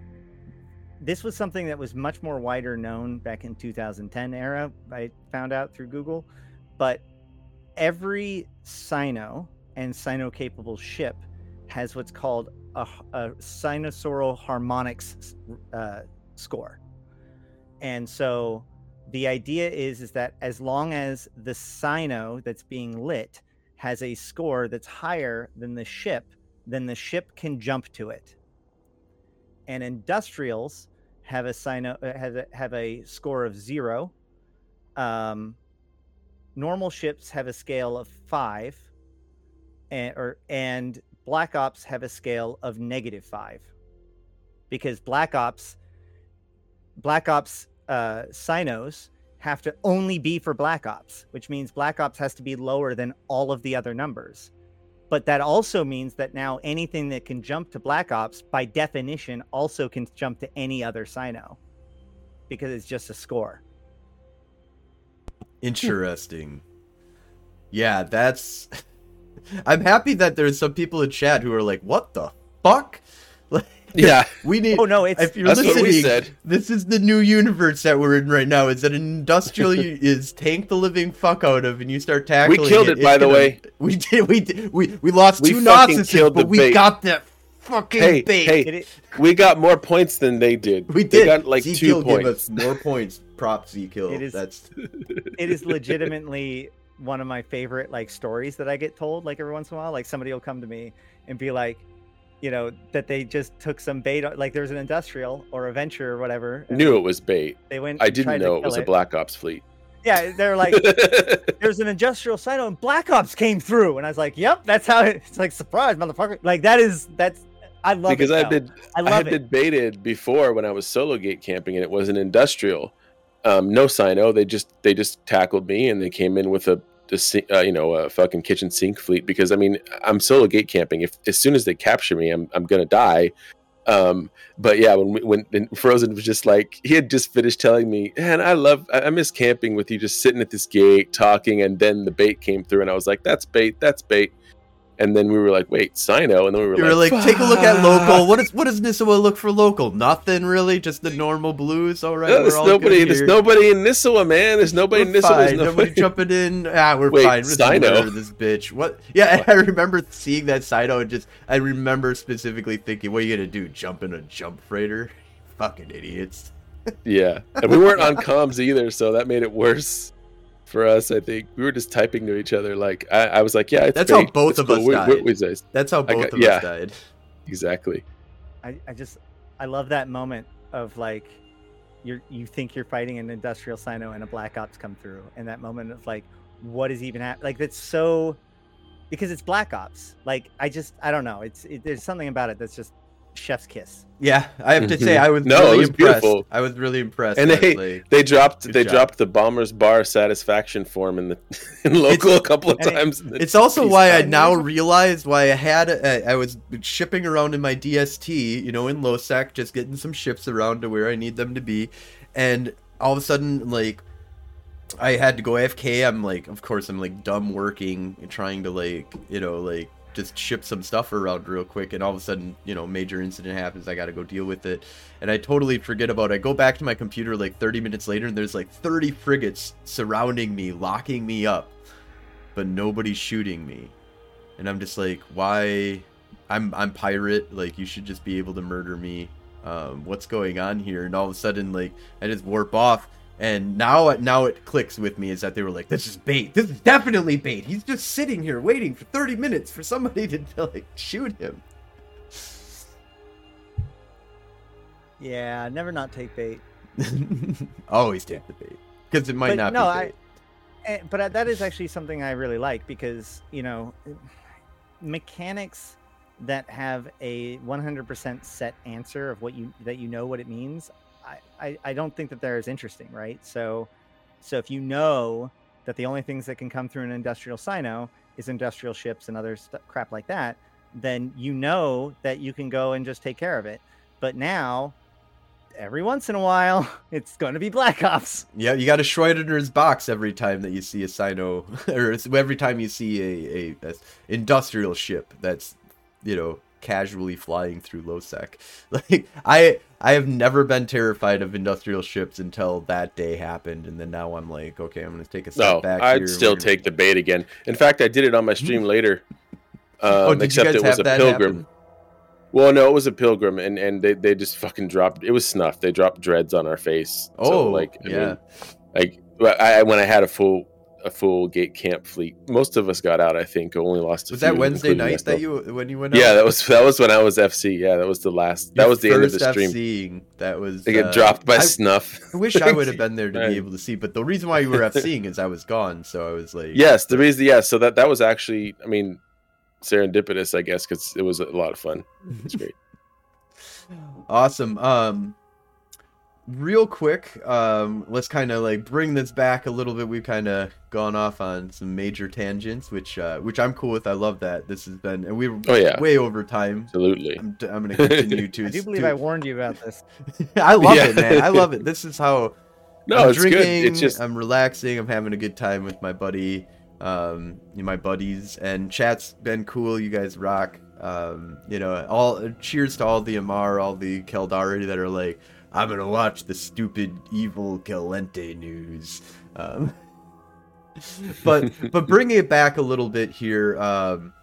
[1.01, 4.71] this was something that was much more wider known back in 2010 era.
[4.91, 6.25] I found out through Google,
[6.77, 7.01] but
[7.75, 11.17] every Cyno and Cyno capable ship
[11.67, 12.85] has what's called a
[13.39, 15.35] cynosural harmonics
[15.73, 16.01] uh,
[16.35, 16.79] score,
[17.81, 18.63] and so
[19.11, 23.42] the idea is is that as long as the cyno that's being lit
[23.83, 26.25] has a score that's higher than the ship
[26.65, 28.35] then the ship can jump to it.
[29.67, 30.87] And industrials
[31.23, 34.11] have a cyno uh, have a, have a score of zero.
[34.95, 35.55] Um,
[36.55, 38.77] normal ships have a scale of five
[39.91, 43.61] and or and black ops have a scale of negative five.
[44.69, 45.77] Because black ops
[46.97, 49.09] black ops uh, cynos
[49.43, 52.95] have to only be for black ops which means black ops has to be lower
[52.95, 54.51] than all of the other numbers
[55.09, 59.43] but that also means that now anything that can jump to black ops by definition
[59.51, 61.57] also can jump to any other cyno
[62.49, 63.61] because it's just a score
[65.61, 65.67] hmm.
[65.67, 66.61] Interesting.
[67.71, 68.69] yeah, that's.
[69.65, 72.31] I'm happy that there's some people in chat who are like, "What the
[72.63, 73.01] fuck?"
[73.49, 74.25] Like, Yeah.
[74.43, 74.79] we need.
[74.79, 76.29] oh no it's if you're That's what listening, we said.
[76.43, 78.67] this is the new universe that we're in right now.
[78.67, 82.61] Is that an industrial is tank the living fuck out of, and you start tackling.
[82.61, 83.61] We killed it, it's by the gonna- way.
[83.79, 84.27] We did.
[84.29, 84.71] We did.
[84.71, 86.73] We we lost We two fucking Narcissists, killed but we bait.
[86.73, 87.23] got that
[87.59, 88.45] fucking Hey, bait.
[88.45, 88.87] hey, it,
[89.19, 90.93] We got more points than they did.
[90.93, 91.25] we They did.
[91.25, 92.29] got like two Z-Kill gave points.
[92.29, 93.19] us more points.
[93.37, 94.11] Prop Z kill.
[94.11, 94.69] It is- That's
[95.37, 99.51] it is legitimately one of my favorite like stories that I get told like every
[99.51, 99.91] once in a while.
[99.91, 100.93] Like somebody will come to me
[101.27, 101.77] and be like,
[102.43, 104.25] you know, that they just took some bait.
[104.37, 106.65] Like there's an industrial or a venture or whatever.
[106.69, 107.57] Knew it was bait.
[107.69, 108.01] They went.
[108.01, 109.63] I didn't know it was a Black Ops fleet.
[110.03, 110.73] Yeah, they're like,
[111.61, 114.85] there's an industrial silo and Black Ops came through, and I was like, yep, that's
[114.85, 116.37] how it, it's like surprise, motherfucker.
[116.43, 117.45] Like that is that's
[117.85, 118.35] I love because it.
[118.35, 119.31] I've been I I had it.
[119.31, 122.93] been baited before when I was solo gate camping and it was an industrial.
[123.45, 124.33] Um, no Cyno.
[124.33, 126.81] They just they just tackled me and they came in with a,
[127.17, 130.67] si- uh, you know a fucking kitchen sink fleet because I mean I'm solo gate
[130.67, 131.01] camping.
[131.01, 133.31] If as soon as they capture me, I'm I'm gonna die.
[133.85, 138.13] Um, but yeah, when when Frozen was just like he had just finished telling me,
[138.17, 141.61] man, I love I, I miss camping with you, just sitting at this gate talking,
[141.61, 144.33] and then the bait came through, and I was like, that's bait, that's bait.
[144.99, 147.25] And then we were like, wait, Cyno, and then we were You like, were like,
[147.25, 148.27] take a look at local.
[148.27, 149.89] What is what does Nisuwa look for local?
[149.91, 152.03] Nothing really, just the normal blues.
[152.03, 152.99] All right, No, we're there's all nobody.
[152.99, 153.27] good There's here.
[153.27, 154.57] nobody in Nisuwa, man.
[154.59, 155.21] There's nobody in We're Nisuwa.
[155.29, 155.57] fine.
[155.57, 155.93] Nobody nobody.
[156.01, 156.67] jumping in.
[156.67, 157.37] Ah, we're Wait, fine.
[157.43, 158.13] We're just gonna Cyno.
[158.13, 158.71] this bitch.
[158.71, 158.99] What?
[159.15, 163.35] Yeah, I remember seeing that Cyno and just I remember specifically thinking, what are you
[163.35, 163.67] gonna do?
[163.69, 165.09] Jump in a jump freighter?
[165.57, 166.51] Fucking idiots.
[167.03, 170.11] Yeah, and we weren't on comms either, so that made it worse
[170.73, 171.11] for us.
[171.11, 172.75] I think we were just typing to each other.
[172.75, 174.75] Like I, I was like, "Yeah, it's That's how both It's of cool.
[174.75, 175.23] us We- we- died.
[175.23, 176.55] we says- That's how both got- of yeah.
[176.57, 176.91] us died.
[177.47, 178.03] exactly.
[178.63, 179.19] I, I just
[179.59, 181.25] I love that moment of like
[182.03, 185.47] you're you think you're fighting an industrial cyno and a black ops come through and
[185.47, 186.23] that moment of like
[186.61, 188.35] what is even happening like that's so
[189.09, 192.49] because it's black ops like i just i don't know it's it, there's something about
[192.49, 192.93] it that's just
[193.35, 195.19] chef's kiss Yeah, I have to say Mhm.
[195.19, 196.21] I was No, really it was impressed.
[196.21, 196.47] beautiful.
[196.49, 197.39] I was really impressed.
[197.39, 198.03] And they- actually.
[198.09, 198.63] They dropped.
[198.63, 198.93] Good they job.
[198.93, 201.37] dropped the bombers bar satisfaction form in the
[201.83, 203.21] in local a couple of and it- times.
[203.33, 207.59] It's also why I now realize why I had I, I was shipping around in
[207.59, 211.15] my DST, you know, in low sec, just getting some ships around to where I
[211.15, 211.89] need them to be,
[212.33, 214.01] and all of a sudden, like,
[214.99, 216.07] I had to go AFK.
[216.07, 219.89] I'm like, of course, I'm like dumb working, and trying to like, you know, like
[220.13, 223.21] just ship some stuff around real quick, and all of a sudden, you know, major
[223.21, 223.87] incident happens.
[223.87, 224.83] I got to go deal with it,
[225.21, 226.35] and I totally forget about it.
[226.35, 229.75] I go back to my computer like 30 minutes later, and there's like 30 frigates
[229.83, 231.69] surrounding me, locking me up
[232.55, 233.89] but nobody's shooting me.
[234.57, 236.03] And I'm just like, why?
[236.49, 237.53] I'm I'm pirate.
[237.53, 239.29] Like you should just be able to murder me.
[239.63, 241.05] Um, what's going on here?
[241.05, 243.07] And all of a sudden, like I just warp off.
[243.43, 246.53] And now now it clicks with me is that they were like, this is bait.
[246.53, 247.65] This is definitely bait.
[247.65, 250.41] He's just sitting here waiting for 30 minutes for somebody to
[250.73, 251.61] like shoot him.
[255.19, 256.59] yeah never not take bait
[257.89, 258.77] Always take the bait
[259.09, 260.15] because it might But not no, be I- bait.
[260.85, 263.93] Eh, but uh, that is actually something I really like because you know
[265.01, 265.95] mechanics
[266.41, 270.91] that have a 100% set answer of what you that you know what it means,
[271.59, 273.39] I, I, don't think that they're as interesting, right?
[273.45, 273.87] So,
[274.41, 275.49] so if you know
[275.85, 279.37] that the only things that can come through an industrial cyno is industrial ships and
[279.37, 280.57] other st- crap like that,
[280.95, 283.81] then you know that you can go and just take care of it.
[284.19, 284.93] But now,
[285.77, 288.45] every once in a while, it's going to be Black Ops.
[288.55, 291.65] Yeah, you got a Schrodinger's box every time that you see a Cyno,
[292.33, 293.93] or every time you see a, a, a
[294.27, 295.75] industrial ship that's,
[296.23, 298.55] you know, casually flying through Lowsec.
[298.91, 303.99] Like I I have never been terrified of industrial ships until that day happened, and
[303.99, 306.01] then now I'm like, okay, I'm gonna take a step No, back.
[306.01, 307.45] I'd still we're gonna- take the bait again.
[307.65, 309.23] In fact, I did it on my stream later.
[310.01, 311.31] Um, Oh, did you except guys it was a pilgrim.
[311.59, 311.67] happen?
[312.51, 315.23] Well, no, it was a pilgrim, and and they, they just fucking dropped.
[315.23, 315.79] It was snuff.
[315.79, 317.29] They dropped dreads on our face.
[317.39, 318.25] Oh, so, like I yeah.
[318.25, 318.37] mean,
[318.93, 319.21] like
[319.61, 320.67] I, I- when I had a full
[321.05, 323.35] a full gate camp fleet, most of us got out.
[323.35, 324.31] I think only lost.
[324.31, 326.15] A Was that few, Wednesday including night that you when you went?
[326.15, 326.33] Yeah, out?
[326.35, 327.77] that was that was when I was FC.
[327.77, 328.73] Yeah, that was the last.
[328.75, 329.71] That was the end of the stream.
[329.71, 330.83] FCing, that was.
[330.83, 332.19] They get uh, dropped by I, snuff.
[332.33, 333.49] I wish I would have been there to Right.
[333.49, 336.03] be able to see, but the reason why you were FCing is I was gone,
[336.03, 337.45] so I was like, Yes, the reason.
[337.45, 338.75] Yeah, so that that was actually.
[338.83, 339.19] I mean,
[339.81, 342.03] serendipitous, I guess, because it was a lot of fun.
[342.45, 342.75] It's great.
[344.29, 344.77] Awesome.
[344.77, 345.35] Um
[346.47, 350.07] real quick, um let's kind of like bring this back a little bit.
[350.07, 354.07] We've kind of gone off on some major tangents, which uh which I'm cool with.
[354.07, 354.67] I love that.
[354.67, 355.99] This has been and we were Oh, yeah.
[355.99, 356.83] way over time.
[356.85, 357.37] Absolutely.
[357.39, 360.03] I'm, I'm going to continue to I do believe to- I warned you about this.
[360.57, 361.07] I love Yeah.
[361.07, 361.41] it, man.
[361.41, 361.83] I love it.
[361.85, 362.55] This is how
[363.07, 363.85] No, I'm it's drinking, good.
[363.91, 364.97] It's just I'm relaxing.
[364.97, 366.65] I'm having a good time with my buddy,
[367.01, 369.99] um, my buddies, and chat's been cool.
[369.99, 370.79] You guys rock.
[371.01, 375.37] Um, you know, all cheers to all the Amarr, all the Caldari that are like,
[375.73, 379.21] I'm gonna watch the stupid evil Gallente news.
[379.55, 379.93] Um,
[381.43, 384.33] but but bringing it back a little bit here, um,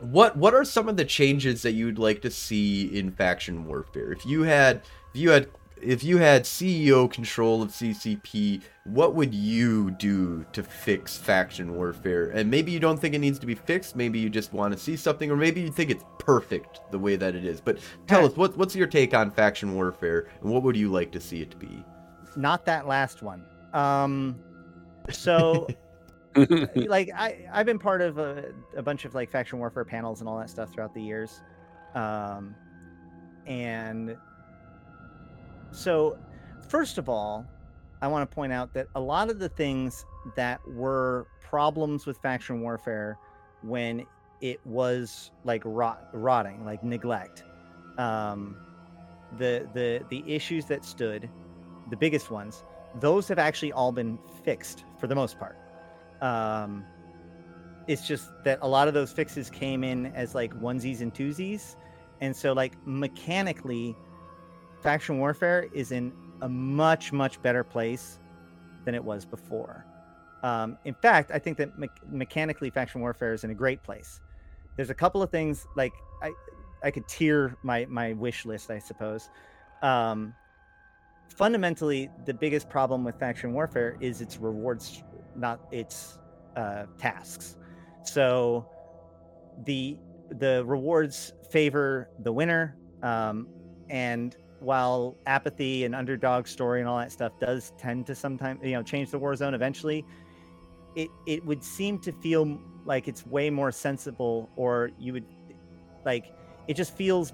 [0.00, 4.12] what what are some of the changes that you'd like to see in faction warfare?
[4.12, 4.82] If you had
[5.14, 5.48] if you had
[5.80, 12.30] if you had CEO control of CCP, what would you do to fix faction warfare?
[12.30, 13.96] And maybe you don't think it needs to be fixed.
[13.96, 17.16] Maybe you just want to see something, or maybe you think it's perfect the way
[17.16, 17.60] that it is.
[17.60, 21.12] But tell us, what, what's your take on faction warfare, and what would you like
[21.12, 21.84] to see it to be?
[22.36, 23.44] Not that last one.
[23.72, 24.38] Um,
[25.10, 25.66] so
[26.74, 30.28] like I I've been part of a, a bunch of like faction warfare panels and
[30.28, 31.40] all that stuff throughout the years,
[31.94, 32.54] um,
[33.46, 34.16] and
[35.76, 36.18] so
[36.68, 37.46] first of all,
[38.00, 40.04] I want to point out that a lot of the things
[40.34, 43.18] that were problems with faction warfare
[43.62, 44.06] when
[44.40, 47.44] it was like rot, rotting, like neglect,
[47.98, 48.56] um,
[49.38, 51.28] the the the issues that stood,
[51.90, 52.64] the biggest ones,
[53.00, 55.56] those have actually all been fixed for the most part.
[56.20, 56.84] Um,
[57.86, 61.76] it's just that a lot of those fixes came in as like onesies and twosies,
[62.20, 63.96] and so like mechanically,
[64.82, 66.12] faction warfare is in
[66.42, 68.18] a much much better place
[68.84, 69.84] than it was before.
[70.42, 74.20] Um, in fact, I think that me- mechanically, faction warfare is in a great place.
[74.76, 75.92] There's a couple of things like
[76.22, 76.32] I
[76.82, 79.28] I could tier my my wish list, I suppose.
[79.82, 80.34] Um,
[81.28, 85.02] fundamentally, the biggest problem with faction warfare is its rewards,
[85.34, 86.18] not its
[86.54, 87.56] uh, tasks.
[88.04, 88.68] So
[89.64, 89.98] the
[90.30, 93.48] the rewards favor the winner, um,
[93.88, 98.72] and while apathy and underdog story and all that stuff does tend to sometimes you
[98.72, 100.04] know change the war zone eventually,
[100.94, 105.26] it it would seem to feel like it's way more sensible, or you would
[106.04, 106.32] like
[106.68, 107.32] it just feels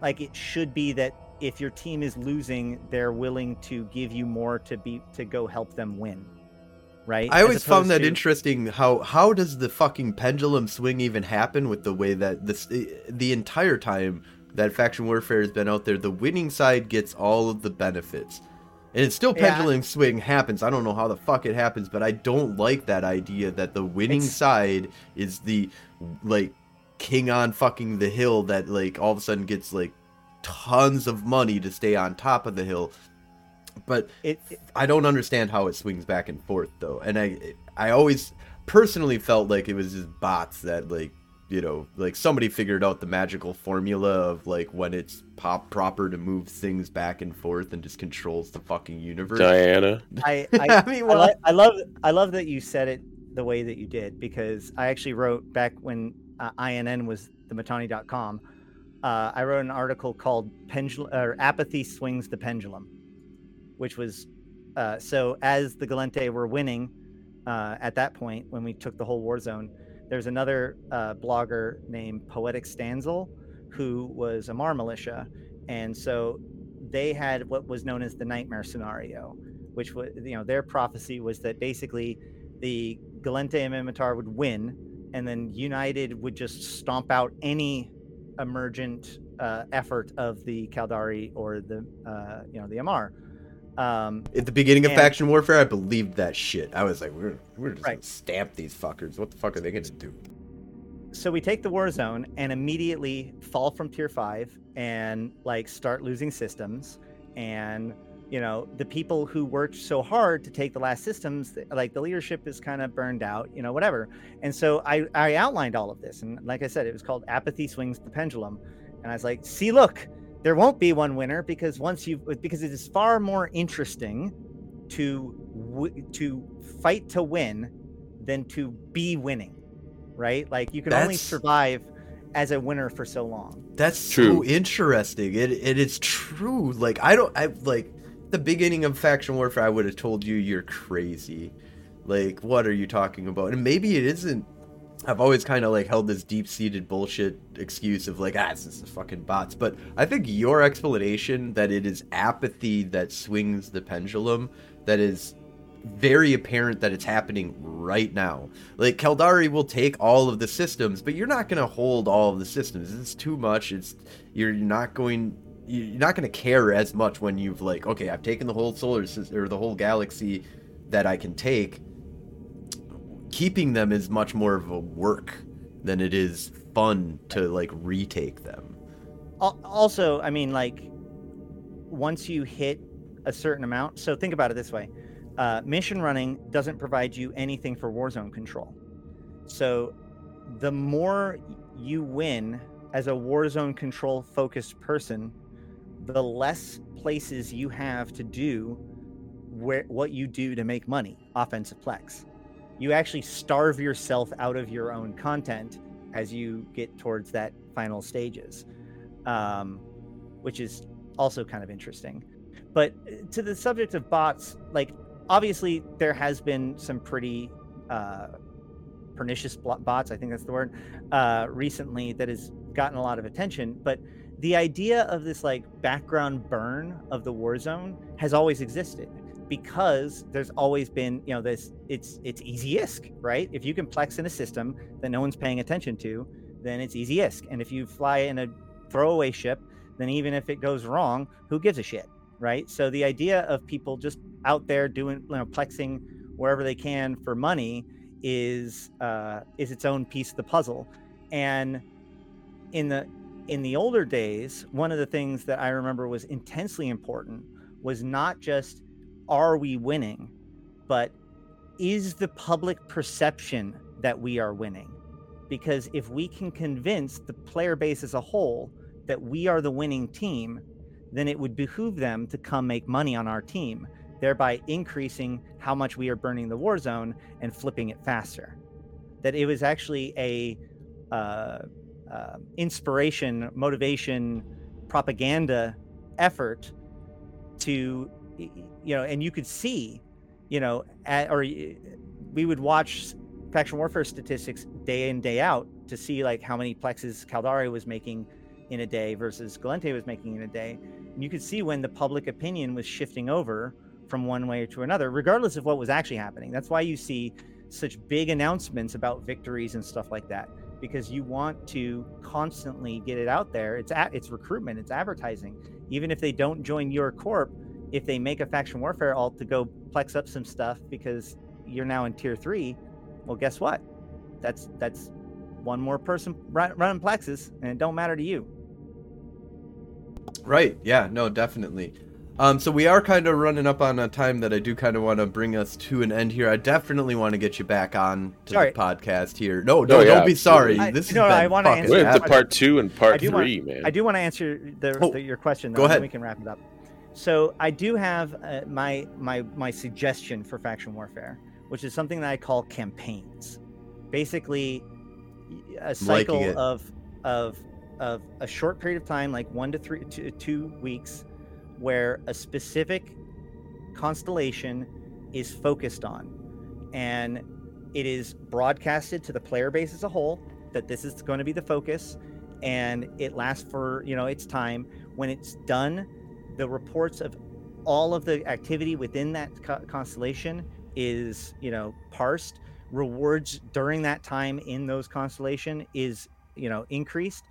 [0.00, 4.26] like it should be that if your team is losing, they're willing to give you
[4.26, 6.24] more to be to go help them win.
[7.06, 7.28] Right?
[7.32, 8.66] I always found that to- interesting.
[8.66, 12.84] How how does the fucking pendulum swing even happen with the way that this eh,
[13.08, 14.22] the entire time
[14.54, 18.40] that faction warfare has been out there, the winning side gets all of the benefits.
[18.94, 19.54] And it's still Yeah.
[19.54, 20.62] pendulum swing happens.
[20.62, 23.72] I don't know how the fuck it happens, but I don't like that idea that
[23.74, 25.70] the winning It's- side is the
[26.24, 26.52] like
[26.98, 29.92] king on fucking the hill that like all of a sudden gets like
[30.42, 32.90] tons of money to stay on top of the hill.
[33.86, 37.38] But it, it- I don't understand how it swings back and forth though, and I
[37.76, 38.32] I always
[38.66, 41.12] personally felt like it was just bots that like
[41.50, 46.08] you know like somebody figured out the magical formula of like when it's pop proper
[46.08, 49.38] to move things back and forth and just controls the fucking universe.
[49.38, 50.00] Diana.
[50.24, 51.74] I, I, I mean, I, well- li- I love
[52.04, 53.02] I love that you said it
[53.34, 57.54] the way that you did because I actually wrote back when uh, INN was the
[57.54, 58.40] Mittani.com.
[59.02, 62.86] Uh, I wrote an article called "Pendulum" or "Apathy Swings the Pendulum,"
[63.76, 64.26] which was
[64.76, 66.90] uh, so as the Gallente were winning
[67.46, 69.70] uh, at that point when we took the whole war zone,
[70.10, 73.28] there's another uh, blogger named Poetic Stanziel
[73.70, 75.26] who was Amarr militia,
[75.68, 76.40] and so
[76.90, 79.36] they had what was known as the nightmare scenario,
[79.74, 82.18] which was you know their prophecy was that basically
[82.58, 84.76] the Gallente and Minmatar would win,
[85.14, 87.92] and then United would just stomp out any
[88.40, 93.12] emergent uh, effort of the Caldari or the uh, you know the Amarr.
[93.78, 96.74] Um, At the beginning of and- faction warfare, I believed that shit.
[96.74, 97.92] I was like, we're we're just Right.
[97.96, 99.18] gonna stamp these fuckers.
[99.18, 100.12] What the fuck are they gonna do?
[101.12, 106.02] so we take the war zone and immediately fall from tier five and like start
[106.02, 107.00] losing systems
[107.34, 107.92] and
[108.30, 112.00] you know the people who worked so hard to take the last systems like the
[112.00, 114.08] leadership is kind of burned out you know whatever
[114.42, 117.24] and so i i outlined all of this and like i said it was called
[117.26, 118.60] apathy swings the pendulum
[119.02, 120.06] and i was like see look
[120.42, 124.32] there won't be one winner because once you because it is far more interesting
[124.88, 125.34] to
[126.12, 126.42] to
[126.82, 127.70] fight to win
[128.24, 129.54] than to be winning
[130.16, 131.82] right like you can only survive
[132.34, 134.36] as a winner for so long That's True.
[134.36, 135.34] so interesting.
[135.34, 136.72] It it is true.
[136.72, 137.92] Like I don't I like
[138.30, 139.64] the beginning of faction warfare.
[139.64, 141.52] I would have told you you're crazy.
[142.04, 143.52] Like what are you talking about?
[143.52, 144.44] And maybe it isn't.
[145.06, 148.66] I've always kind of like held this deep seated bullshit excuse of like ah this
[148.66, 149.54] is fucking bots.
[149.54, 154.50] But I think your explanation that it is apathy that swings the pendulum
[154.84, 155.34] that is
[155.84, 158.50] very apparent that it's happening right now.
[158.76, 162.30] Like Caldari will take all of the systems, but you're not going to hold all
[162.30, 162.92] of the systems.
[162.92, 163.72] It's too much.
[163.72, 163.96] It's
[164.34, 165.36] you're not going
[165.66, 168.74] you're not going to care as much when you've like okay, I've taken the whole
[168.74, 170.44] solar system or the whole galaxy
[170.90, 171.80] that I can take.
[173.30, 175.36] Keeping them is much more of a work
[175.82, 178.76] than it is fun to like retake them.
[179.40, 182.78] Also i mean like once you hit
[183.24, 184.88] a certain amount so think about it this way.
[185.38, 188.74] Uh, mission running doesn't provide you anything for warzone control.
[189.46, 189.94] So
[190.58, 191.38] the more
[191.76, 192.60] you win
[192.92, 195.32] as a warzone control focused person
[196.06, 198.76] the less places you have to do
[199.50, 202.24] where what you do to make money offensive plex
[202.80, 205.78] you actually starve yourself out of your own content
[206.14, 208.64] as you get towards that final stages
[209.26, 209.80] um,
[210.42, 210.82] which is
[211.18, 212.24] also kind of interesting.
[212.72, 214.90] But uh, to the subject of bots, like
[215.28, 217.50] obviously there has been some pretty
[217.88, 218.28] uh,
[219.16, 220.72] pernicious bots, I think that's the word,
[221.12, 223.78] uh, recently that has gotten a lot of attention.
[223.82, 224.00] But
[224.38, 229.08] the idea of this like background burn of the war zone has always existed
[229.50, 233.86] because there's always been you know this it's it's easy isk right if you can
[233.86, 236.26] plex in a system that no one's paying attention to
[236.62, 238.46] then it's easy isk and if you fly in a
[238.90, 239.60] throwaway ship,
[239.96, 242.08] then even if it goes wrong, who gives a shit,
[242.38, 242.68] right?
[242.68, 246.00] So the idea of people just out there doing, you know, plexing
[246.36, 247.84] wherever they can for money
[248.22, 250.88] is uh, is its own piece of the puzzle.
[251.32, 251.80] And
[252.72, 253.06] in the
[253.48, 257.44] in the older days, one of the things that I remember was intensely important
[257.82, 258.82] was not just
[259.30, 260.30] are we winning,
[260.86, 261.12] but
[261.78, 264.90] is the public perception that we are winning?
[265.48, 268.70] Because if we can convince the player base as a whole
[269.06, 270.60] that we are the winning team,
[271.12, 273.86] then it would behoove them to come make money on our team,
[274.20, 278.56] thereby increasing how much we are burning the war zone and flipping it faster.
[279.22, 280.58] That it was actually a
[281.12, 281.58] uh,
[282.12, 284.44] uh, inspiration, motivation,
[284.88, 285.76] propaganda
[286.18, 286.72] effort
[287.60, 288.10] to,
[288.84, 290.00] you know, and you could see,
[290.48, 291.44] you know, at, or
[292.32, 293.14] we would watch
[293.52, 297.86] faction warfare statistics day in day out to see like how many plexes Caldari was
[297.86, 298.26] making
[298.70, 300.78] in a day versus Gallente was making in a day.
[301.14, 303.74] And you could see when the public opinion was shifting over
[304.08, 306.52] from one way to another, regardless of what was actually happening.
[306.52, 307.32] That's why you see
[307.68, 310.48] such big announcements about victories and stuff like that,
[310.80, 313.76] because you want to constantly get it out there.
[313.76, 315.56] It's a, it's recruitment, it's advertising.
[315.90, 317.52] Even if they don't join your corp,
[317.92, 321.36] if they make a faction warfare alt to go plex up some stuff because
[321.66, 322.76] you're now in tier three,
[323.26, 323.80] well, guess what?
[324.40, 325.10] That's that's
[325.62, 328.46] one more person running plexes, and it don't matter to you.
[330.44, 330.78] Right.
[330.82, 331.08] Yeah.
[331.10, 331.28] No.
[331.28, 331.92] Definitely.
[332.38, 334.96] Um, so we are kind of running up on a time that I do kind
[334.96, 336.48] of want to bring us to an end here.
[336.48, 338.70] I definitely want to get you back on to Sorry.
[338.70, 339.62] the podcast here.
[339.62, 340.72] No, no, Oh, yeah, don't be sorry.
[340.78, 340.92] absolutely.
[341.00, 343.14] this I- has no, I wanna fucking answer We're that into part two and part
[343.14, 343.82] I do want- three, man.
[343.84, 345.72] I do want to answer the, Oh, the- your question.
[345.72, 346.00] Though, go and ahead.
[346.02, 346.58] We can wrap it up.
[347.20, 351.38] So I do have uh, my my my suggestion for faction warfare,
[351.68, 353.58] which is something that I call campaigns.
[354.08, 354.82] Basically,
[355.82, 356.90] a cycle of
[357.24, 357.58] of
[357.98, 361.26] of a short period of time, like one to three to two weeks,
[361.78, 363.14] where a specific
[363.94, 364.86] constellation
[365.34, 367.42] is focused on, and
[367.92, 370.40] it is broadcasted to the player base as a whole
[370.72, 372.16] that this is going to be the focus
[372.62, 374.86] and it lasts for you know its time.
[375.16, 376.06] When it's done
[376.60, 377.34] the reports of
[377.86, 380.62] all of the activity within that co- constellation
[380.94, 382.60] is you know parsed.
[382.92, 387.44] Rewards during that time in those constellation is you know increased.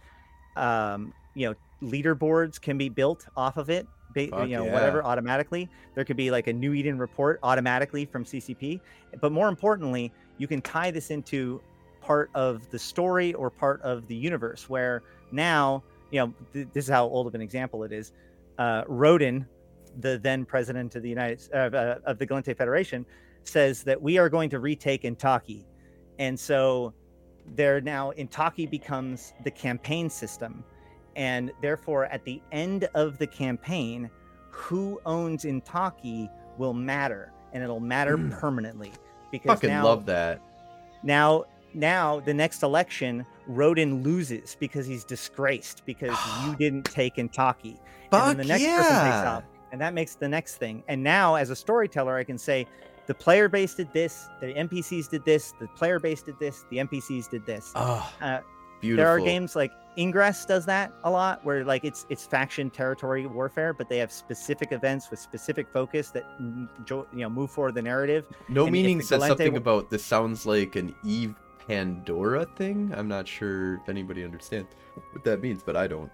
[0.56, 4.74] Um you know leaderboards can be built off of it ba- you know yeah.
[4.74, 5.68] whatever automatically.
[5.96, 8.80] There could be like a new eden report automatically from ccp
[9.22, 11.62] but more importantly you can tie this into
[12.02, 16.86] part of the story or part of the universe where now you know th- this
[16.86, 18.12] is how old of an example it is
[18.60, 19.48] uh Roden
[20.00, 23.06] the then president of the united uh, uh, of the gallente federation
[23.44, 25.66] says that we are going to retake Intaki.
[26.20, 26.94] And so
[27.56, 30.64] there now Intaki becomes the campaign system.
[31.16, 34.10] And therefore, at the end of the campaign,
[34.52, 37.32] who owns Intaki will matter.
[37.54, 38.32] And it'll matter Mm.
[38.40, 38.92] permanently.
[39.32, 40.42] Because Fucking now, love that.
[41.04, 47.72] now now the next election, Roden loses because he's disgraced because you didn't take Intaki.
[47.72, 47.80] and
[48.12, 49.36] Fuck then the next person takes yeah.
[49.38, 52.66] off and that makes the next thing and now as a storyteller i can say
[53.06, 56.78] the player base did this the npcs did this the player base did this the
[56.78, 58.40] npcs did this Oh, Uh,
[58.82, 59.04] beautiful.
[59.06, 63.28] there are games like ingress does that a lot where like it's it's faction territory
[63.28, 66.24] warfare but they have specific events with specific focus that
[66.84, 70.04] jo- you know move forward the narrative No and meaning says Gallente something about this
[70.04, 71.36] sounds like an Eve
[71.70, 72.92] Pandora thing.
[72.96, 74.70] I'm not sure if anybody understands
[75.14, 76.12] what that means, but I don't.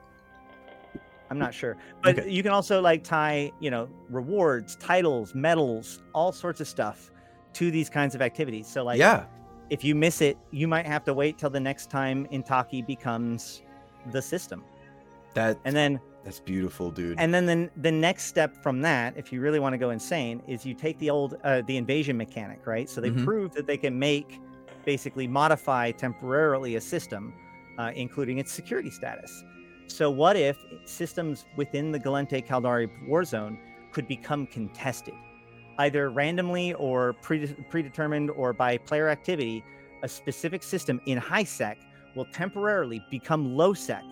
[1.31, 2.29] i'm not sure but Okay.
[2.29, 7.09] you can also like tie you know rewards titles medals all sorts of stuff
[7.53, 9.25] to these kinds of activities so like yeah.
[9.71, 13.63] if you miss it, you might have to wait till the next time Intaki becomes
[14.11, 14.63] the system.
[15.33, 17.19] That And then that's beautiful, dude.
[17.19, 20.43] and then the, the next step from that, if you really want to go insane,
[20.47, 22.87] is you take the old uh, the invasion mechanic, right?
[22.87, 23.23] So they Mhm.
[23.25, 24.39] prove that they can make
[24.85, 27.33] basically modify temporarily a system,
[27.77, 29.43] uh, including its security status.
[29.87, 33.57] So what if systems within the Gallente Caldari war zone
[33.91, 35.13] could become contested,
[35.77, 39.63] either randomly or prede- predetermined or by player activity?
[40.03, 41.77] A specific system in high sec
[42.15, 44.03] will temporarily become low sec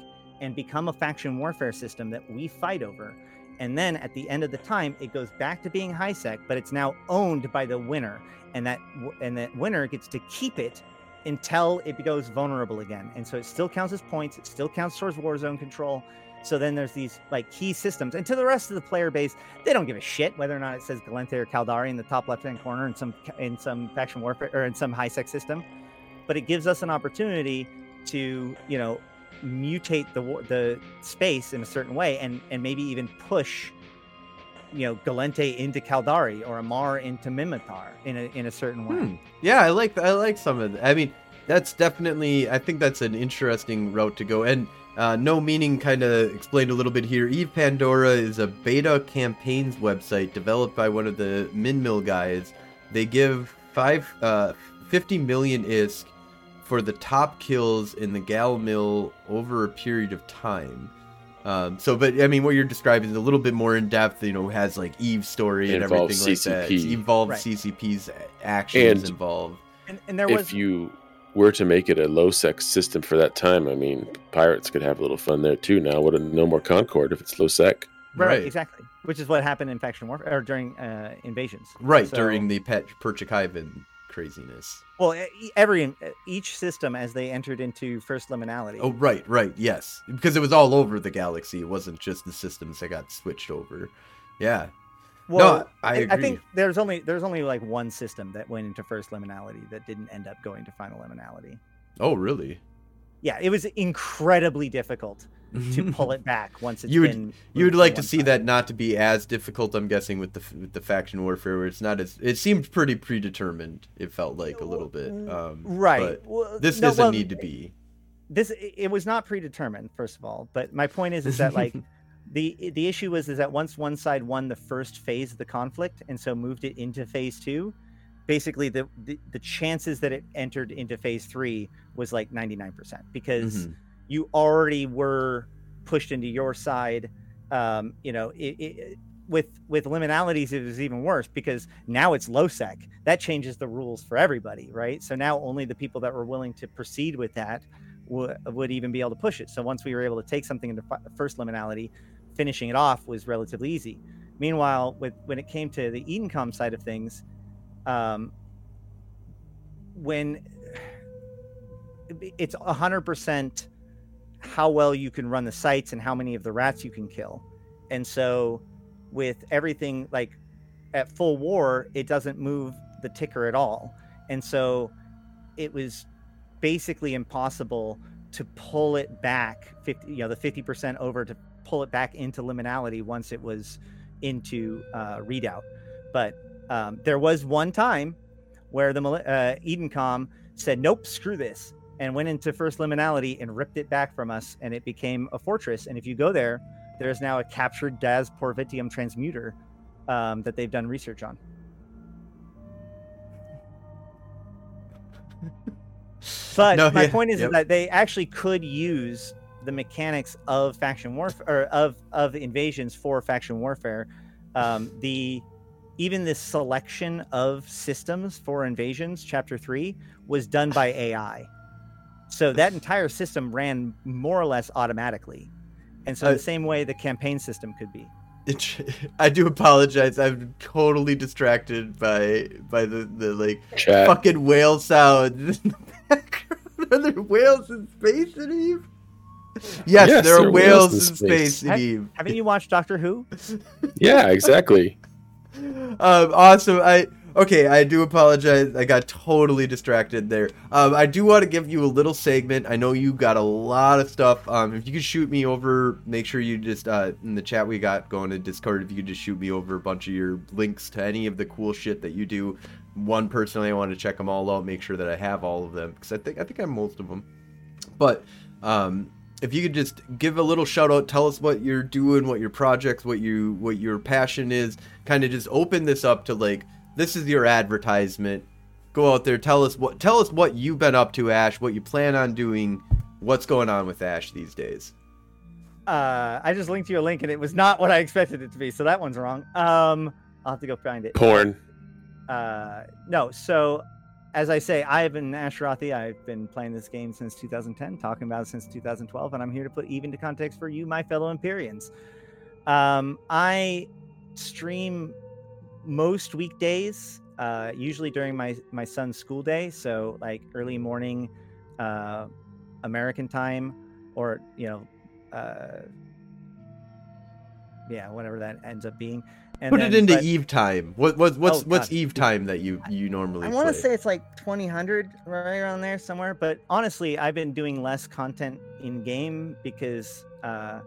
[0.42, 3.16] and become a faction warfare system that we fight over.
[3.60, 6.40] And then at the end of the time, it goes back to being high sec,
[6.48, 8.22] but it's now owned by the winner,
[8.54, 8.80] and that
[9.22, 10.84] and that winner gets to keep it
[11.26, 13.12] until it goes vulnerable again.
[13.16, 14.38] And so it still counts as points.
[14.38, 16.04] It still counts towards war zone control.
[16.44, 19.36] So then there's these like key systems, and to the rest of the player base,
[19.64, 22.04] they don't give a shit whether or not it says Gallente or Caldari in the
[22.04, 25.64] top left-hand corner in some in some faction warfare or in some high sec system.
[26.28, 27.68] But it gives us an opportunity
[28.08, 29.00] to you know
[29.44, 33.72] mutate the the space in a certain way and and maybe even push
[34.74, 38.96] you know Gallente into Caldari or Amarr into Minmatar in a in a certain way.
[38.96, 39.16] Hmm.
[39.42, 40.74] Yeah, I like I like some of.
[40.74, 41.14] The, I mean,
[41.48, 42.50] that's definitely.
[42.50, 44.44] I think that's an interesting route to go.
[44.44, 47.28] And uh, no meaning kind of explained a little bit here.
[47.28, 52.54] Eve Pandora is a beta campaigns website developed by one of the Min Mil guys.
[52.92, 54.54] They give five uh,
[54.90, 56.06] 50 million ISK
[56.66, 60.90] for the top kills in the Gal Mil over a period of time.
[61.46, 64.24] Um, so, but I mean, what you're describing is a little bit more in depth.
[64.24, 66.72] You know, has like Eve's story and Involves everything like that.
[66.72, 66.92] CCP.
[66.94, 67.40] Involved Right.
[67.40, 68.10] CCP's
[68.44, 69.58] actions And- involved.
[69.90, 70.90] And, and there was if you
[71.36, 74.82] were to make it a low sec system for that time, I mean, pirates could
[74.82, 75.82] have a little fun there too.
[75.82, 77.90] Now, what a no more Concord if it's low sec.
[78.16, 78.44] right, right.
[78.46, 81.68] exactly, which is what happened in faction warfare or during uh, invasions.
[81.82, 83.84] Right So- during the Pet Perchikaivan
[84.14, 84.84] craziness.
[85.00, 85.26] Well,
[85.56, 85.96] every
[86.28, 88.80] each system as they entered into first liminality.
[88.80, 91.60] Oh, right, right, yes, because it was all over the galaxy.
[91.60, 93.90] It wasn't just the systems that got switched over.
[94.40, 94.68] Yeah,
[95.30, 96.22] well, I I, agree.
[96.22, 100.10] think there's only there's only like one system that went into first liminality that didn't
[100.10, 101.58] end up going to final liminality.
[102.00, 102.60] Oh, really?
[103.24, 105.26] Yeah, it was incredibly difficult
[105.74, 107.34] to pull it back once it's You would- been.
[107.54, 108.26] You would like to see side.
[108.26, 109.74] that not to be as difficult.
[109.76, 112.96] I'm guessing with the with the faction warfare, where it's not as it seemed pretty
[112.96, 113.88] predetermined.
[113.96, 115.10] It felt like a little bit.
[115.30, 116.20] Um, right.
[116.26, 117.74] Well, this no, doesn't well, need to be.
[118.30, 120.50] This it it was not predetermined, first of all.
[120.52, 121.74] But my point is, is that like
[122.32, 125.46] the the issue was is that once one side won the first phase of the
[125.46, 127.74] conflict and so moved it into phase two,
[128.28, 133.68] basically the the, the chances that it entered into phase three was like 99% because
[133.68, 133.76] Mhm.
[134.08, 135.48] you already were
[135.86, 137.10] pushed into your side.
[137.52, 138.98] Um, you know, it, it,
[139.28, 142.80] with with liminalities, it was even worse because now it's low sec.
[143.06, 145.02] That changes the rules for everybody, right?
[145.04, 147.64] So now only the people that were willing to proceed with that
[148.08, 149.50] would would even be able to push it.
[149.50, 151.90] So once we were able to take something into fi- first liminality,
[152.36, 153.98] finishing it off was relatively easy.
[154.40, 157.24] Meanwhile, with when it came to the Edencom side of things,
[157.86, 158.32] um,
[159.96, 160.46] when
[162.38, 163.68] it's 100%
[164.40, 167.08] how well you can run the sites and how many of the rats you can
[167.08, 167.42] kill.
[167.90, 168.62] And so
[169.12, 170.32] with everything like
[170.94, 173.96] at full war, it doesn't move the ticker at all.
[174.30, 174.92] And so
[175.58, 176.06] it was
[176.60, 178.00] basically impossible
[178.32, 181.36] to pull it back 50 you know the 50% over to
[181.66, 183.80] pull it back into liminality once it was
[184.22, 185.62] into uh, readout
[186.14, 186.34] but
[186.70, 188.16] um, there was one time
[188.72, 193.78] where the uh, edencom said nope screw this and went into first liminality and ripped
[193.78, 196.62] it back from us and it became a fortress and if you go there
[197.00, 199.56] there's now a captured das porvitium transmuter
[200.08, 201.38] um, that they've done research on
[206.56, 207.50] But no, my yeah, point is, yep.
[207.50, 209.34] is, that they actually could use
[209.66, 214.08] the mechanics of faction warfare or of of invasions for faction warfare.
[214.56, 215.42] Um, the
[215.98, 219.96] even the selection of systems for invasions, chapter three,
[220.28, 221.48] was done by AI.
[222.30, 225.52] So that entire system ran more or less automatically,
[226.08, 228.08] and so uh, the same way the campaign system could be.
[228.48, 230.18] It, I do apologize.
[230.18, 234.08] I'm totally distracted by by the the like Chat.
[234.08, 235.76] fucking whale sounds in the
[236.10, 236.92] background.
[236.92, 238.88] Are there whales in space in Eve?
[239.86, 242.10] Yes, yes there are whales, whales in space, space in Eve.
[242.14, 243.26] Haven't you watched Doctor Who?
[243.98, 244.98] yeah, exactly.
[246.00, 246.80] um, awesome.
[246.82, 248.76] I Okay, I do apologize.
[248.76, 250.52] I got totally distracted there.
[250.72, 252.68] Um, I do want to give you a little segment.
[252.70, 254.48] I know you got a lot of stuff.
[254.48, 257.68] Um, if you could shoot me over, make sure you just uh, in the chat
[257.68, 258.84] we got going to Discord.
[258.84, 261.38] If you could just shoot me over a bunch of your links to any of
[261.38, 262.56] the cool shit that you do.
[262.94, 265.66] One personally, I want to check them all out, make sure that I have all
[265.66, 267.26] of them because I think I think I have most of them.
[267.98, 268.24] But
[268.62, 269.12] um,
[269.44, 272.40] if you could just give a little shout out, tell us what you're doing, what
[272.40, 276.34] your projects, what you what your passion is, kind of just open this up to
[276.34, 276.64] like
[276.96, 278.46] this is your advertisement.
[278.94, 281.74] Go out there, tell us what tell us what you've been up to, Ash, what
[281.74, 282.82] you plan on doing,
[283.20, 284.94] what's going on with Ash these days.
[285.86, 288.54] Uh, I just linked you a link and it was not what I expected it
[288.54, 289.42] to be, so that one's wrong.
[289.56, 290.14] Um,
[290.46, 291.16] I'll have to go find it.
[291.16, 291.60] Porn.
[292.30, 293.84] Uh, no, so
[294.34, 295.94] as I say, I have been Ashterothi.
[295.94, 299.64] I've been playing this game since 2010, talking about it since 2012, and I'm here
[299.64, 301.92] to put even to context for you, my fellow Empyreans.
[302.66, 303.88] Um, I
[304.34, 305.14] stream
[305.86, 311.30] most weekdays, uh, usually during my my son's school day, so like early morning,
[311.78, 312.28] uh,
[312.84, 313.76] American time,
[314.16, 314.88] or you know,
[315.38, 315.82] uh,
[317.90, 319.22] yeah, whatever that ends up being.
[319.62, 320.94] And Put then, it into but, Eve time.
[320.98, 323.48] What what what's oh, what's Eve time that you you normally?
[323.48, 326.34] I want to say it's like twenty hundred right around there somewhere.
[326.34, 330.82] But honestly, I've been doing less content in game because, uh,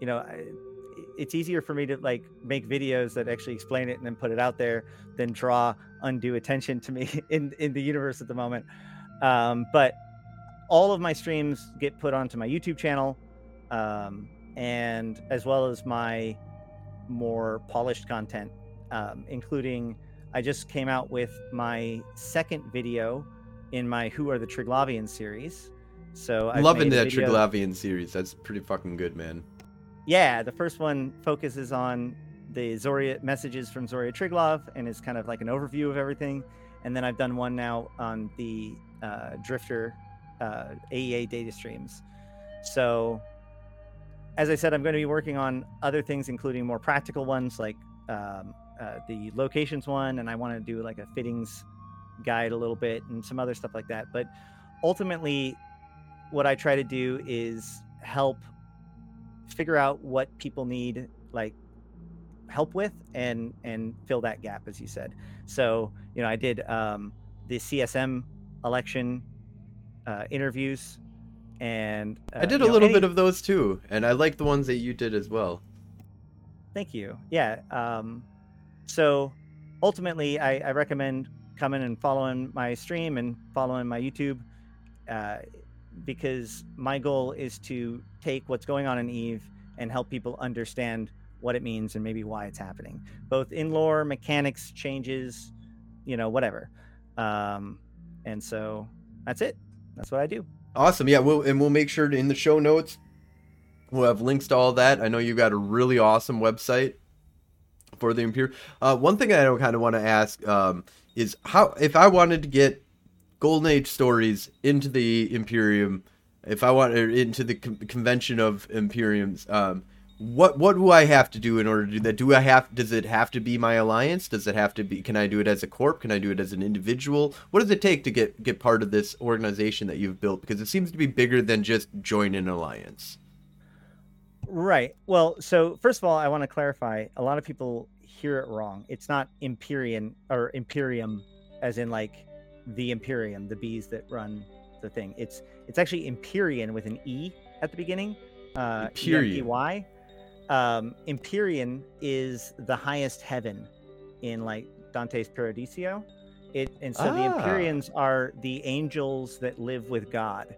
[0.00, 0.18] you know.
[0.18, 0.44] I,
[1.18, 4.30] it's easier for me to like make videos that actually explain it and then put
[4.30, 4.84] it out there
[5.16, 8.64] than draw undue attention to me in in the universe at the moment.
[9.22, 9.94] Um, but
[10.68, 13.16] all of my streams get put onto my YouTube channel,
[13.70, 16.36] um, and as well as my
[17.08, 18.50] more polished content,
[18.90, 19.96] um, including
[20.34, 23.26] I just came out with my second video
[23.72, 25.70] in my Who Are the Triglavian series.
[26.12, 28.12] So I'm loving that Triglavian series.
[28.12, 29.42] That's pretty fucking good, man
[30.06, 32.16] yeah, the first one focuses on
[32.52, 36.42] the Zorya messages from Zorya Triglav and is kind of like an overview of everything.
[36.84, 39.94] And then I've done one now on the uh, Drifter
[40.40, 42.02] uh, AEA data streams.
[42.62, 43.20] So,
[44.36, 47.58] as I said, I'm going to be working on other things, including more practical ones
[47.58, 47.76] like
[48.08, 51.64] um, uh, the locations one, and I want to do like a fittings
[52.24, 54.06] guide a little bit and some other stuff like that.
[54.12, 54.26] But
[54.84, 55.56] ultimately,
[56.30, 58.38] what I try to do is help
[59.48, 61.54] figure out what people need like
[62.48, 65.14] help with and and fill that gap as you said
[65.46, 67.12] so you know i did um
[67.48, 68.22] the csm
[68.64, 69.22] election
[70.06, 70.98] uh, interviews
[71.60, 72.94] and uh, i did a know, little any...
[72.94, 75.62] bit of those too and i like the ones that you did as well
[76.74, 78.22] thank you yeah um
[78.86, 79.32] so
[79.82, 84.40] ultimately i, I recommend coming and following my stream and following my youtube
[85.08, 85.38] uh,
[86.04, 91.10] because my goal is to take what's going on in Eve and help people understand
[91.40, 95.52] what it means and maybe why it's happening, both in lore, mechanics, changes,
[96.04, 96.70] you know, whatever.
[97.16, 97.78] Um,
[98.24, 98.88] and so
[99.24, 99.56] that's it.
[99.96, 100.44] That's what I do.
[100.76, 101.08] Awesome.
[101.08, 101.20] Yeah.
[101.20, 102.98] We'll, and we'll make sure to, in the show notes,
[103.90, 105.00] we'll have links to all that.
[105.00, 106.94] I know you've got a really awesome website
[107.98, 108.54] for the Imperium.
[108.82, 110.84] Uh, one thing I kind of want to ask um,
[111.14, 112.82] is how, if I wanted to get
[113.40, 116.04] Golden Age stories into the Imperium,
[116.46, 119.84] if I want into the con- convention of Imperiums, um,
[120.18, 122.16] what what do I have to do in order to do that?
[122.16, 124.28] Do I have does it have to be my alliance?
[124.28, 126.00] Does it have to be can I do it as a corp?
[126.00, 127.34] Can I do it as an individual?
[127.50, 130.60] What does it take to get get part of this organization that you've built because
[130.60, 133.18] it seems to be bigger than just join an alliance.
[134.48, 134.94] Right.
[135.06, 137.06] Well, so first of all, I want to clarify.
[137.16, 138.84] A lot of people hear it wrong.
[138.88, 141.22] It's not Imperium or Imperium,
[141.62, 142.26] as in like
[142.68, 144.44] the Imperium, the bees that run
[144.80, 145.14] the thing.
[145.18, 148.16] It's it's actually Empyrean with an e at the beginning.
[148.54, 149.24] Uh, Empyrean.
[149.24, 149.86] E-M-P-Y.
[150.48, 153.66] Um, Empyrean is the highest heaven
[154.22, 156.04] in like Dante's Paradiso.
[156.54, 157.36] It and so the Ah.
[157.36, 160.54] Empyreans are the angels that live with God.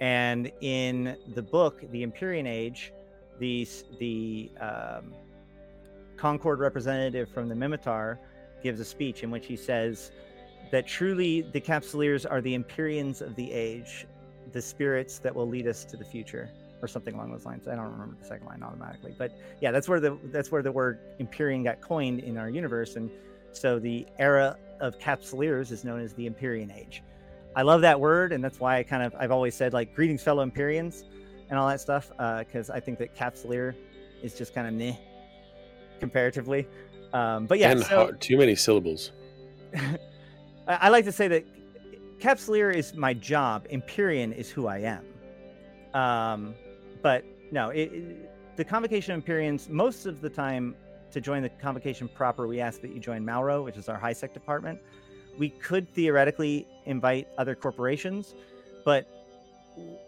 [0.00, 2.92] And in the book, the Empyrean Age,
[3.38, 3.66] the
[3.98, 5.14] the um,
[6.16, 8.18] Concord representative from the Minmatar
[8.62, 10.10] gives a speech in which he says
[10.70, 14.06] that truly the Capsuleers are the Empyreans of the age,
[14.52, 16.50] the spirits that will lead us to the future,
[16.82, 17.66] or something along those lines.
[17.68, 20.72] I don't remember the second line automatically, but yeah, that's where the that's where the
[20.72, 23.10] word Empyrean got coined in our universe, and
[23.52, 27.02] so the era of Capsuleers is known as the Empyrean Age.
[27.56, 30.22] I love that word, and that's why I kind of I've always said like greetings,
[30.22, 31.04] fellow Empyreans,
[31.48, 33.74] and all that stuff, because I think that Capsuleer
[34.22, 34.96] is just kind of meh
[35.98, 36.66] comparatively.
[37.12, 39.12] Um, but yeah, and so hard, too many syllables.
[39.74, 39.98] I,
[40.66, 41.44] I like to say that
[42.20, 43.66] Capsuleer is my job.
[43.70, 45.04] Empyrean is who I am.
[45.94, 46.54] Um,
[47.02, 50.74] but no, it, it- the Convocation of Empyreans, most of the time
[51.12, 54.12] to join the Convocation proper, we ask that you join Mauro, which is our high
[54.12, 54.78] sec department.
[55.38, 58.34] We could theoretically invite other corporations,
[58.84, 59.06] but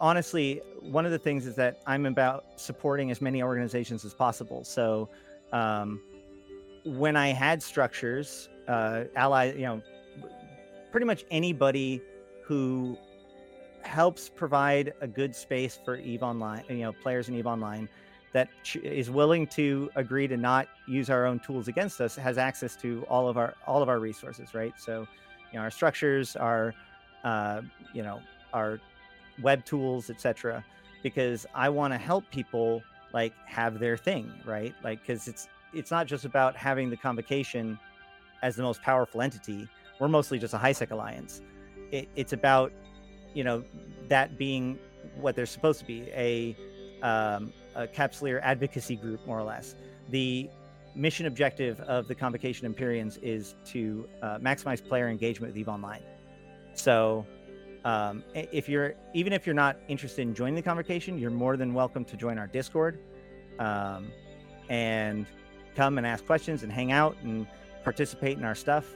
[0.00, 4.64] honestly, one of the things is that I'm about supporting as many organizations as possible.
[4.64, 5.08] So,
[5.52, 6.02] um,
[6.84, 9.82] when I had structures, uh, ally, you know,
[10.90, 12.02] pretty much anybody
[12.44, 12.98] who
[13.84, 17.88] helps provide a good space for Eve Online, you know, players in Eve Online
[18.32, 18.48] that
[18.82, 23.04] is willing to agree to not use our own tools against us has access to
[23.08, 24.72] all of our all of our resources, right?
[24.78, 25.06] So,
[25.52, 26.74] you know, our structures, our,
[27.24, 27.60] uh,
[27.92, 28.20] you know,
[28.54, 28.80] our
[29.42, 30.64] web tools, etc.
[31.02, 32.82] Because I want to help people
[33.12, 34.74] like have their thing, right?
[34.82, 37.78] Like, because it's it's not just about having the convocation
[38.42, 39.68] as the most powerful entity.
[40.00, 41.42] We're mostly just a high sec alliance.
[41.90, 42.72] It, it's about
[43.34, 43.64] you know
[44.08, 44.78] that being
[45.16, 46.56] what they're supposed to be a,
[47.02, 49.74] um, a capsuleer advocacy group more or less.
[50.10, 50.48] The
[50.94, 56.02] mission objective of the convocation empyreans is to uh, maximize player engagement with eve online.
[56.74, 57.26] So
[57.84, 61.74] um, if you're even if you're not interested in joining the convocation you're more than
[61.74, 62.98] welcome to join our discord.
[63.58, 64.10] Um,
[64.68, 65.26] and
[65.74, 67.46] come and ask questions and hang out and
[67.84, 68.86] participate in our stuff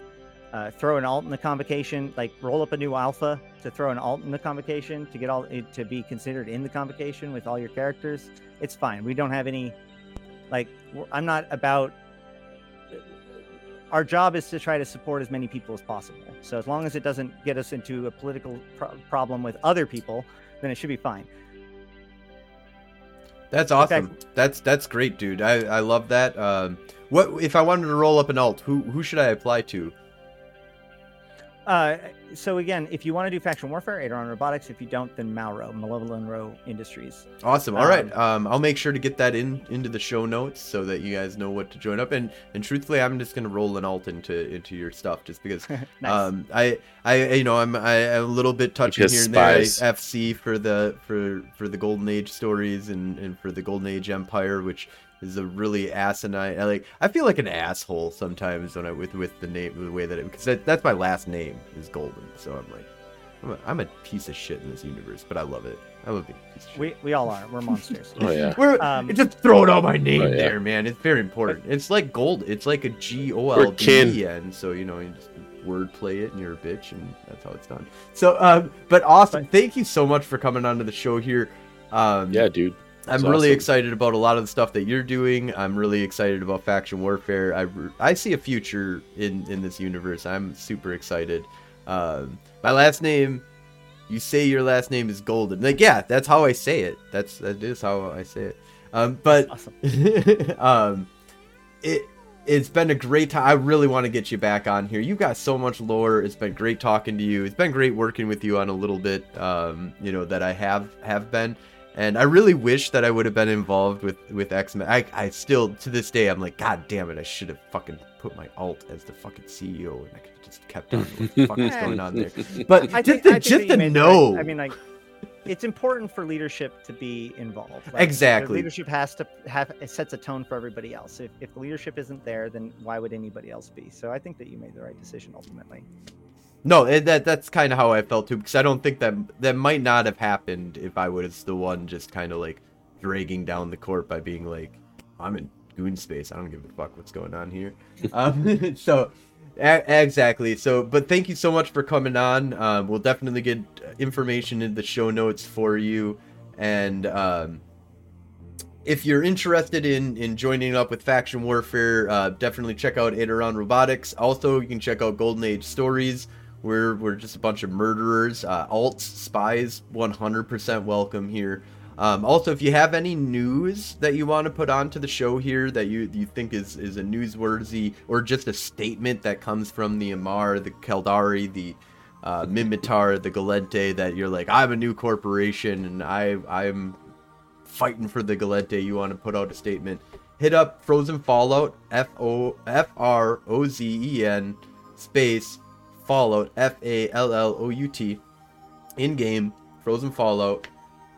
[0.53, 3.91] uh, throw an alt in the convocation, like roll up a new alpha to throw
[3.91, 7.47] an alt in the convocation to get all to be considered in the convocation with
[7.47, 8.31] all your characters.
[8.61, 9.05] It's fine.
[9.05, 9.73] We don't have any,
[10.51, 10.69] like,
[11.13, 11.93] I'm not about.
[13.93, 16.19] Our job is to try to support as many people as possible.
[16.43, 19.87] So as long as it doesn't get us into a political pro- problem with other
[19.87, 20.25] people,
[20.61, 21.27] then it should be fine.
[23.51, 24.17] That's fact- awesome.
[24.35, 25.41] That's that's great, dude.
[25.41, 26.37] I, I love that.
[26.39, 26.79] Um,
[27.11, 28.61] what if I wanted to roll up an alt?
[28.61, 29.93] Who who should I apply to?
[31.67, 31.97] Uh,
[32.33, 34.71] so again, if you want to do faction warfare, Aideron Robotics.
[34.71, 37.27] If you don't, then Mauro, Malevolent Row Industries.
[37.43, 37.77] Awesome.
[37.77, 38.11] All right.
[38.17, 41.15] Um, I'll make sure to get that in into the show notes so that you
[41.15, 42.13] guys know what to join up.
[42.13, 45.69] And and truthfully, I'm just gonna roll an alt into into your stuff just because
[46.01, 46.13] nice.
[46.13, 49.45] um I I you know I'm I, I'm a little bit touching here and there.
[49.45, 49.97] I- spies.
[49.97, 54.09] FC for the for for the Golden Age stories and and for the Golden Age
[54.11, 54.89] Empire, which
[55.23, 56.59] is a really asinine.
[56.61, 59.91] I like I feel like an asshole sometimes when I with with the name the
[59.93, 62.27] way that it because that, that's my last name is Golden.
[62.37, 62.87] So I'm like
[63.43, 65.79] I'm a, I'm a piece of shit in this universe, but I love it.
[66.07, 66.81] I love being a piece of shit.
[66.81, 67.47] we we all are.
[67.49, 68.15] We're monsters.
[68.21, 68.55] Oh yeah.
[68.57, 70.37] We're Um, just throwing out my name Oh, yeah.
[70.37, 70.87] there, man.
[70.87, 71.65] It's very important.
[71.69, 72.45] It's like gold.
[72.47, 74.09] It's like a G O We're L D kin.
[74.15, 74.53] E N.
[74.53, 75.31] So you know, you just
[75.65, 77.85] word play it, and you're a bitch, and that's how it's done.
[78.15, 79.47] So, um, but awesome.
[79.47, 81.51] Thank you so much for coming onto the show here.
[81.91, 82.75] Um, Yeah, dude.
[83.09, 85.55] I'm That's really excited about a lot of the stuff that you're doing.
[85.57, 87.55] I'm really excited about faction warfare.
[87.55, 87.69] I,
[88.01, 90.27] I see a future in in this universe.
[90.27, 91.45] I'm super excited.
[91.87, 93.43] Um, my last name,
[94.09, 95.61] you say your last name is Golden.
[95.61, 96.99] Like yeah, that's how I say it.
[97.13, 98.57] That's that is how I say it.
[98.93, 99.75] Um, but awesome.
[100.59, 101.07] um,
[101.83, 102.03] it
[102.47, 103.45] it's been a great time.
[103.45, 105.01] I really want to get you back on here.
[105.01, 106.23] You've got so much lore.
[106.23, 107.45] It's been great talking to you.
[107.45, 109.25] It's been great working with you on a little bit.
[109.39, 111.57] Um, you know that I have have been,
[111.97, 114.89] and I really wish that I would have been involved with with X Men.
[114.89, 117.19] I I still to this day I'm like, God damn it!
[117.19, 120.43] I should have fucking put my alt as the fucking CEO, and I could have
[120.45, 122.31] just kept on what the fuck is going on there.
[122.69, 124.43] But I just think, to, I just that you to made the know, right- I
[124.43, 124.73] mean, like,
[125.45, 127.93] it's important for leadership to be involved.
[127.93, 128.57] Like, Exactly.
[128.57, 131.21] Leadership has to have it sets a tone for everybody else.
[131.21, 133.89] If if leadership isn't there, then why would anybody else be?
[133.91, 135.83] So I think that you made the right decision ultimately.
[136.67, 139.15] No, it, that that's kind of how I felt too, because I don't think that
[139.41, 142.61] that might not have happened if I was the one just kind of like
[143.01, 144.73] dragging down the court by being like,
[145.21, 146.33] "I'm in goon space.
[146.33, 147.73] I don't give a fuck what's going on here."
[148.13, 149.13] um, so,
[149.57, 150.57] a- exactly.
[150.57, 152.53] So, but thank you so much for coming on.
[152.55, 153.61] Um, we'll definitely get
[154.01, 156.19] information in the show notes for you,
[156.59, 157.61] and um,
[158.85, 163.55] if you're interested in in joining up with faction warfare uh, definitely check out Aideron
[163.57, 166.29] robotics also you can check out golden age stories
[166.63, 171.63] we're we're just a bunch of murderers uh, alts spies 100% welcome here
[171.99, 175.39] um, also if you have any news that you want to put onto the show
[175.39, 179.71] here that you you think is is a newsworthy or just a statement that comes
[179.71, 181.75] from the Amarr the Caldari the
[182.27, 186.97] uh, Minmatar, the Gallente, that you're like, I'm a new corporation and I I'm
[187.65, 188.83] fighting for the Gallente.
[188.83, 190.01] You want to put out a statement?
[190.39, 194.57] Hit up Frozen Fallout F O F R O Z E N
[194.97, 195.59] space
[196.07, 198.19] Fallout F A L L O U T
[198.97, 199.53] in game
[199.83, 200.67] Frozen Fallout,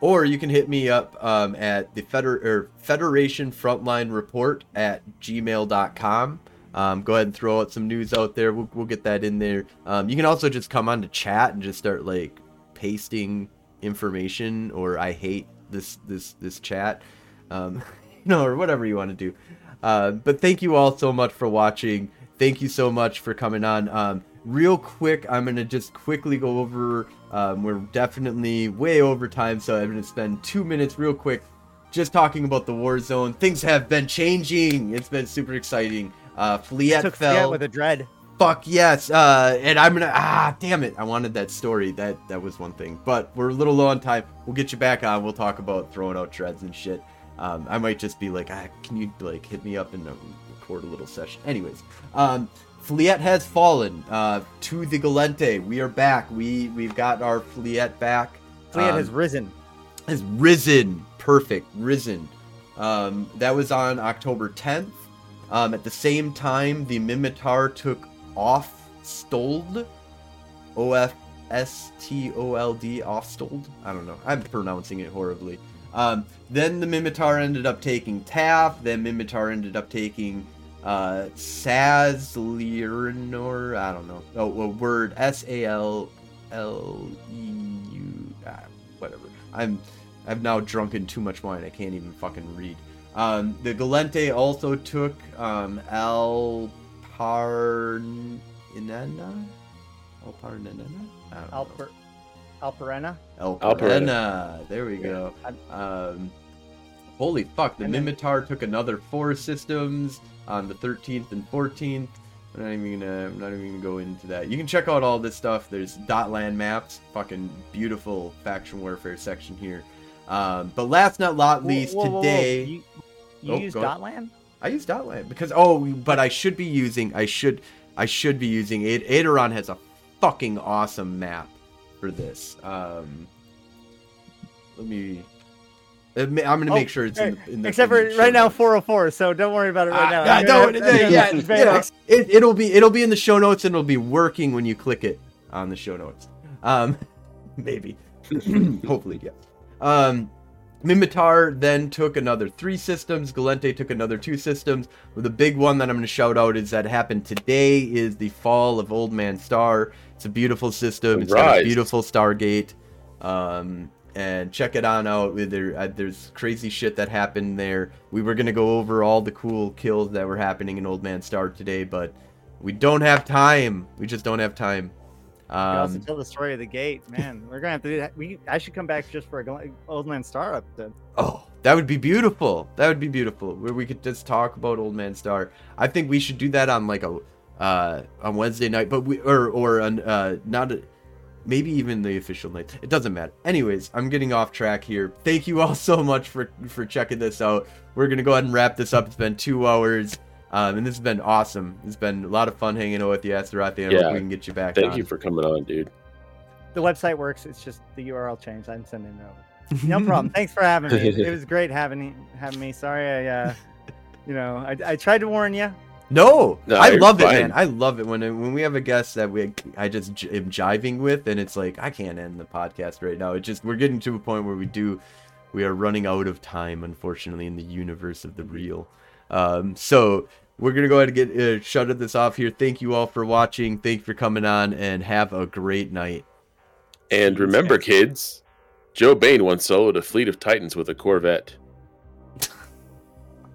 [0.01, 5.01] or you can hit me up um, at the Feder- or Federation Frontline Report at
[5.21, 6.39] gmail.com.
[6.73, 8.53] Um, go ahead and throw out some news out there.
[8.53, 9.65] We'll, we'll get that in there.
[9.85, 12.39] Um, you can also just come on to chat and just start like
[12.75, 13.49] pasting
[13.81, 17.01] information or I hate this this this chat,
[17.49, 17.81] um,
[18.13, 19.33] you know, or whatever you want to do.
[19.81, 22.11] Uh, but thank you all so much for watching.
[22.37, 23.89] Thank you so much for coming on.
[23.89, 27.07] Um, real quick, I'm gonna just quickly go over.
[27.31, 31.43] Um, we're definitely way over time, so I'm gonna spend two minutes real quick
[31.91, 33.33] just talking about the war zone.
[33.33, 34.93] Things have been changing.
[34.93, 36.11] It's been super exciting.
[36.37, 37.35] Uh, Fleet Took fell.
[37.35, 38.07] Fiat with a dread.
[38.37, 39.11] Fuck yes.
[39.11, 40.95] Uh, and I'm gonna ah damn it.
[40.97, 41.91] I wanted that story.
[41.91, 42.99] That that was one thing.
[43.05, 44.23] But we're a little low on time.
[44.45, 45.23] We'll get you back on.
[45.23, 47.03] We'll talk about throwing out treads and shit.
[47.37, 50.83] Um, I might just be like, ah, can you like hit me up and record
[50.83, 51.41] a little session?
[51.45, 52.49] Anyways, um,
[52.89, 55.63] Fleet has fallen uh, to the Gallente.
[55.63, 56.27] We are back.
[56.31, 58.39] We we've got our Fleet back.
[58.71, 59.51] Fiat Um, has risen.
[60.07, 61.05] has risen.
[61.19, 62.27] Perfect, risen.
[62.77, 64.89] Um, that was on October 10th.
[65.51, 69.85] Um, at the same time, the Minmatar took off Stold.
[70.75, 71.13] O F
[71.51, 73.67] S T O L D, Ofstold.
[73.85, 74.17] I don't know.
[74.25, 75.59] I'm pronouncing it horribly.
[75.93, 78.81] Um, then the Minmatar ended up taking Taff.
[78.81, 80.43] Then Minmatar ended up taking
[80.83, 83.77] uh, Sazlirinor.
[83.77, 84.23] I don't know.
[84.35, 86.09] Oh, a word S A L
[86.51, 87.51] L E
[87.91, 88.33] U.
[88.47, 88.63] ah,
[88.99, 89.29] Whatever.
[89.53, 89.79] I'm
[90.27, 91.63] I've now drunken too much wine.
[91.63, 92.75] I can't even fucking read.
[93.15, 96.69] Um, the Gallente also took um, Al
[97.17, 98.39] Parnana.
[100.25, 100.85] Al Parnana.
[101.31, 101.65] I don't know.
[101.65, 101.89] Alper,
[102.61, 103.15] Alperena.
[103.39, 104.67] El Alperena.
[104.67, 105.33] There we go.
[105.71, 106.29] Um,
[107.17, 107.77] holy fuck!
[107.77, 110.19] The And then- Minmatar took another four systems
[110.49, 112.07] on the 13th and 14th.
[112.55, 113.25] I'm not even gonna.
[113.27, 114.47] I'm not even gonna go into that.
[114.49, 115.69] You can check out all this stuff.
[115.69, 116.99] There's dotlan maps.
[117.13, 119.83] Fucking beautiful faction warfare section here.
[120.27, 122.83] Um, but last not lot least, Whoa, whoa, whoa, today You,
[123.41, 123.73] you Oh, use.
[123.75, 124.29] Dotlan?
[124.61, 127.13] I use dotlan because oh, but I should be using.
[127.15, 127.61] I should.
[127.95, 128.83] I should be using.
[128.87, 129.77] Ad- Aideron has a
[130.19, 131.47] fucking awesome map
[131.99, 132.57] for this.
[132.63, 133.27] Um,
[134.75, 135.23] let me.
[136.17, 138.03] Uh, ma- I'm gonna Oh, make sure it's in the, in the Except in for
[138.03, 139.11] the show right now, 404.
[139.11, 140.23] So don't worry about it right now.
[140.23, 143.15] Ah, I'm don't- gonna- yeah, yeah, you know, it, it'll be it'll be in the
[143.15, 145.19] show notes and it'll be working when you click it
[145.51, 146.27] on the show notes.
[146.63, 146.97] Um,
[147.57, 147.95] maybe,
[148.85, 149.31] hopefully, yeah.
[149.81, 150.29] Um,
[150.83, 153.33] Minmatar then took another three systems.
[153.33, 154.87] Gallente took another two systems.
[155.13, 158.15] Well, the big one that I'm going to shout out is that happened today is
[158.15, 159.91] the fall of Old Man Star.
[160.15, 161.21] It's a beautiful system.
[161.21, 162.73] It's got a beautiful Stargate.
[163.21, 165.35] Um, and check it on out.
[165.35, 167.91] There, uh, there's crazy shit that happened there.
[168.11, 171.21] We were gonna go over all the cool kills that were happening in Old Man
[171.21, 172.13] Star today, but
[172.61, 173.87] we don't have time.
[173.97, 174.91] We just don't have time.
[175.49, 177.43] You also Um, tell the story of the gate, man.
[177.49, 178.15] We're gonna have to do that.
[178.17, 180.93] We I should come back just for a Old Man Star episode.
[181.17, 182.69] oh, that would be beautiful.
[182.75, 183.55] That would be beautiful.
[183.55, 185.51] Where we could just talk about Old Man Star.
[185.77, 187.17] I think we should do that on like a
[187.59, 190.71] uh, on Wednesday night, but we or or on uh, not.
[190.71, 190.81] A,
[191.49, 192.77] maybe even the official night.
[192.81, 193.33] It doesn't matter.
[193.43, 195.11] Anyways, I'm getting off track here.
[195.23, 197.67] Thank you all so much for for checking this out.
[197.95, 199.07] We're gonna go ahead and wrap this up.
[199.07, 200.17] It's been two hours,
[200.51, 201.77] um, and this has been awesome.
[201.85, 203.77] It's been a lot of fun hanging out with you, Astaroth.
[203.79, 204.13] and I hope Yeah.
[204.13, 204.75] we can get you back.
[204.75, 204.97] Thank on.
[204.97, 205.89] you for coming on, dude.
[206.75, 207.45] The website works.
[207.47, 208.69] It's just the URL changed.
[208.69, 209.87] I'm sending it over.
[209.87, 210.29] No problem.
[210.35, 210.97] Thanks for having me.
[210.99, 212.71] It, it was great having having me.
[212.71, 213.53] Sorry, I, uh,
[214.27, 215.73] you know, I, I tried to warn you.
[216.09, 217.51] No, No, I you're love it, man.
[217.53, 220.49] I love it when when we have a guest that we I just j- am
[220.49, 223.33] jiving with, and it's like I can't end the podcast right now.
[223.33, 224.99] It just we're getting to a point where we do
[225.53, 228.87] we are running out of time, unfortunately, in the universe of the real.
[229.29, 230.27] Um, so
[230.57, 232.49] we're gonna go ahead and get uh, shut this off here.
[232.49, 233.77] Thank you all for watching.
[233.77, 236.25] Thank you for coming on, and have a great night.
[237.11, 238.43] And remember, kids,
[238.93, 241.55] Joe Bain once soloed a fleet of Titans with a Corvette.